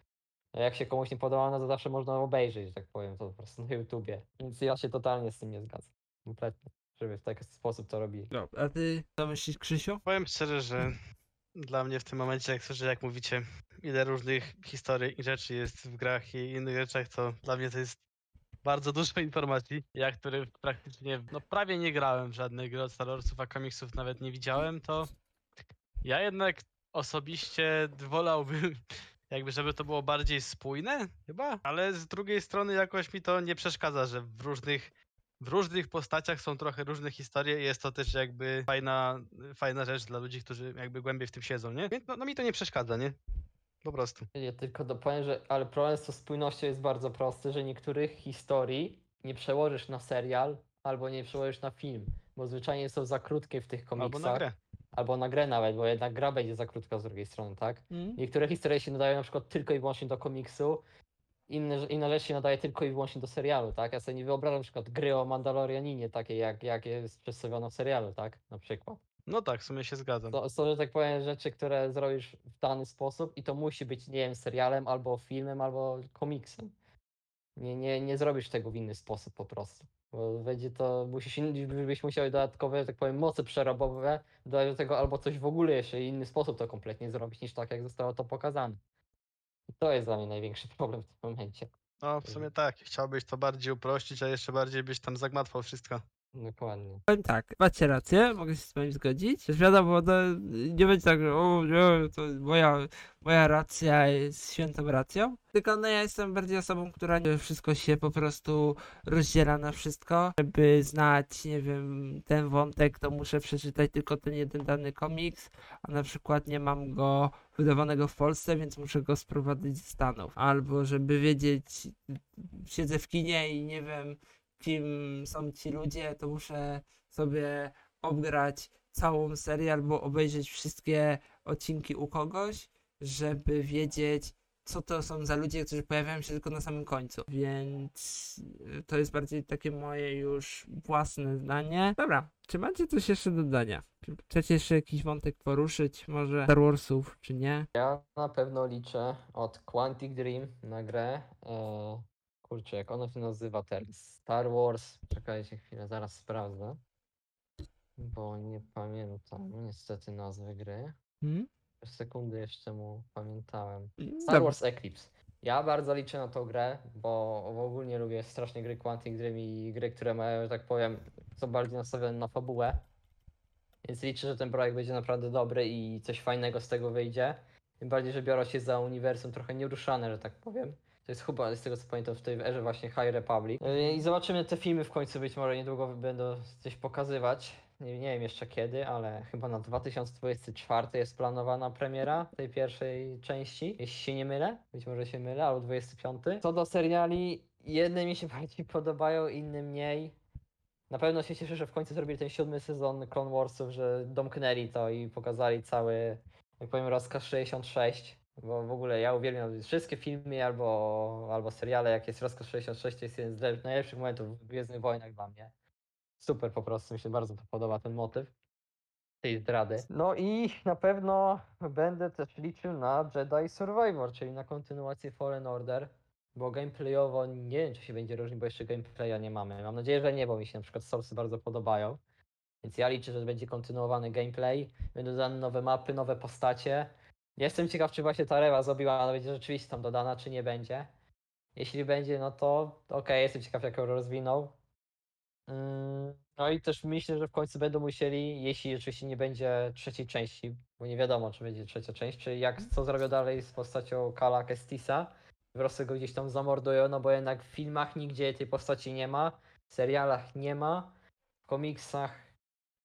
A 0.59 0.61
Jak 0.61 0.75
się 0.75 0.87
komuś 0.87 1.11
nie 1.11 1.17
podoba, 1.17 1.51
no 1.51 1.59
to 1.59 1.67
zawsze 1.67 1.91
można 1.91 2.19
obejrzeć, 2.19 2.67
że 2.69 2.73
tak 2.73 2.87
powiem, 2.87 3.17
to 3.17 3.27
po 3.27 3.33
prostu 3.33 3.65
na 3.65 3.75
YouTubie. 3.75 4.23
Więc 4.41 4.61
ja 4.61 4.77
się 4.77 4.89
totalnie 4.89 5.33
z 5.33 5.39
tym 5.39 5.51
nie 5.51 5.63
zgadzam. 5.63 5.93
Kompletnie. 6.25 6.71
Żeby 7.01 7.19
w 7.19 7.23
taki 7.23 7.45
sposób 7.45 7.89
to 7.89 8.01
robili. 8.01 8.27
No, 8.31 8.49
a 8.57 8.69
ty 8.69 9.05
co 9.17 9.27
myślisz, 9.27 9.59
Krzysiu? 9.59 10.01
Powiem 10.01 10.27
szczerze, 10.27 10.61
że 10.61 10.93
dla 11.55 11.85
mnie 11.85 12.01
w 12.01 12.05
tym 12.05 12.19
momencie, 12.19 12.53
jak 12.53 12.63
słyszę, 12.63 12.87
jak 12.87 13.03
mówicie, 13.03 13.43
ile 13.83 14.05
różnych 14.05 14.55
historii 14.65 15.21
i 15.21 15.23
rzeczy 15.23 15.55
jest 15.55 15.77
w 15.77 15.97
grach 15.97 16.35
i 16.35 16.51
innych 16.51 16.77
rzeczach, 16.77 17.09
to 17.09 17.33
dla 17.43 17.57
mnie 17.57 17.71
to 17.71 17.79
jest 17.79 17.99
bardzo 18.65 18.93
dużo 18.93 19.21
informacji. 19.21 19.83
Ja, 19.95 20.13
który 20.13 20.47
praktycznie, 20.61 21.23
no 21.33 21.41
prawie 21.41 21.79
nie 21.79 21.93
grałem 21.93 22.31
w 22.31 22.35
żadne 22.35 22.69
gry 22.69 22.83
od 22.83 22.93
Star 22.93 23.07
Warsów, 23.07 23.41
a 23.41 23.47
komiksów 23.47 23.95
nawet 23.95 24.21
nie 24.21 24.33
widziałem, 24.33 24.81
to 24.81 25.09
ja 26.05 26.21
jednak 26.21 26.61
osobiście 26.93 27.89
wolałbym, 27.97 28.75
jakby 29.31 29.53
żeby 29.53 29.75
to 29.75 29.85
było 29.85 30.03
bardziej 30.03 30.41
spójne, 30.41 31.09
chyba, 31.27 31.59
ale 31.63 31.93
z 31.93 32.07
drugiej 32.07 32.41
strony 32.41 32.73
jakoś 32.75 33.13
mi 33.13 33.23
to 33.23 33.41
nie 33.41 33.55
przeszkadza, 33.55 34.07
że 34.07 34.21
w 34.21 34.43
różnych 34.43 34.93
w 35.41 35.49
różnych 35.49 35.89
postaciach 35.89 36.41
są 36.41 36.57
trochę 36.57 36.85
różne 36.85 37.11
historie 37.11 37.61
i 37.61 37.65
jest 37.65 37.83
to 37.83 37.93
też 37.93 38.15
jakby 38.15 38.65
fajna, 38.67 39.21
fajna 39.55 39.85
rzecz 39.85 40.05
dla 40.05 40.19
ludzi, 40.19 40.41
którzy 40.41 40.75
jakby 40.77 41.03
głębiej 41.03 41.29
w 41.29 41.31
tym 41.31 41.43
siedzą, 41.43 41.73
nie? 41.73 41.89
Więc 41.89 42.07
No, 42.07 42.17
no 42.17 42.25
mi 42.25 42.35
to 42.35 42.43
nie 42.43 42.53
przeszkadza, 42.53 42.97
nie? 42.97 43.13
Po 43.85 43.93
prostu. 43.93 44.27
Ja 44.35 44.53
tylko 44.53 44.85
dopowiem, 44.85 45.25
że 45.25 45.41
ale 45.49 45.67
problem 45.67 45.97
z 45.97 46.03
tą 46.03 46.13
spójnością 46.13 46.67
jest 46.67 46.81
bardzo 46.81 47.11
prosty, 47.11 47.53
że 47.53 47.65
niektórych 47.65 48.11
historii 48.11 48.99
nie 49.25 49.35
przełożysz 49.35 49.89
na 49.89 50.01
serial 50.01 50.57
albo 50.83 51.09
nie 51.09 51.25
przełożysz 51.25 51.61
na 51.61 51.71
film, 51.71 52.07
bo 52.37 52.47
zwyczajnie 52.47 52.91
są 52.91 53.07
za 53.07 53.19
krótkie 53.19 53.61
w 53.61 53.67
tych 53.67 53.85
komiksach. 53.85 54.15
Albo 54.15 54.29
na 54.29 54.39
grę. 54.39 54.53
Albo 54.99 55.17
na 55.17 55.29
grę 55.29 55.47
nawet, 55.47 55.77
bo 55.77 55.87
jednak 55.87 56.13
gra 56.13 56.33
będzie 56.33 56.57
za 56.57 56.67
krótka 56.67 56.99
z 56.99 57.03
drugiej 57.03 57.27
strony, 57.27 57.57
tak? 57.57 57.83
Mm? 57.91 58.17
Niektóre 58.17 58.49
historie 58.49 58.81
się 58.81 58.91
nadają 58.91 59.17
na 59.17 59.23
przykład 59.23 59.49
tylko 59.49 59.75
i 59.75 59.79
wyłącznie 59.79 60.09
do 60.09 60.19
komiksu, 60.19 60.83
inne, 61.49 61.87
inna 61.87 62.09
rzecz 62.09 62.23
się 62.23 62.35
nadaje 62.35 62.59
tylko 62.59 62.85
i 62.85 62.91
wyłącznie 62.91 63.21
do 63.21 63.27
serialu, 63.27 63.73
tak? 63.73 63.93
Ja 63.93 64.01
sobie 64.01 64.15
nie 64.15 64.25
wyobrażam 64.25 64.59
na 64.59 64.63
przykład 64.63 64.91
gry 64.91 65.17
o 65.17 65.25
Mandalorianinie 65.25 66.11
takiej, 66.11 66.39
jak, 66.39 66.63
jak 66.63 66.87
jest 66.87 67.21
przedstawiona 67.21 67.71
w 67.71 67.75
serialu, 67.75 68.13
tak? 68.13 68.39
Na 68.51 68.59
przykład. 68.59 68.99
No 69.27 69.43
tak, 69.43 69.61
w 69.61 69.65
sumie 69.65 69.85
się 69.85 69.97
zgadzam. 69.97 70.33
To 70.33 70.49
są, 70.49 70.67
że 70.67 70.77
tak 70.77 70.93
powiem, 70.93 71.23
rzeczy, 71.23 71.51
które 71.51 71.93
zrobisz 71.93 72.37
w 72.45 72.61
dany 72.61 72.87
sposób 72.87 73.37
i 73.37 73.43
to 73.43 73.55
musi 73.55 73.85
być, 73.85 74.09
nie 74.09 74.19
wiem, 74.19 74.35
serialem, 74.35 74.89
albo 74.89 75.17
filmem, 75.19 75.61
albo 75.61 75.99
komiksem. 76.13 76.71
Nie, 77.59 77.77
nie, 77.77 78.01
nie 78.01 78.19
zrobisz 78.19 78.49
tego 78.49 78.71
w 78.71 78.77
inny 78.77 78.95
sposób 78.95 79.35
po 79.35 79.45
prostu. 79.45 79.87
Bo 80.13 80.39
będzie 80.39 80.71
to, 80.71 81.07
musisz, 81.11 81.39
in- 81.39 81.87
byś 81.87 82.03
musiał 82.03 82.25
dodatkowe, 82.25 82.85
tak 82.87 82.97
powiem, 82.97 83.19
moce 83.19 83.45
przerobowe 83.45 84.21
dodać 84.47 84.69
do 84.69 84.75
tego, 84.77 84.99
albo 84.99 85.19
coś 85.19 85.39
w 85.39 85.47
ogóle 85.47 85.73
jeszcze 85.73 86.03
inny 86.03 86.27
sposób 86.27 86.59
to 86.59 86.69
kompletnie 86.69 87.11
zrobić, 87.11 87.41
niż 87.41 87.55
tak, 87.55 87.71
jak 87.71 87.83
zostało 87.83 88.13
to 88.13 88.25
pokazane. 88.25 88.77
I 89.69 89.73
to 89.79 89.93
jest 89.93 90.07
dla 90.07 90.17
mnie 90.17 90.27
największy 90.27 90.69
problem 90.79 91.03
w 91.03 91.07
tym 91.07 91.31
momencie. 91.31 91.69
No 92.03 92.21
w 92.21 92.31
sumie 92.31 92.51
tak, 92.51 92.77
chciałbyś 92.77 93.25
to 93.25 93.37
bardziej 93.37 93.73
uprościć, 93.73 94.23
a 94.23 94.29
jeszcze 94.29 94.53
bardziej 94.53 94.83
byś 94.83 95.01
tam 95.01 95.17
zagmatwał 95.17 95.63
wszystko. 95.63 96.01
Dokładnie. 96.35 97.01
Powiem 97.05 97.23
tak, 97.23 97.55
macie 97.59 97.87
rację, 97.87 98.35
mogę 98.35 98.57
się 98.57 98.63
z 98.63 98.73
wami 98.73 98.93
zgodzić. 98.93 99.47
Też 99.47 99.57
wiadomo, 99.57 100.01
no, 100.01 100.13
nie 100.51 100.87
będzie 100.87 101.05
tak, 101.05 101.21
że 101.21 101.35
o, 101.35 101.65
nie, 101.65 102.09
to 102.09 102.23
moja, 102.41 102.79
moja 103.21 103.49
racja 103.49 104.07
jest 104.07 104.53
świętą 104.53 104.91
racją. 104.91 105.37
Tylko 105.53 105.77
no 105.77 105.89
ja 105.89 106.03
jestem 106.03 106.35
bardziej 106.35 106.59
osobą, 106.59 106.93
która 106.93 107.21
wszystko 107.39 107.75
się 107.75 107.97
po 107.97 108.11
prostu 108.11 108.77
rozdziela 109.07 109.59
na 109.59 109.73
wszystko. 109.73 110.33
Żeby 110.41 110.83
znać, 110.83 111.45
nie 111.45 111.63
wiem, 111.63 112.21
ten 112.25 112.49
wątek, 112.49 112.99
to 112.99 113.11
muszę 113.11 113.41
przeczytać 113.41 113.91
tylko 113.91 114.17
ten 114.17 114.35
jeden 114.35 114.65
dany 114.65 114.93
komiks, 114.93 115.51
a 115.83 115.93
na 115.93 116.03
przykład 116.03 116.47
nie 116.47 116.61
mam 116.61 116.95
go 116.95 117.31
wydawanego 117.57 118.09
w 118.09 118.17
Polsce, 118.17 118.57
więc 118.57 118.79
muszę 118.79 119.03
go 119.03 119.17
sprowadzić 119.17 119.77
ze 119.77 119.91
Stanów. 119.91 120.33
Albo 120.35 120.85
żeby 120.85 121.21
wiedzieć, 121.21 121.89
siedzę 122.67 122.99
w 122.99 123.09
kinie 123.09 123.49
i 123.49 123.65
nie 123.65 123.83
wiem, 123.83 124.17
kim 124.59 124.85
są 125.27 125.53
ci 125.53 125.71
ludzie, 125.71 126.15
to 126.15 126.29
muszę 126.29 126.81
sobie 127.09 127.73
obgrać 128.03 128.71
całą 128.91 129.37
serię 129.37 129.73
albo 129.73 130.01
obejrzeć 130.01 130.51
wszystkie 130.51 131.19
odcinki 131.45 131.95
u 131.95 132.09
kogoś, 132.09 132.69
żeby 133.01 133.63
wiedzieć, 133.63 134.35
co 134.65 134.83
to 134.83 135.03
są 135.03 135.27
za 135.27 135.37
ludzie, 135.37 135.65
którzy 135.65 135.83
pojawiają 135.83 136.23
się 136.23 136.33
tylko 136.33 136.51
na 136.51 136.61
samym 136.61 136.85
końcu. 136.85 137.23
Więc 137.29 138.41
y, 138.79 138.83
to 138.83 138.99
jest 138.99 139.13
bardziej 139.13 139.45
takie 139.45 139.71
moje 139.71 140.19
już 140.19 140.67
własne 140.85 141.37
zdanie. 141.37 141.95
Dobra, 141.97 142.31
czy 142.49 142.59
macie 142.59 142.87
coś 142.87 143.09
jeszcze 143.09 143.31
do 143.31 143.43
dodania? 143.43 143.83
Czy 144.01 144.17
chcecie 144.17 144.55
jeszcze 144.55 144.75
jakiś 144.75 145.03
wątek 145.03 145.37
poruszyć? 145.45 146.09
Może 146.09 146.45
Star 146.45 146.61
Warsów, 146.61 147.19
czy 147.21 147.35
nie? 147.35 147.67
Ja 147.75 148.03
na 148.17 148.29
pewno 148.29 148.67
liczę 148.67 149.17
od 149.35 149.59
Quantic 149.59 150.15
Dream 150.15 150.47
na 150.63 150.83
grę. 150.83 151.23
E, 151.47 152.03
kurczę, 152.49 152.77
jak 152.77 152.91
ona 152.91 153.09
się 153.09 153.21
nazywa 153.21 153.63
teraz? 153.63 153.97
Star 153.97 154.51
Wars. 154.51 154.99
Czekajcie 155.15 155.57
chwilę, 155.57 155.89
zaraz 155.89 156.15
sprawdzę. 156.15 156.77
Bo 157.99 158.37
nie 158.37 158.61
pamiętam 158.75 159.65
niestety 159.65 160.13
nazwy 160.13 160.55
gry. 160.55 160.93
Hmm? 161.21 161.47
Sekundy 161.85 162.39
jeszcze 162.39 162.73
mu 162.73 163.03
pamiętałem. 163.15 163.89
Dobra. 163.99 164.21
Star 164.21 164.43
Wars 164.43 164.63
Eclipse. 164.63 165.09
Ja 165.43 165.63
bardzo 165.63 165.95
liczę 165.95 166.19
na 166.19 166.29
tą 166.29 166.45
grę, 166.45 166.79
bo 166.95 167.45
ogólnie 167.67 167.99
lubię 167.99 168.23
strasznie 168.23 168.63
gry 168.63 168.77
Quantic 168.77 169.17
Dream 169.17 169.39
i 169.39 169.73
gry, 169.75 169.91
które 169.91 170.15
mają, 170.15 170.43
że 170.43 170.49
tak 170.49 170.67
powiem, 170.67 170.97
są 171.37 171.47
bardziej 171.47 171.77
nastawione 171.77 172.19
na 172.19 172.29
fabułę. 172.29 172.79
Więc 173.89 174.03
liczę, 174.03 174.29
że 174.29 174.37
ten 174.37 174.51
projekt 174.51 174.77
będzie 174.77 174.93
naprawdę 174.93 175.31
dobry 175.31 175.69
i 175.69 176.01
coś 176.01 176.21
fajnego 176.21 176.61
z 176.61 176.69
tego 176.69 176.91
wyjdzie. 176.91 177.35
Tym 177.79 177.89
bardziej, 177.89 178.13
że 178.13 178.23
biorą 178.23 178.45
się 178.45 178.61
za 178.61 178.81
uniwersum 178.81 179.33
trochę 179.33 179.55
nieruszane, 179.55 180.11
że 180.11 180.19
tak 180.19 180.33
powiem. 180.33 180.73
To 181.09 181.13
jest 181.13 181.23
chyba, 181.23 181.55
z 181.55 181.63
tego 181.63 181.77
co 181.77 181.87
pamiętam, 181.91 182.15
w 182.15 182.21
tej 182.21 182.41
erze 182.41 182.63
właśnie 182.63 182.89
High 182.89 183.13
Republic. 183.13 183.61
Yy, 183.61 183.93
I 183.93 184.01
zobaczymy 184.01 184.45
te 184.45 184.57
filmy 184.57 184.85
w 184.85 184.91
końcu, 184.91 185.21
być 185.21 185.37
może 185.37 185.57
niedługo 185.57 185.87
będą 185.87 186.37
coś 186.61 186.77
pokazywać. 186.77 187.57
Nie, 187.81 187.99
nie 187.99 188.13
wiem 188.13 188.23
jeszcze 188.23 188.47
kiedy, 188.47 188.87
ale 188.87 189.23
chyba 189.31 189.49
na 189.49 189.59
2024 189.59 190.89
jest 190.95 191.17
planowana 191.17 191.71
premiera 191.71 192.27
tej 192.37 192.49
pierwszej 192.49 193.21
części, 193.21 193.77
jeśli 193.79 193.97
się 193.97 194.15
nie 194.15 194.25
mylę. 194.25 194.59
Być 194.73 194.87
może 194.87 195.07
się 195.07 195.19
mylę, 195.19 195.47
albo 195.47 195.61
25. 195.61 196.23
Co 196.43 196.53
do 196.53 196.67
seriali, 196.67 197.43
jedne 197.65 198.07
mi 198.07 198.17
się 198.17 198.29
bardziej 198.39 198.67
podobają, 198.67 199.29
inne 199.29 199.63
mniej. 199.63 200.15
Na 200.91 200.99
pewno 200.99 201.23
się 201.23 201.37
cieszę, 201.37 201.57
że 201.57 201.67
w 201.67 201.73
końcu 201.73 201.95
zrobili 201.95 202.19
ten 202.19 202.29
siódmy 202.29 202.61
sezon 202.61 203.07
Clone 203.07 203.31
Warsów, 203.31 203.71
że 203.71 204.05
domknęli 204.07 204.69
to 204.69 204.91
i 204.91 205.09
pokazali 205.09 205.63
cały, 205.63 206.17
jak 206.61 206.71
powiem, 206.71 206.87
rozkaz 206.87 207.25
66. 207.25 208.18
Bo 208.43 208.63
w 208.63 208.73
ogóle 208.73 209.01
ja 209.01 209.15
uwielbiam 209.15 209.63
wszystkie 209.63 209.97
filmy 209.97 210.45
albo, 210.45 211.29
albo 211.33 211.51
seriale, 211.51 211.91
jak 211.91 212.09
jest 212.09 212.23
rozkaz 212.23 212.47
66, 212.47 212.99
to 212.99 213.05
jest 213.05 213.19
jeden 213.19 213.35
z 213.37 213.41
lep- 213.41 213.65
najlepszych 213.65 213.99
momentów 213.99 214.39
w 214.41 214.47
Gwiezdnych 214.47 214.81
Wojnach 214.81 215.13
dla 215.13 215.29
mnie. 215.29 215.51
Super 216.19 216.53
po 216.53 216.63
prostu, 216.63 216.95
mi 216.95 217.01
się 217.01 217.11
bardzo 217.11 217.37
to 217.37 217.43
podoba 217.51 217.79
ten 217.79 217.95
motyw 217.95 218.33
tej 219.21 219.39
zdrady. 219.39 219.77
No 219.91 220.15
i 220.15 220.51
na 220.65 220.77
pewno 220.77 221.41
będę 221.71 222.11
też 222.11 222.37
liczył 222.37 222.73
na 222.73 223.11
Jedi 223.15 223.49
Survivor, 223.49 224.13
czyli 224.13 224.31
na 224.33 224.45
kontynuację 224.45 225.11
Fallen 225.11 225.47
Order, 225.47 225.89
bo 226.37 226.51
gameplayowo 226.51 227.27
nie 227.27 227.59
wiem, 227.59 227.75
czy 227.75 227.83
się 227.83 227.93
będzie 227.93 228.17
różnić, 228.17 228.41
bo 228.41 228.47
jeszcze 228.47 228.65
gameplaya 228.65 229.21
nie 229.21 229.31
mamy. 229.31 229.63
Mam 229.63 229.75
nadzieję, 229.75 230.01
że 230.01 230.13
nie, 230.13 230.27
bo 230.27 230.37
mi 230.39 230.47
się 230.47 230.59
na 230.59 230.63
przykład 230.63 230.85
Source 230.85 231.15
bardzo 231.15 231.39
podobają. 231.39 231.99
Więc 232.65 232.79
ja 232.79 232.89
liczę, 232.89 233.13
że 233.13 233.25
będzie 233.25 233.47
kontynuowany 233.47 234.11
gameplay, 234.11 234.71
będą 234.95 235.11
dodane 235.11 235.37
nowe 235.37 235.63
mapy, 235.63 235.95
nowe 235.95 236.17
postacie. 236.17 236.87
Jestem 237.39 237.69
ciekaw, 237.69 237.93
czy 237.93 238.03
właśnie 238.03 238.27
ta 238.27 238.41
rewa 238.41 238.63
zrobiła, 238.63 239.03
ona 239.03 239.13
będzie 239.13 239.33
rzeczywiście 239.35 239.69
tam 239.69 239.83
dodana, 239.83 240.17
czy 240.17 240.31
nie 240.31 240.43
będzie. 240.43 240.87
Jeśli 241.57 241.85
będzie, 241.85 242.19
no 242.19 242.31
to 242.31 242.81
okej, 242.89 243.23
jestem 243.23 243.43
ciekaw, 243.43 243.63
jak 243.63 243.77
ją 243.77 243.87
rozwiną. 243.87 244.49
Mm, 245.49 246.15
No 246.39 246.51
i 246.51 246.61
też 246.61 246.85
myślę, 246.85 247.19
że 247.19 247.29
w 247.29 247.33
końcu 247.33 247.59
będą 247.59 247.81
musieli, 247.81 248.43
jeśli 248.43 248.77
oczywiście 248.77 249.07
nie 249.07 249.17
będzie 249.17 249.73
trzeciej 249.75 250.07
części, 250.07 250.57
bo 250.79 250.87
nie 250.87 250.97
wiadomo, 250.97 251.31
czy 251.31 251.45
będzie 251.45 251.65
trzecia 251.65 251.93
część, 251.93 252.19
czy 252.19 252.37
jak 252.37 252.63
co 252.63 252.85
zrobią 252.85 253.09
dalej 253.09 253.43
z 253.43 253.53
postacią 253.53 254.13
Kala 254.13 254.45
Kestisa. 254.45 255.07
Po 255.53 255.59
prostu 255.59 255.87
go 255.87 255.95
gdzieś 255.95 256.13
tam 256.13 256.31
zamordują, 256.31 256.89
no 256.89 257.01
bo 257.01 257.11
jednak 257.11 257.43
w 257.43 257.47
filmach 257.47 257.97
nigdzie 257.97 258.35
tej 258.35 258.47
postaci 258.47 258.93
nie 258.93 259.09
ma, 259.09 259.33
w 259.69 259.75
serialach 259.75 260.35
nie 260.35 260.55
ma, 260.55 260.93
w 261.45 261.47
komiksach 261.47 262.15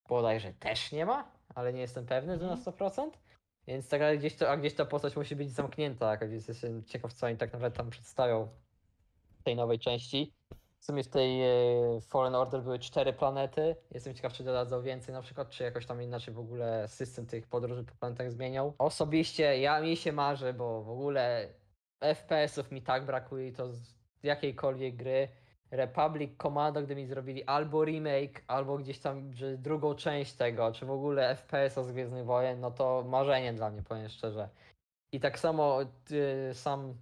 bodajże 0.09 0.53
też 0.53 0.91
nie 0.91 1.05
ma, 1.05 1.31
ale 1.55 1.73
nie 1.73 1.81
jestem 1.81 2.05
pewny, 2.05 2.39
że 2.39 2.47
na 2.47 2.55
100%. 2.55 3.22
Więc 3.68 3.89
tak 3.89 4.01
ale 4.01 4.18
gdzieś 4.18 4.36
to, 4.36 4.49
a 4.49 4.57
gdzieś 4.57 4.74
ta 4.74 4.86
postać 4.86 5.16
musi 5.16 5.36
być 5.36 5.51
zamknięta, 5.51 6.18
więc 6.18 6.47
jestem 6.47 6.84
ciekaw, 6.84 7.14
co 7.14 7.28
oni 7.28 7.38
tak 7.38 7.53
naprawdę 7.53 7.78
tam 7.78 7.89
przedstawią 7.89 8.47
w 9.39 9.43
tej 9.43 9.55
nowej 9.55 9.80
części. 9.80 10.34
W 10.80 10.86
sumie 10.86 11.03
w 11.03 11.07
tej 11.07 11.41
e, 11.41 12.01
Fallen 12.01 12.36
Order 12.36 12.61
były 12.61 12.80
cztery 12.80 13.14
planety. 13.14 13.76
Jestem 13.91 14.14
ciekaw, 14.14 14.34
czy 14.34 14.43
dodadzą 14.43 14.82
więcej 14.82 15.14
na 15.14 15.22
przykład, 15.22 15.49
czy 15.49 15.64
jakoś 15.64 15.86
tam 15.86 16.01
inaczej 16.01 16.34
w 16.34 16.39
ogóle 16.39 16.88
system 16.88 17.26
tych 17.26 17.47
podróży 17.47 17.84
po 17.84 17.95
planetach 17.95 18.32
zmienią. 18.32 18.74
Osobiście 18.78 19.59
ja 19.59 19.82
mi 19.82 19.97
się 19.97 20.11
marzy, 20.11 20.53
bo 20.53 20.84
w 20.84 20.89
ogóle 20.89 21.47
FPS-ów 21.99 22.72
mi 22.72 22.82
tak 22.82 23.05
brakuje 23.05 23.47
i 23.47 23.53
to 23.53 23.74
z 23.74 23.95
jakiejkolwiek 24.24 24.95
gry. 24.95 25.28
Republic 25.74 26.38
Commando, 26.38 26.82
gdy 26.82 26.95
mi 26.95 27.05
zrobili 27.05 27.43
albo 27.43 27.86
remake, 27.86 28.43
albo 28.47 28.78
gdzieś 28.78 28.99
tam 28.99 29.32
drugą 29.57 29.95
część 29.95 30.34
tego, 30.34 30.71
czy 30.71 30.86
w 30.86 30.91
ogóle 30.91 31.36
FPS-a 31.36 31.84
z 31.84 31.91
Gwiezdnych 31.91 32.26
Wojen, 32.26 32.59
no 32.59 32.71
to 32.71 33.03
marzenie 33.07 33.53
dla 33.53 33.69
mnie, 33.69 33.84
powiem 33.84 34.09
szczerze. 34.09 34.49
I 35.11 35.19
tak 35.19 35.39
samo 35.39 35.82
y, 35.82 36.53
sam 36.53 36.93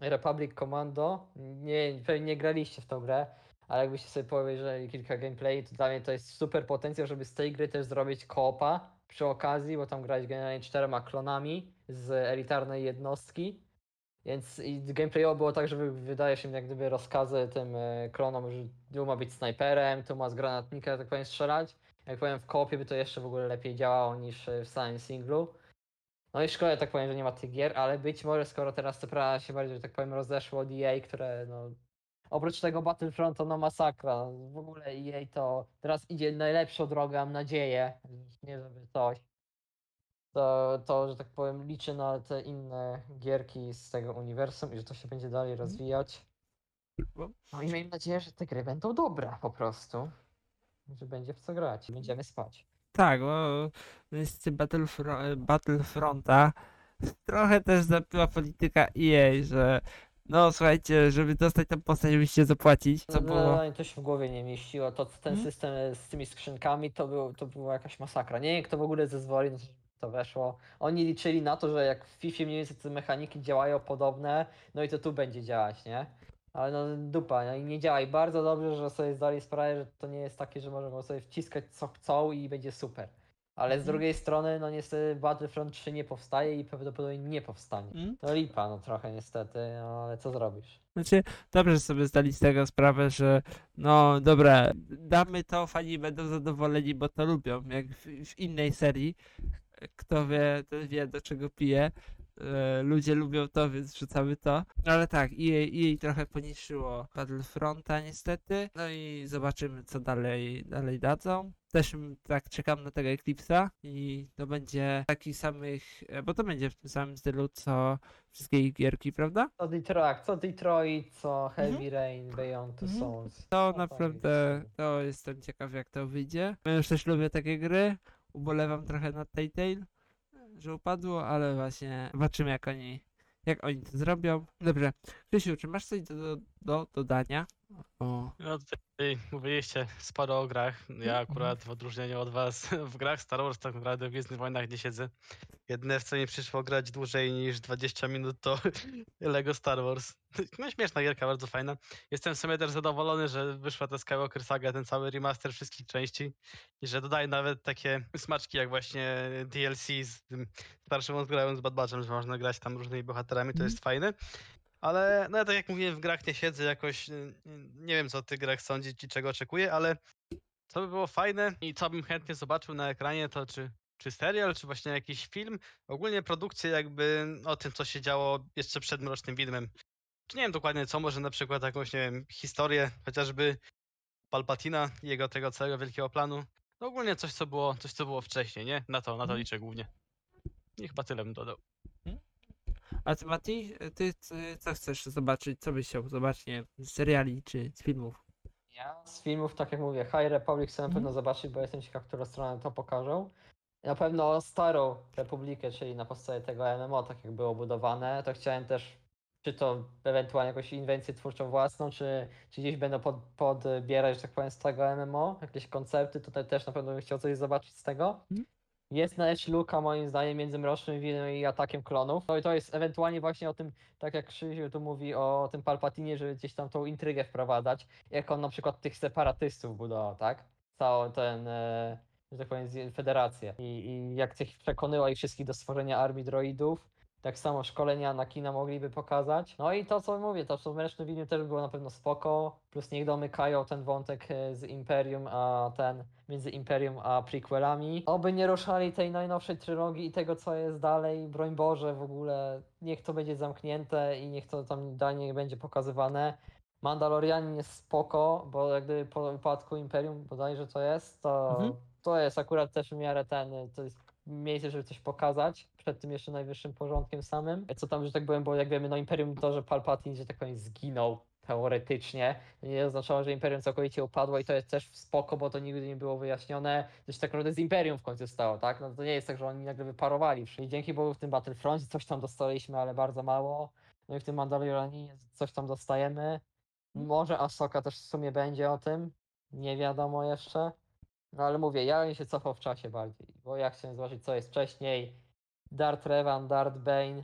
Republic 0.00 0.54
Commando, 0.54 1.26
nie, 1.36 2.00
pewnie 2.06 2.26
nie 2.26 2.36
graliście 2.36 2.82
w 2.82 2.86
tą 2.86 3.00
grę, 3.00 3.26
ale 3.68 3.82
jakbyście 3.82 4.08
sobie 4.08 4.28
powiedzieli 4.28 4.88
kilka 4.88 5.16
gameplay, 5.16 5.64
to 5.64 5.76
dla 5.76 5.88
mnie 5.88 6.00
to 6.00 6.12
jest 6.12 6.28
super 6.28 6.66
potencjał, 6.66 7.06
żeby 7.06 7.24
z 7.24 7.34
tej 7.34 7.52
gry 7.52 7.68
też 7.68 7.86
zrobić 7.86 8.26
koopa 8.26 8.90
przy 9.08 9.26
okazji, 9.26 9.76
bo 9.76 9.86
tam 9.86 10.02
grać 10.02 10.26
generalnie 10.26 10.60
czterema 10.60 11.00
klonami 11.00 11.72
z 11.88 12.10
elitarnej 12.10 12.84
jednostki. 12.84 13.60
Więc 14.24 14.58
i 14.58 14.82
gameplayowo 14.82 15.34
było 15.34 15.52
tak, 15.52 15.68
żeby 15.68 15.92
wydajesz 15.92 16.44
im 16.44 16.54
jak 16.54 16.64
gdyby 16.66 16.88
rozkazy 16.88 17.48
tym 17.54 17.76
e, 17.76 18.08
klonom, 18.12 18.50
że 18.52 18.58
tu 18.94 19.06
ma 19.06 19.16
być 19.16 19.32
snajperem, 19.32 20.02
tu 20.02 20.16
ma 20.16 20.30
z 20.30 20.34
granatnika, 20.34 20.98
tak 20.98 21.08
powiem, 21.08 21.24
strzelać. 21.24 21.76
Jak 22.06 22.18
powiem 22.18 22.38
w 22.38 22.46
koopie 22.46 22.78
by 22.78 22.84
to 22.84 22.94
jeszcze 22.94 23.20
w 23.20 23.26
ogóle 23.26 23.46
lepiej 23.46 23.74
działało 23.74 24.16
niż 24.16 24.48
e, 24.48 24.64
w 24.64 24.68
samym 24.68 24.98
singlu. 24.98 25.54
No 26.34 26.42
i 26.42 26.48
szkoda, 26.48 26.76
tak 26.76 26.90
powiem, 26.90 27.08
że 27.08 27.14
nie 27.14 27.24
ma 27.24 27.32
tych 27.32 27.50
gier, 27.50 27.72
ale 27.78 27.98
być 27.98 28.24
może 28.24 28.44
skoro 28.44 28.72
teraz 28.72 28.98
te 28.98 29.06
prawa 29.06 29.40
się 29.40 29.52
bardziej, 29.52 29.76
że 29.76 29.80
tak 29.80 29.92
powiem, 29.92 30.14
rozeszło 30.14 30.60
od 30.60 30.68
EA, 30.72 31.00
które 31.00 31.46
no... 31.48 31.70
Oprócz 32.30 32.60
tego 32.60 32.82
Battlefrontu, 32.82 33.44
no 33.44 33.58
masakra. 33.58 34.24
W 34.52 34.58
ogóle 34.58 34.84
EA 34.86 35.26
to 35.34 35.66
teraz 35.80 36.10
idzie 36.10 36.32
najlepszą 36.32 36.86
drogę, 36.86 37.18
mam 37.18 37.32
nadzieję. 37.32 37.92
Nie 38.42 38.60
żeby 38.60 38.86
coś. 38.86 39.31
To, 40.32 40.78
to, 40.86 41.08
że 41.08 41.16
tak 41.16 41.26
powiem, 41.26 41.66
liczę 41.66 41.94
na 41.94 42.20
te 42.20 42.40
inne 42.40 43.02
gierki 43.18 43.74
z 43.74 43.90
tego 43.90 44.12
uniwersum 44.12 44.72
i 44.74 44.76
że 44.76 44.84
to 44.84 44.94
się 44.94 45.08
będzie 45.08 45.30
dalej 45.30 45.56
rozwijać. 45.56 46.26
No 47.52 47.62
i 47.62 47.66
miejmy 47.72 47.90
nadzieję, 47.90 48.20
że 48.20 48.32
te 48.32 48.46
gry 48.46 48.64
będą 48.64 48.94
dobre 48.94 49.36
po 49.40 49.50
prostu. 49.50 50.10
Że 51.00 51.06
będzie 51.06 51.34
w 51.34 51.38
co 51.38 51.54
grać 51.54 51.90
i 51.90 51.92
będziemy 51.92 52.24
spać. 52.24 52.66
Tak, 52.92 53.20
bo 53.20 53.70
niestety 54.12 54.56
Battlefro- 54.56 55.36
Battlefronta 55.36 56.52
trochę 57.24 57.60
też 57.60 57.84
zapiła 57.84 58.26
polityka 58.26 58.86
EA, 58.98 59.42
że 59.42 59.80
no 60.28 60.52
słuchajcie, 60.52 61.10
żeby 61.10 61.34
dostać 61.34 61.68
tę 61.68 61.76
postać, 61.76 62.14
musicie 62.14 62.44
zapłacić. 62.46 63.04
Co 63.04 63.12
No, 63.12 63.20
było... 63.20 63.36
no, 63.40 63.56
no, 63.64 63.72
to 63.72 63.84
się 63.84 64.00
w 64.00 64.04
głowie 64.04 64.30
nie 64.30 64.44
mieściło. 64.44 64.92
To 64.92 65.06
ten 65.06 65.32
Mhm. 65.32 65.52
system 65.52 65.94
z 65.94 66.08
tymi 66.08 66.26
skrzynkami 66.26 66.90
to, 66.92 67.08
był, 67.08 67.32
to 67.34 67.46
była 67.46 67.72
jakaś 67.72 67.98
masakra. 68.00 68.38
Nie 68.38 68.52
wiem, 68.54 68.62
kto 68.62 68.78
w 68.78 68.82
ogóle 68.82 69.06
zezwoli, 69.08 69.50
no, 69.50 69.58
żeby 69.58 69.72
to 70.02 70.10
weszło. 70.10 70.56
Oni 70.80 71.04
liczyli 71.04 71.42
na 71.42 71.56
to, 71.56 71.68
że 71.72 71.84
jak 71.84 72.04
w 72.04 72.08
FIFA 72.08 72.44
mniej 72.44 72.56
więcej 72.56 72.76
te 72.76 72.90
mechaniki 72.90 73.42
działają 73.42 73.80
podobne, 73.80 74.46
no 74.74 74.82
i 74.82 74.88
to 74.88 74.98
tu 74.98 75.12
będzie 75.12 75.42
działać, 75.42 75.84
nie? 75.84 76.06
Ale 76.52 76.72
no 76.72 76.96
dupa, 76.96 77.44
no 77.44 77.54
i 77.56 77.64
nie 77.64 77.80
działa. 77.80 78.00
I 78.00 78.06
bardzo 78.06 78.42
dobrze, 78.42 78.76
że 78.76 78.90
sobie 78.90 79.14
zdali 79.14 79.40
sprawę, 79.40 79.76
że 79.76 79.86
to 79.98 80.06
nie 80.06 80.18
jest 80.18 80.38
takie, 80.38 80.60
że 80.60 80.70
możemy 80.70 81.02
sobie 81.02 81.20
wciskać 81.20 81.64
co 81.70 81.88
chcą 81.88 82.32
i 82.32 82.48
będzie 82.48 82.72
super. 82.72 83.08
Ale 83.56 83.74
z 83.74 83.80
Mhm. 83.80 83.92
drugiej 83.92 84.14
strony, 84.14 84.60
no 84.60 84.70
niestety 84.70 85.20
Battlefront 85.20 85.72
3 85.72 85.92
nie 85.92 86.04
powstaje 86.04 86.54
i 86.60 86.64
prawdopodobnie 86.64 87.18
nie 87.18 87.42
powstanie. 87.42 87.90
Mm? 87.94 88.16
No 88.22 88.34
lipa, 88.34 88.68
no 88.68 88.78
trochę 88.78 89.12
niestety, 89.12 89.58
no, 89.80 90.04
ale 90.04 90.18
co 90.18 90.30
zrobisz? 90.30 90.80
Znaczy, 90.96 91.22
dobrze 91.52 91.80
sobie 91.80 92.06
zdali 92.06 92.32
z 92.32 92.38
tego 92.38 92.66
sprawę, 92.66 93.10
że 93.10 93.42
no 93.76 94.20
dobra, 94.20 94.72
damy 94.90 95.44
to, 95.44 95.66
fani 95.66 95.98
będą 95.98 96.26
zadowoleni, 96.26 96.94
bo 96.94 97.08
to 97.08 97.24
lubią, 97.24 97.62
jak 97.68 97.86
w, 97.88 98.06
w 98.26 98.38
innej 98.38 98.72
serii. 98.72 99.16
Kto 99.96 100.26
wie, 100.26 100.64
ten 100.68 100.88
wie 100.88 101.06
do 101.06 101.20
czego 101.20 101.50
pije. 101.50 101.90
E, 102.40 102.82
ludzie 102.82 103.14
lubią 103.14 103.48
to, 103.48 103.70
więc 103.70 103.94
wrzucamy 103.94 104.36
to. 104.36 104.62
Ale 104.86 105.06
tak, 105.06 105.30
EA, 105.32 105.66
EA 105.74 105.96
trochę 106.00 106.26
poniszczyło 106.26 107.08
Battlefronta 107.14 108.00
niestety. 108.00 108.70
No 108.74 108.88
i 108.88 109.22
zobaczymy 109.26 109.84
co 109.84 110.00
dalej, 110.00 110.64
dalej 110.64 110.98
dadzą. 111.00 111.52
Też 111.72 111.96
tak 112.22 112.48
czekam 112.48 112.82
na 112.82 112.90
tego 112.90 113.08
Eclipse'a 113.08 113.68
i 113.82 114.28
to 114.36 114.46
będzie 114.46 115.04
taki 115.06 115.34
samych, 115.34 116.02
e, 116.08 116.22
bo 116.22 116.34
to 116.34 116.44
będzie 116.44 116.70
w 116.70 116.76
tym 116.76 116.90
samym 116.90 117.16
stylu 117.16 117.48
co 117.48 117.98
wszystkie 118.30 118.58
ich 118.60 118.72
gierki, 118.72 119.12
prawda? 119.12 119.50
Co 119.58 119.68
Detroit, 119.68 120.18
co 120.26 120.36
Detroit, 120.36 121.14
co 121.14 121.50
Heavy 121.56 121.72
Mhm. 121.74 121.92
Rain, 121.92 122.30
Beyond 122.30 122.76
Two 122.76 122.86
Mhm. 122.86 123.00
Souls. 123.00 123.46
To 123.48 123.72
No, 123.72 123.78
naprawdę, 123.78 124.62
to 124.76 125.02
jestem 125.02 125.42
ciekaw 125.42 125.72
jak 125.74 125.90
to 125.90 126.06
wyjdzie. 126.06 126.56
Ja 126.64 126.74
już 126.76 126.88
też 126.88 127.06
lubię 127.06 127.30
takie 127.30 127.58
gry. 127.58 127.96
Ubolewam 128.32 128.84
trochę 128.84 129.12
nad 129.12 129.32
Telltale, 129.32 129.86
że 130.58 130.74
upadło, 130.74 131.26
ale 131.26 131.54
właśnie 131.54 132.10
zobaczymy 132.12 132.50
jak 132.50 132.68
oni, 132.68 133.00
jak 133.46 133.64
oni 133.64 133.82
to 133.82 133.98
zrobią. 133.98 134.46
Dobrze. 134.60 134.92
Krzysiu, 135.30 135.56
czy 135.56 135.68
masz 135.68 135.86
coś 135.86 136.02
do, 136.02 136.14
do, 136.14 136.40
do 136.62 136.88
dodania? 136.94 137.46
O. 137.98 138.30
No 138.38 138.58
tutaj 138.58 139.18
mówiliście 139.32 139.86
sporo 139.98 140.40
o 140.40 140.46
grach. 140.46 140.74
Ja 140.98 141.18
akurat 141.18 141.64
w 141.64 141.70
odróżnieniu 141.70 142.20
od 142.20 142.30
was 142.30 142.66
w 142.92 142.96
grach 142.96 143.20
Star 143.20 143.40
Wars 143.40 143.58
tak 143.58 143.74
naprawdę 143.74 144.08
w 144.08 144.10
Gwiezdnych 144.10 144.38
Wojnach 144.38 144.70
nie 144.70 144.78
siedzę. 144.78 145.08
Jedyne 145.68 146.00
w 146.00 146.04
co 146.04 146.16
mi 146.16 146.26
przyszło 146.26 146.62
grać 146.62 146.90
dłużej 146.90 147.32
niż 147.32 147.60
20 147.60 148.08
minut 148.08 148.40
to 148.40 148.58
Lego 149.20 149.54
Star 149.54 149.82
Wars. 149.82 150.12
No 150.58 150.70
śmieszna 150.70 151.02
gierka, 151.02 151.26
bardzo 151.26 151.46
fajna. 151.46 151.76
Jestem 152.10 152.34
w 152.34 152.38
sumie 152.38 152.58
też 152.58 152.70
zadowolony, 152.70 153.28
że 153.28 153.58
wyszła 153.58 153.88
ta 153.88 153.98
Skywalker 153.98 154.44
Saga, 154.44 154.72
ten 154.72 154.84
cały 154.84 155.10
remaster 155.10 155.52
wszystkich 155.52 155.86
części 155.86 156.32
i 156.80 156.86
że 156.86 157.00
dodaje 157.00 157.28
nawet 157.28 157.62
takie 157.62 158.06
smaczki 158.16 158.56
jak 158.56 158.68
właśnie 158.68 159.30
DLC 159.46 159.86
z 159.86 160.22
tym 160.22 160.46
starszym 160.86 161.16
odgrałem 161.16 161.56
z 161.56 161.60
Bad 161.60 161.74
Batchem, 161.74 162.02
że 162.02 162.10
można 162.10 162.38
grać 162.38 162.58
tam 162.58 162.76
różnymi 162.76 163.02
bohaterami, 163.02 163.54
to 163.54 163.64
jest 163.64 163.80
fajne. 163.80 164.12
Ale 164.82 165.26
no 165.30 165.38
ja 165.38 165.44
tak 165.44 165.54
jak 165.54 165.68
mówiłem, 165.68 165.96
w 165.96 166.00
grach 166.00 166.26
nie 166.26 166.34
siedzę 166.34 166.64
jakoś, 166.64 167.08
y, 167.08 167.12
y, 167.12 167.34
nie 167.74 167.94
wiem 167.94 168.08
co 168.08 168.18
o 168.18 168.22
tych 168.22 168.38
grach 168.38 168.62
sądzić 168.62 169.04
i 169.04 169.08
czego 169.08 169.28
oczekuję, 169.28 169.72
ale 169.72 169.96
co 170.68 170.80
by 170.80 170.88
było 170.88 171.06
fajne 171.06 171.54
i 171.60 171.74
co 171.74 171.90
bym 171.90 172.02
chętnie 172.02 172.34
zobaczył 172.34 172.74
na 172.74 172.88
ekranie, 172.88 173.28
to 173.28 173.46
czy, 173.46 173.70
czy 173.98 174.10
serial, 174.10 174.54
czy 174.54 174.66
właśnie 174.66 174.92
jakiś 174.92 175.26
film, 175.26 175.58
ogólnie 175.88 176.22
produkcję 176.22 176.70
jakby 176.70 177.26
o 177.44 177.56
tym, 177.56 177.72
co 177.72 177.84
się 177.84 178.00
działo 178.00 178.44
jeszcze 178.56 178.80
przed 178.80 179.00
Mrocznym 179.00 179.36
Widmem. 179.36 179.68
Czy 180.26 180.36
nie 180.36 180.42
wiem 180.42 180.52
dokładnie 180.52 180.86
co, 180.86 181.00
może 181.00 181.20
na 181.20 181.30
przykład 181.30 181.62
jakąś, 181.62 181.92
nie 181.92 182.00
wiem, 182.00 182.26
historię, 182.32 182.90
chociażby 183.04 183.56
Palpatina 184.30 184.90
i 185.02 185.08
jego 185.08 185.28
tego 185.28 185.50
całego 185.50 185.78
wielkiego 185.78 186.10
planu. 186.10 186.44
No 186.80 186.86
ogólnie 186.86 187.16
coś, 187.16 187.32
co 187.32 187.46
było, 187.46 187.74
coś, 187.74 187.92
co 187.92 188.06
było 188.06 188.20
wcześniej, 188.20 188.64
nie? 188.64 188.84
Na 188.88 189.02
to, 189.02 189.10
na 189.10 189.18
to 189.18 189.22
Mhm. 189.22 189.38
liczę 189.38 189.58
głównie. 189.58 189.86
I 190.78 190.88
chyba 190.88 191.04
tyle 191.04 191.24
bym 191.24 191.32
dodał. 191.32 191.56
A 193.04 193.14
ty 193.16 193.26
Mati, 193.26 193.74
ty 193.94 194.12
c- 194.14 194.56
co 194.58 194.74
chcesz 194.74 195.04
zobaczyć? 195.04 195.60
Co 195.60 195.72
byś 195.72 195.88
chciał 195.88 196.08
zobaczyć 196.08 196.46
nie, 196.46 196.52
wiem, 196.54 196.66
z 196.78 196.92
seriali 196.92 197.42
czy 197.42 197.72
z 197.74 197.82
filmów? 197.82 198.24
Ja 198.76 199.02
z 199.04 199.22
filmów, 199.22 199.54
tak 199.54 199.72
jak 199.72 199.80
mówię, 199.80 200.04
High 200.04 200.30
Republic 200.30 200.70
chcę 200.70 200.82
na 200.82 200.86
Mhm. 200.86 200.94
pewno 200.94 201.12
zobaczyć, 201.12 201.52
bo 201.52 201.60
jestem 201.60 201.82
ciekaw, 201.82 202.04
która 202.06 202.24
strona 202.24 202.58
to 202.62 202.70
pokażą. 202.70 203.30
Na 203.84 203.94
pewno 203.94 204.40
Starą 204.40 204.96
Republikę, 205.16 205.70
czyli 205.70 205.94
na 205.94 206.04
podstawie 206.04 206.40
tego 206.40 206.64
MMO, 206.78 207.02
tak 207.02 207.24
jak 207.24 207.32
było 207.34 207.54
budowane, 207.54 208.22
to 208.22 208.32
chciałem 208.32 208.64
też, 208.64 208.98
czy 209.42 209.52
to 209.54 209.84
ewentualnie 210.04 210.48
jakąś 210.48 210.72
inwencję 210.72 211.14
twórczą 211.14 211.50
własną, 211.50 211.90
czy, 211.90 212.28
czy 212.50 212.60
gdzieś 212.60 212.76
będą 212.76 213.00
pod, 213.00 213.16
podbierać, 213.36 214.16
że 214.16 214.22
tak 214.22 214.30
powiem, 214.30 214.50
z 214.50 214.58
tego 214.58 214.96
MMO, 214.96 215.38
jakieś 215.42 215.68
koncepty, 215.68 216.20
tutaj 216.20 216.46
też 216.46 216.66
na 216.66 216.72
pewno 216.72 216.92
bym 216.92 217.00
chciał 217.00 217.18
coś 217.18 217.36
zobaczyć 217.36 217.76
z 217.76 217.82
tego. 217.82 218.20
Jest 218.92 219.18
na 219.18 219.26
luka 219.48 219.80
moim 219.80 220.08
zdaniem 220.08 220.36
między 220.36 220.58
Mrocznym 220.58 221.00
Winem 221.00 221.30
i 221.30 221.44
Atakiem 221.44 221.82
Klonów. 221.82 222.26
No 222.28 222.36
i 222.36 222.42
to 222.42 222.54
jest 222.54 222.74
ewentualnie 222.74 223.20
właśnie 223.20 223.50
o 223.50 223.54
tym, 223.54 223.72
tak 223.98 224.14
jak 224.14 224.26
Krzysiu 224.26 224.70
tu 224.70 224.80
mówi 224.80 225.14
o 225.14 225.48
tym 225.52 225.62
Palpatinie, 225.62 226.18
żeby 226.18 226.34
gdzieś 226.34 226.54
tam 226.54 226.68
tą 226.68 226.84
intrygę 226.84 227.24
wprowadzać, 227.24 227.86
jak 228.10 228.30
on 228.30 228.40
na 228.40 228.48
przykład 228.48 228.80
tych 228.80 228.96
separatystów 228.96 229.76
budował, 229.76 230.16
tak? 230.16 230.44
Całą 230.78 231.12
ten, 231.12 231.48
e, 231.48 231.98
że 232.32 232.38
tak 232.38 232.48
powiem, 232.48 232.68
federację. 232.94 233.54
I, 233.58 233.62
I 233.62 234.14
jak 234.14 234.34
tych 234.34 234.58
przekonywał 234.58 235.08
ich 235.08 235.18
wszystkich 235.18 235.46
do 235.46 235.54
stworzenia 235.54 235.98
armii 235.98 236.24
droidów. 236.24 236.88
Tak 237.22 237.38
samo 237.38 237.64
szkolenia 237.64 238.10
Anakina 238.10 238.52
mogliby 238.52 238.90
pokazać. 238.90 239.58
No 239.58 239.72
i 239.72 239.86
to, 239.86 240.00
co 240.00 240.18
mówię, 240.18 240.44
to 240.44 240.58
w 240.58 240.74
Mrocznym 240.74 241.08
Winie 241.08 241.26
też 241.26 241.42
było 241.42 241.60
na 241.60 241.68
pewno 241.68 241.90
spoko. 241.90 242.56
Plus 242.70 242.90
niech 242.90 243.06
domykają 243.06 243.64
ten 243.64 243.82
wątek 243.82 244.30
e, 244.30 244.54
z 244.54 244.62
Imperium, 244.62 245.26
a 245.26 245.72
ten 245.76 246.04
między 246.28 246.50
Imperium 246.50 246.98
a 247.02 247.22
prequelami. 247.22 248.02
Oby 248.06 248.32
nie 248.32 248.46
ruszali 248.46 248.92
tej 248.92 249.10
najnowszej 249.10 249.56
trylogii 249.56 250.06
i 250.06 250.12
tego, 250.12 250.36
co 250.36 250.54
jest 250.54 250.78
dalej. 250.80 251.28
Broń 251.28 251.54
Boże, 251.54 251.94
w 251.94 252.02
ogóle 252.02 252.62
niech 252.82 253.02
to 253.02 253.14
będzie 253.14 253.36
zamknięte 253.36 254.18
i 254.18 254.28
niech 254.28 254.46
to 254.46 254.64
tam 254.64 254.96
dalej 254.96 255.34
będzie 255.34 255.56
pokazywane. 255.56 256.34
Mandalorianin 256.82 257.56
jest 257.56 257.72
spoko, 257.72 258.46
bo 258.50 258.68
jak 258.68 258.84
gdyby 258.84 259.10
po 259.10 259.32
upadku 259.32 259.76
Imperium 259.76 260.24
bodajże 260.24 260.66
to 260.66 260.80
jest, 260.80 261.22
to, 261.22 261.50
Mhm. 261.50 261.72
to 262.02 262.18
jest 262.18 262.38
akurat 262.38 262.72
też 262.72 262.90
w 262.90 262.96
miarę 262.96 263.24
ten, 263.24 263.50
to 263.76 263.82
jest 263.82 264.11
miejsce, 264.26 264.70
żeby 264.70 264.84
coś 264.84 264.98
pokazać 264.98 265.68
przed 265.76 266.00
tym 266.00 266.12
jeszcze 266.12 266.32
najwyższym 266.32 266.74
porządkiem 266.74 267.22
samym. 267.22 267.66
Co 267.76 267.86
tam, 267.86 268.06
że 268.06 268.12
tak 268.12 268.26
powiem, 268.26 268.44
bo 268.44 268.54
jak 268.54 268.68
wiemy, 268.68 268.88
no 268.88 268.96
Imperium 268.96 269.34
to, 269.34 269.52
że 269.52 269.62
Palpatine, 269.62 270.16
że 270.16 270.26
tak 270.26 270.36
powiem, 270.36 270.58
zginął 270.58 271.18
teoretycznie, 271.46 272.40
nie 272.62 272.86
oznaczało, 272.86 273.24
że 273.24 273.32
Imperium 273.32 273.62
całkowicie 273.62 274.04
upadło 274.04 274.38
i 274.38 274.44
to 274.44 274.52
jest 274.52 274.70
też 274.70 274.90
spoko, 274.92 275.36
bo 275.36 275.50
to 275.50 275.58
nigdy 275.58 275.86
nie 275.86 275.96
było 275.96 276.18
wyjaśnione, 276.18 276.88
co 277.06 277.12
się 277.12 277.18
tak 277.18 277.30
naprawdę 277.30 277.52
z 277.52 277.58
Imperium 277.58 277.98
w 277.98 278.02
końcu 278.02 278.26
stało, 278.26 278.58
tak? 278.58 278.80
No 278.80 278.94
to 278.94 279.04
nie 279.04 279.12
jest 279.12 279.26
tak, 279.26 279.38
że 279.38 279.46
oni 279.46 279.64
nagle 279.64 279.84
wyparowali. 279.84 280.46
I 280.58 280.68
dzięki 280.68 280.94
Bogu 280.94 281.14
w 281.14 281.18
tym 281.18 281.30
Battlefroncie 281.30 281.86
coś 281.86 282.06
tam 282.06 282.20
dostaliśmy, 282.20 282.78
ale 282.78 282.94
bardzo 282.94 283.22
mało. 283.22 283.72
No 284.08 284.16
i 284.16 284.20
w 284.20 284.24
tym 284.24 284.36
Mandalorianie 284.36 285.16
coś 285.32 285.52
tam 285.52 285.66
dostajemy. 285.66 286.40
Może 286.94 287.38
Ahsoka 287.38 287.82
też 287.82 287.94
w 287.94 288.06
sumie 288.06 288.32
będzie 288.32 288.70
o 288.70 288.78
tym. 288.78 289.12
Nie 289.52 289.76
wiadomo 289.76 290.24
jeszcze. 290.24 290.72
No 291.32 291.42
ale 291.44 291.58
mówię, 291.58 291.84
ja 291.84 292.04
bym 292.04 292.14
się 292.14 292.26
cofał 292.26 292.54
w 292.54 292.60
czasie 292.60 292.90
bardziej, 292.90 293.26
bo 293.44 293.56
ja 293.56 293.70
chciałem 293.70 293.96
zobaczyć 293.96 294.24
co 294.24 294.34
jest 294.34 294.48
wcześniej. 294.48 295.12
Darth 295.70 296.06
Revan, 296.06 296.48
Darth 296.48 296.78
Bane. 296.78 297.22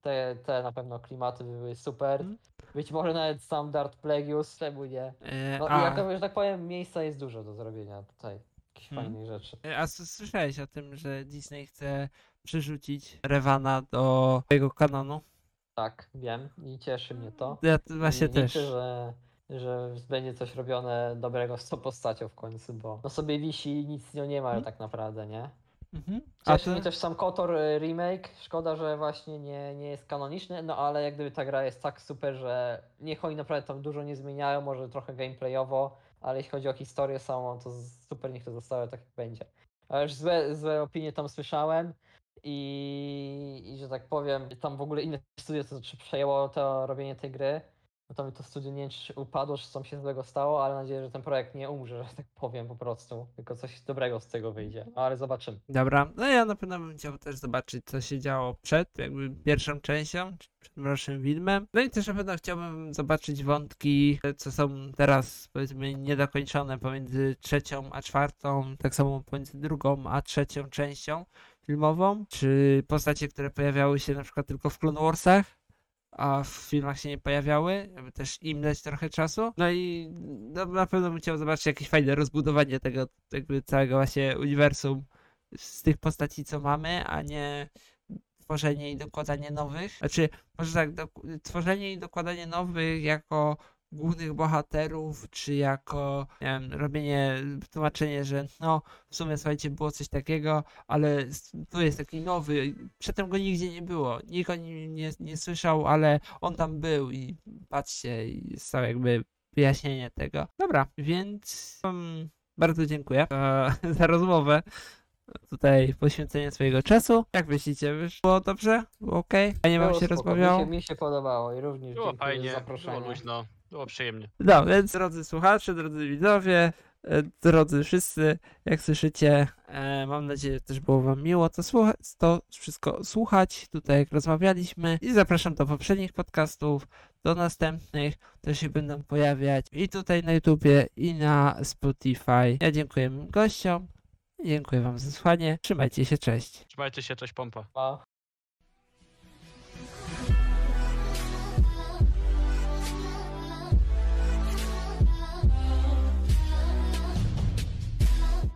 Te, 0.00 0.36
te 0.46 0.62
na 0.62 0.72
pewno 0.72 0.98
klimaty 1.00 1.44
by 1.44 1.50
były 1.50 1.74
super. 1.76 2.20
Mhm. 2.20 2.38
Być 2.74 2.90
może 2.92 3.12
nawet 3.14 3.42
sam 3.42 3.70
Darth 3.70 3.96
Plagueis, 3.98 4.56
czemu 4.58 4.84
nie? 4.84 5.14
E, 5.20 5.58
No 5.58 5.66
i 5.68 5.70
a, 5.70 5.82
jak, 5.84 6.10
że 6.12 6.20
tak 6.20 6.34
powiem, 6.34 6.66
miejsca 6.68 7.02
jest 7.02 7.18
dużo 7.18 7.44
do 7.44 7.54
zrobienia 7.54 8.02
tutaj. 8.02 8.40
Jakichś 8.74 8.92
Mhm. 8.92 9.06
fajnych 9.06 9.26
rzeczy. 9.26 9.56
e, 9.66 9.78
a 9.78 9.86
słyszałeś 9.86 10.58
o 10.58 10.66
tym, 10.66 10.96
że 10.96 11.24
Disney 11.24 11.66
chce 11.66 12.08
przerzucić 12.42 13.18
Revana 13.22 13.82
do 13.92 14.42
swojego 14.44 14.70
kanonu? 14.70 15.20
Tak, 15.74 16.08
wiem 16.14 16.48
i 16.64 16.78
cieszy 16.78 17.14
mnie 17.14 17.32
to. 17.32 17.58
Ja 17.62 17.78
t- 17.78 17.98
właśnie 17.98 18.26
I 18.26 18.30
też. 18.30 18.54
Liczę, 18.54 18.66
że, 18.66 19.12
że 19.50 19.94
będzie 20.08 20.34
coś 20.34 20.54
robione 20.54 21.16
dobrego 21.16 21.58
z 21.58 21.68
tą 21.68 21.76
postacią 21.76 22.28
w 22.28 22.34
końcu, 22.34 22.74
bo 22.74 23.00
no 23.04 23.10
sobie 23.10 23.38
wisi 23.38 23.80
i 23.80 23.86
nic 23.86 24.02
z 24.10 24.14
nią 24.14 24.24
nie 24.24 24.42
ma 24.42 24.48
Mhm. 24.48 24.64
tak 24.64 24.80
naprawdę, 24.80 25.26
nie? 25.26 25.50
Mhm. 25.94 26.20
A 26.46 26.52
Cieszy 26.58 26.74
ty? 26.74 26.80
też 26.80 26.96
sam 26.96 27.14
KOTOR 27.14 27.50
y, 27.56 27.78
remake. 27.78 28.28
Szkoda, 28.40 28.76
że 28.76 28.96
właśnie 28.96 29.38
nie, 29.38 29.74
nie 29.74 29.86
jest 29.88 30.06
kanoniczny, 30.06 30.62
no 30.62 30.76
ale 30.76 31.02
jak 31.02 31.14
gdyby 31.14 31.30
ta 31.30 31.44
gra 31.44 31.64
jest 31.64 31.82
tak 31.82 32.00
super, 32.00 32.34
że 32.34 32.82
niech 33.00 33.24
oni 33.24 33.36
naprawdę 33.36 33.66
tam 33.68 33.82
dużo 33.82 34.02
nie 34.02 34.16
zmieniają, 34.16 34.60
może 34.60 34.88
trochę 34.88 35.14
gameplayowo, 35.14 35.96
ale 36.20 36.38
jeśli 36.38 36.50
chodzi 36.50 36.68
o 36.68 36.72
historię 36.72 37.18
samą, 37.18 37.58
to 37.58 37.70
super 38.08 38.32
niech 38.32 38.44
to 38.44 38.52
zostało 38.52 38.86
tak 38.86 39.00
jak 39.00 39.08
będzie. 39.16 39.44
A 39.88 40.00
już 40.00 40.14
złe, 40.14 40.54
złe 40.56 40.82
opinie 40.82 41.12
tam 41.12 41.28
słyszałem 41.28 41.94
i, 42.42 43.62
i 43.64 43.78
że 43.78 43.88
tak 43.88 44.06
powiem, 44.08 44.48
tam 44.60 44.76
w 44.76 44.80
ogóle 44.80 45.02
inne 45.02 45.18
studio 45.40 45.64
to 45.64 45.76
przejęło 45.98 46.48
to 46.48 46.86
robienie 46.86 47.14
tej 47.16 47.30
gry. 47.30 47.60
No 48.08 48.14
to 48.14 48.24
mi 48.24 48.32
to 48.32 48.42
studio 48.42 48.70
nie 48.70 48.88
czy 48.88 49.12
upadło, 49.14 49.58
czy 49.58 49.68
coś 49.68 49.90
się 49.90 50.00
złego 50.00 50.22
stało, 50.22 50.64
ale 50.64 50.74
mam 50.74 50.82
nadzieję, 50.82 51.02
że 51.04 51.10
ten 51.10 51.22
projekt 51.22 51.54
nie 51.54 51.70
umrze, 51.70 52.04
że 52.10 52.16
tak 52.16 52.26
powiem 52.34 52.68
po 52.68 52.76
prostu. 52.76 53.26
Tylko 53.36 53.56
coś 53.56 53.80
dobrego 53.80 54.20
z 54.20 54.26
tego 54.26 54.52
wyjdzie. 54.52 54.86
No, 54.96 55.02
ale 55.02 55.16
zobaczymy. 55.16 55.60
Dobra, 55.68 56.12
no 56.16 56.26
ja 56.26 56.44
na 56.44 56.54
pewno 56.54 56.78
bym 56.78 56.96
chciał 56.96 57.18
też 57.18 57.36
zobaczyć, 57.36 57.84
co 57.84 58.00
się 58.00 58.20
działo 58.20 58.54
przed 58.62 58.98
jakby 58.98 59.30
pierwszą 59.30 59.80
częścią, 59.80 60.36
czy 60.38 60.48
przed 60.60 60.76
Mrocznym 60.76 61.22
Widmem. 61.22 61.66
No 61.74 61.80
i 61.80 61.90
też 61.90 62.06
na 62.06 62.14
pewno 62.14 62.36
chciałbym 62.36 62.94
zobaczyć 62.94 63.44
wątki, 63.44 64.20
co 64.36 64.52
są 64.52 64.92
teraz 64.96 65.48
powiedzmy 65.52 65.94
niedokończone 65.94 66.78
pomiędzy 66.78 67.36
trzecią 67.40 67.92
a 67.92 68.02
czwartą, 68.02 68.76
tak 68.78 68.94
samo 68.94 69.22
pomiędzy 69.26 69.60
drugą 69.60 70.06
a 70.06 70.22
trzecią 70.22 70.64
częścią 70.64 71.24
filmową, 71.66 72.24
czy 72.28 72.82
postacie, 72.88 73.28
które 73.28 73.50
pojawiały 73.50 73.98
się 73.98 74.14
na 74.14 74.22
przykład 74.22 74.46
tylko 74.46 74.70
w 74.70 74.78
Clone 74.78 75.00
Warsach, 75.00 75.63
a 76.16 76.42
w 76.42 76.48
filmach 76.48 77.00
się 77.00 77.08
nie 77.08 77.18
pojawiały, 77.18 77.90
żeby 77.96 78.12
też 78.12 78.42
im 78.42 78.60
dać 78.60 78.82
trochę 78.82 79.10
czasu. 79.10 79.52
No 79.56 79.70
i 79.70 80.08
no, 80.52 80.66
na 80.66 80.86
pewno 80.86 81.10
bym 81.10 81.18
chciał 81.18 81.38
zobaczyć 81.38 81.66
jakieś 81.66 81.88
fajne 81.88 82.14
rozbudowanie 82.14 82.80
tego 82.80 83.08
jakby 83.32 83.62
całego 83.62 83.96
właśnie 83.96 84.38
uniwersum 84.38 85.04
z 85.56 85.82
tych 85.82 85.96
postaci, 85.96 86.44
co 86.44 86.60
mamy, 86.60 87.04
a 87.06 87.22
nie 87.22 87.68
tworzenie 88.40 88.92
i 88.92 88.96
dokładanie 88.96 89.50
nowych. 89.50 89.98
Znaczy, 89.98 90.28
może 90.58 90.72
tak, 90.72 90.94
dok- 90.94 91.40
tworzenie 91.42 91.92
i 91.92 91.98
dokładanie 91.98 92.46
nowych 92.46 93.04
jako 93.04 93.56
głównych 93.94 94.34
bohaterów, 94.34 95.30
czy 95.30 95.54
jako, 95.54 96.26
nie 96.40 96.46
wiem, 96.46 96.72
robienie, 96.72 97.36
tłumaczenie, 97.72 98.24
że 98.24 98.46
no, 98.60 98.82
w 99.10 99.16
sumie, 99.16 99.36
słuchajcie, 99.36 99.70
było 99.70 99.90
coś 99.90 100.08
takiego, 100.08 100.64
ale 100.86 101.24
tu 101.70 101.80
jest 101.80 101.98
taki 101.98 102.20
nowy, 102.20 102.74
przedtem 102.98 103.28
go 103.28 103.38
nigdzie 103.38 103.72
nie 103.72 103.82
było, 103.82 104.18
nikt 104.26 104.50
o 104.50 104.54
nim 104.54 104.94
nie, 104.94 105.12
nie 105.20 105.36
słyszał, 105.36 105.86
ale 105.86 106.20
on 106.40 106.54
tam 106.54 106.80
był 106.80 107.10
i 107.10 107.36
patrzcie, 107.68 108.28
i 108.28 108.50
jest 108.50 108.70
całe 108.70 108.88
jakby 108.88 109.24
wyjaśnienie 109.52 110.10
tego. 110.10 110.46
Dobra, 110.58 110.86
więc 110.98 111.80
um, 111.84 112.28
bardzo 112.58 112.86
dziękuję 112.86 113.26
za, 113.30 113.76
za 113.98 114.06
rozmowę. 114.06 114.62
Tutaj 115.50 115.94
poświęcenie 115.94 116.50
swojego 116.50 116.82
czasu. 116.82 117.24
Jak 117.32 117.48
myślicie, 117.48 117.94
wyszło 117.94 118.40
dobrze? 118.40 118.82
Było 119.00 119.16
ok? 119.18 119.32
Fajnie 119.62 119.78
wam 119.78 119.88
Było 119.88 120.00
się 120.00 120.06
rozmawiało? 120.06 120.58
Mi 120.58 120.64
się, 120.64 120.70
mi 120.70 120.82
się 120.82 120.96
podobało 120.96 121.52
i 121.52 121.60
również 121.60 121.94
Było 121.94 122.06
dziękuję 122.06 122.28
fajnie, 122.30 122.50
za 122.52 122.60
było 122.60 122.78
zaproszenie. 122.78 123.08
luźno, 123.08 123.44
było 123.74 123.86
przyjemnie. 123.86 124.28
No, 124.40 124.66
więc 124.66 124.92
drodzy 124.92 125.24
słuchacze, 125.24 125.74
drodzy 125.74 126.08
widzowie, 126.08 126.72
e, 127.04 127.22
drodzy 127.42 127.84
wszyscy, 127.84 128.38
jak 128.64 128.80
słyszycie, 128.80 129.48
e, 129.66 130.06
mam 130.06 130.26
nadzieję, 130.26 130.54
że 130.54 130.60
też 130.60 130.80
było 130.80 131.02
wam 131.02 131.22
miło 131.22 131.48
to, 131.48 131.62
to 132.18 132.42
wszystko 132.50 133.04
słuchać, 133.04 133.68
tutaj 133.68 133.98
jak 133.98 134.12
rozmawialiśmy 134.12 134.98
i 135.02 135.12
zapraszam 135.12 135.54
do 135.54 135.66
poprzednich 135.66 136.12
podcastów, 136.12 136.88
do 137.24 137.34
następnych, 137.34 138.18
które 138.18 138.54
się 138.54 138.70
będą 138.70 139.02
pojawiać 139.02 139.66
i 139.72 139.88
tutaj 139.88 140.22
na 140.22 140.32
YouTubie 140.32 140.86
i 140.96 141.14
na 141.14 141.64
Spotify. 141.64 142.58
Ja 142.60 142.72
dziękuję 142.72 143.10
moim 143.10 143.30
gościom, 143.30 143.86
dziękuję 144.44 144.80
wam 144.80 144.98
za 144.98 145.10
słuchanie, 145.10 145.58
trzymajcie 145.62 146.04
się, 146.04 146.18
cześć. 146.18 146.66
Trzymajcie 146.66 147.02
się, 147.02 147.16
cześć 147.16 147.32
pompa. 147.32 147.66
Pa. 147.72 148.13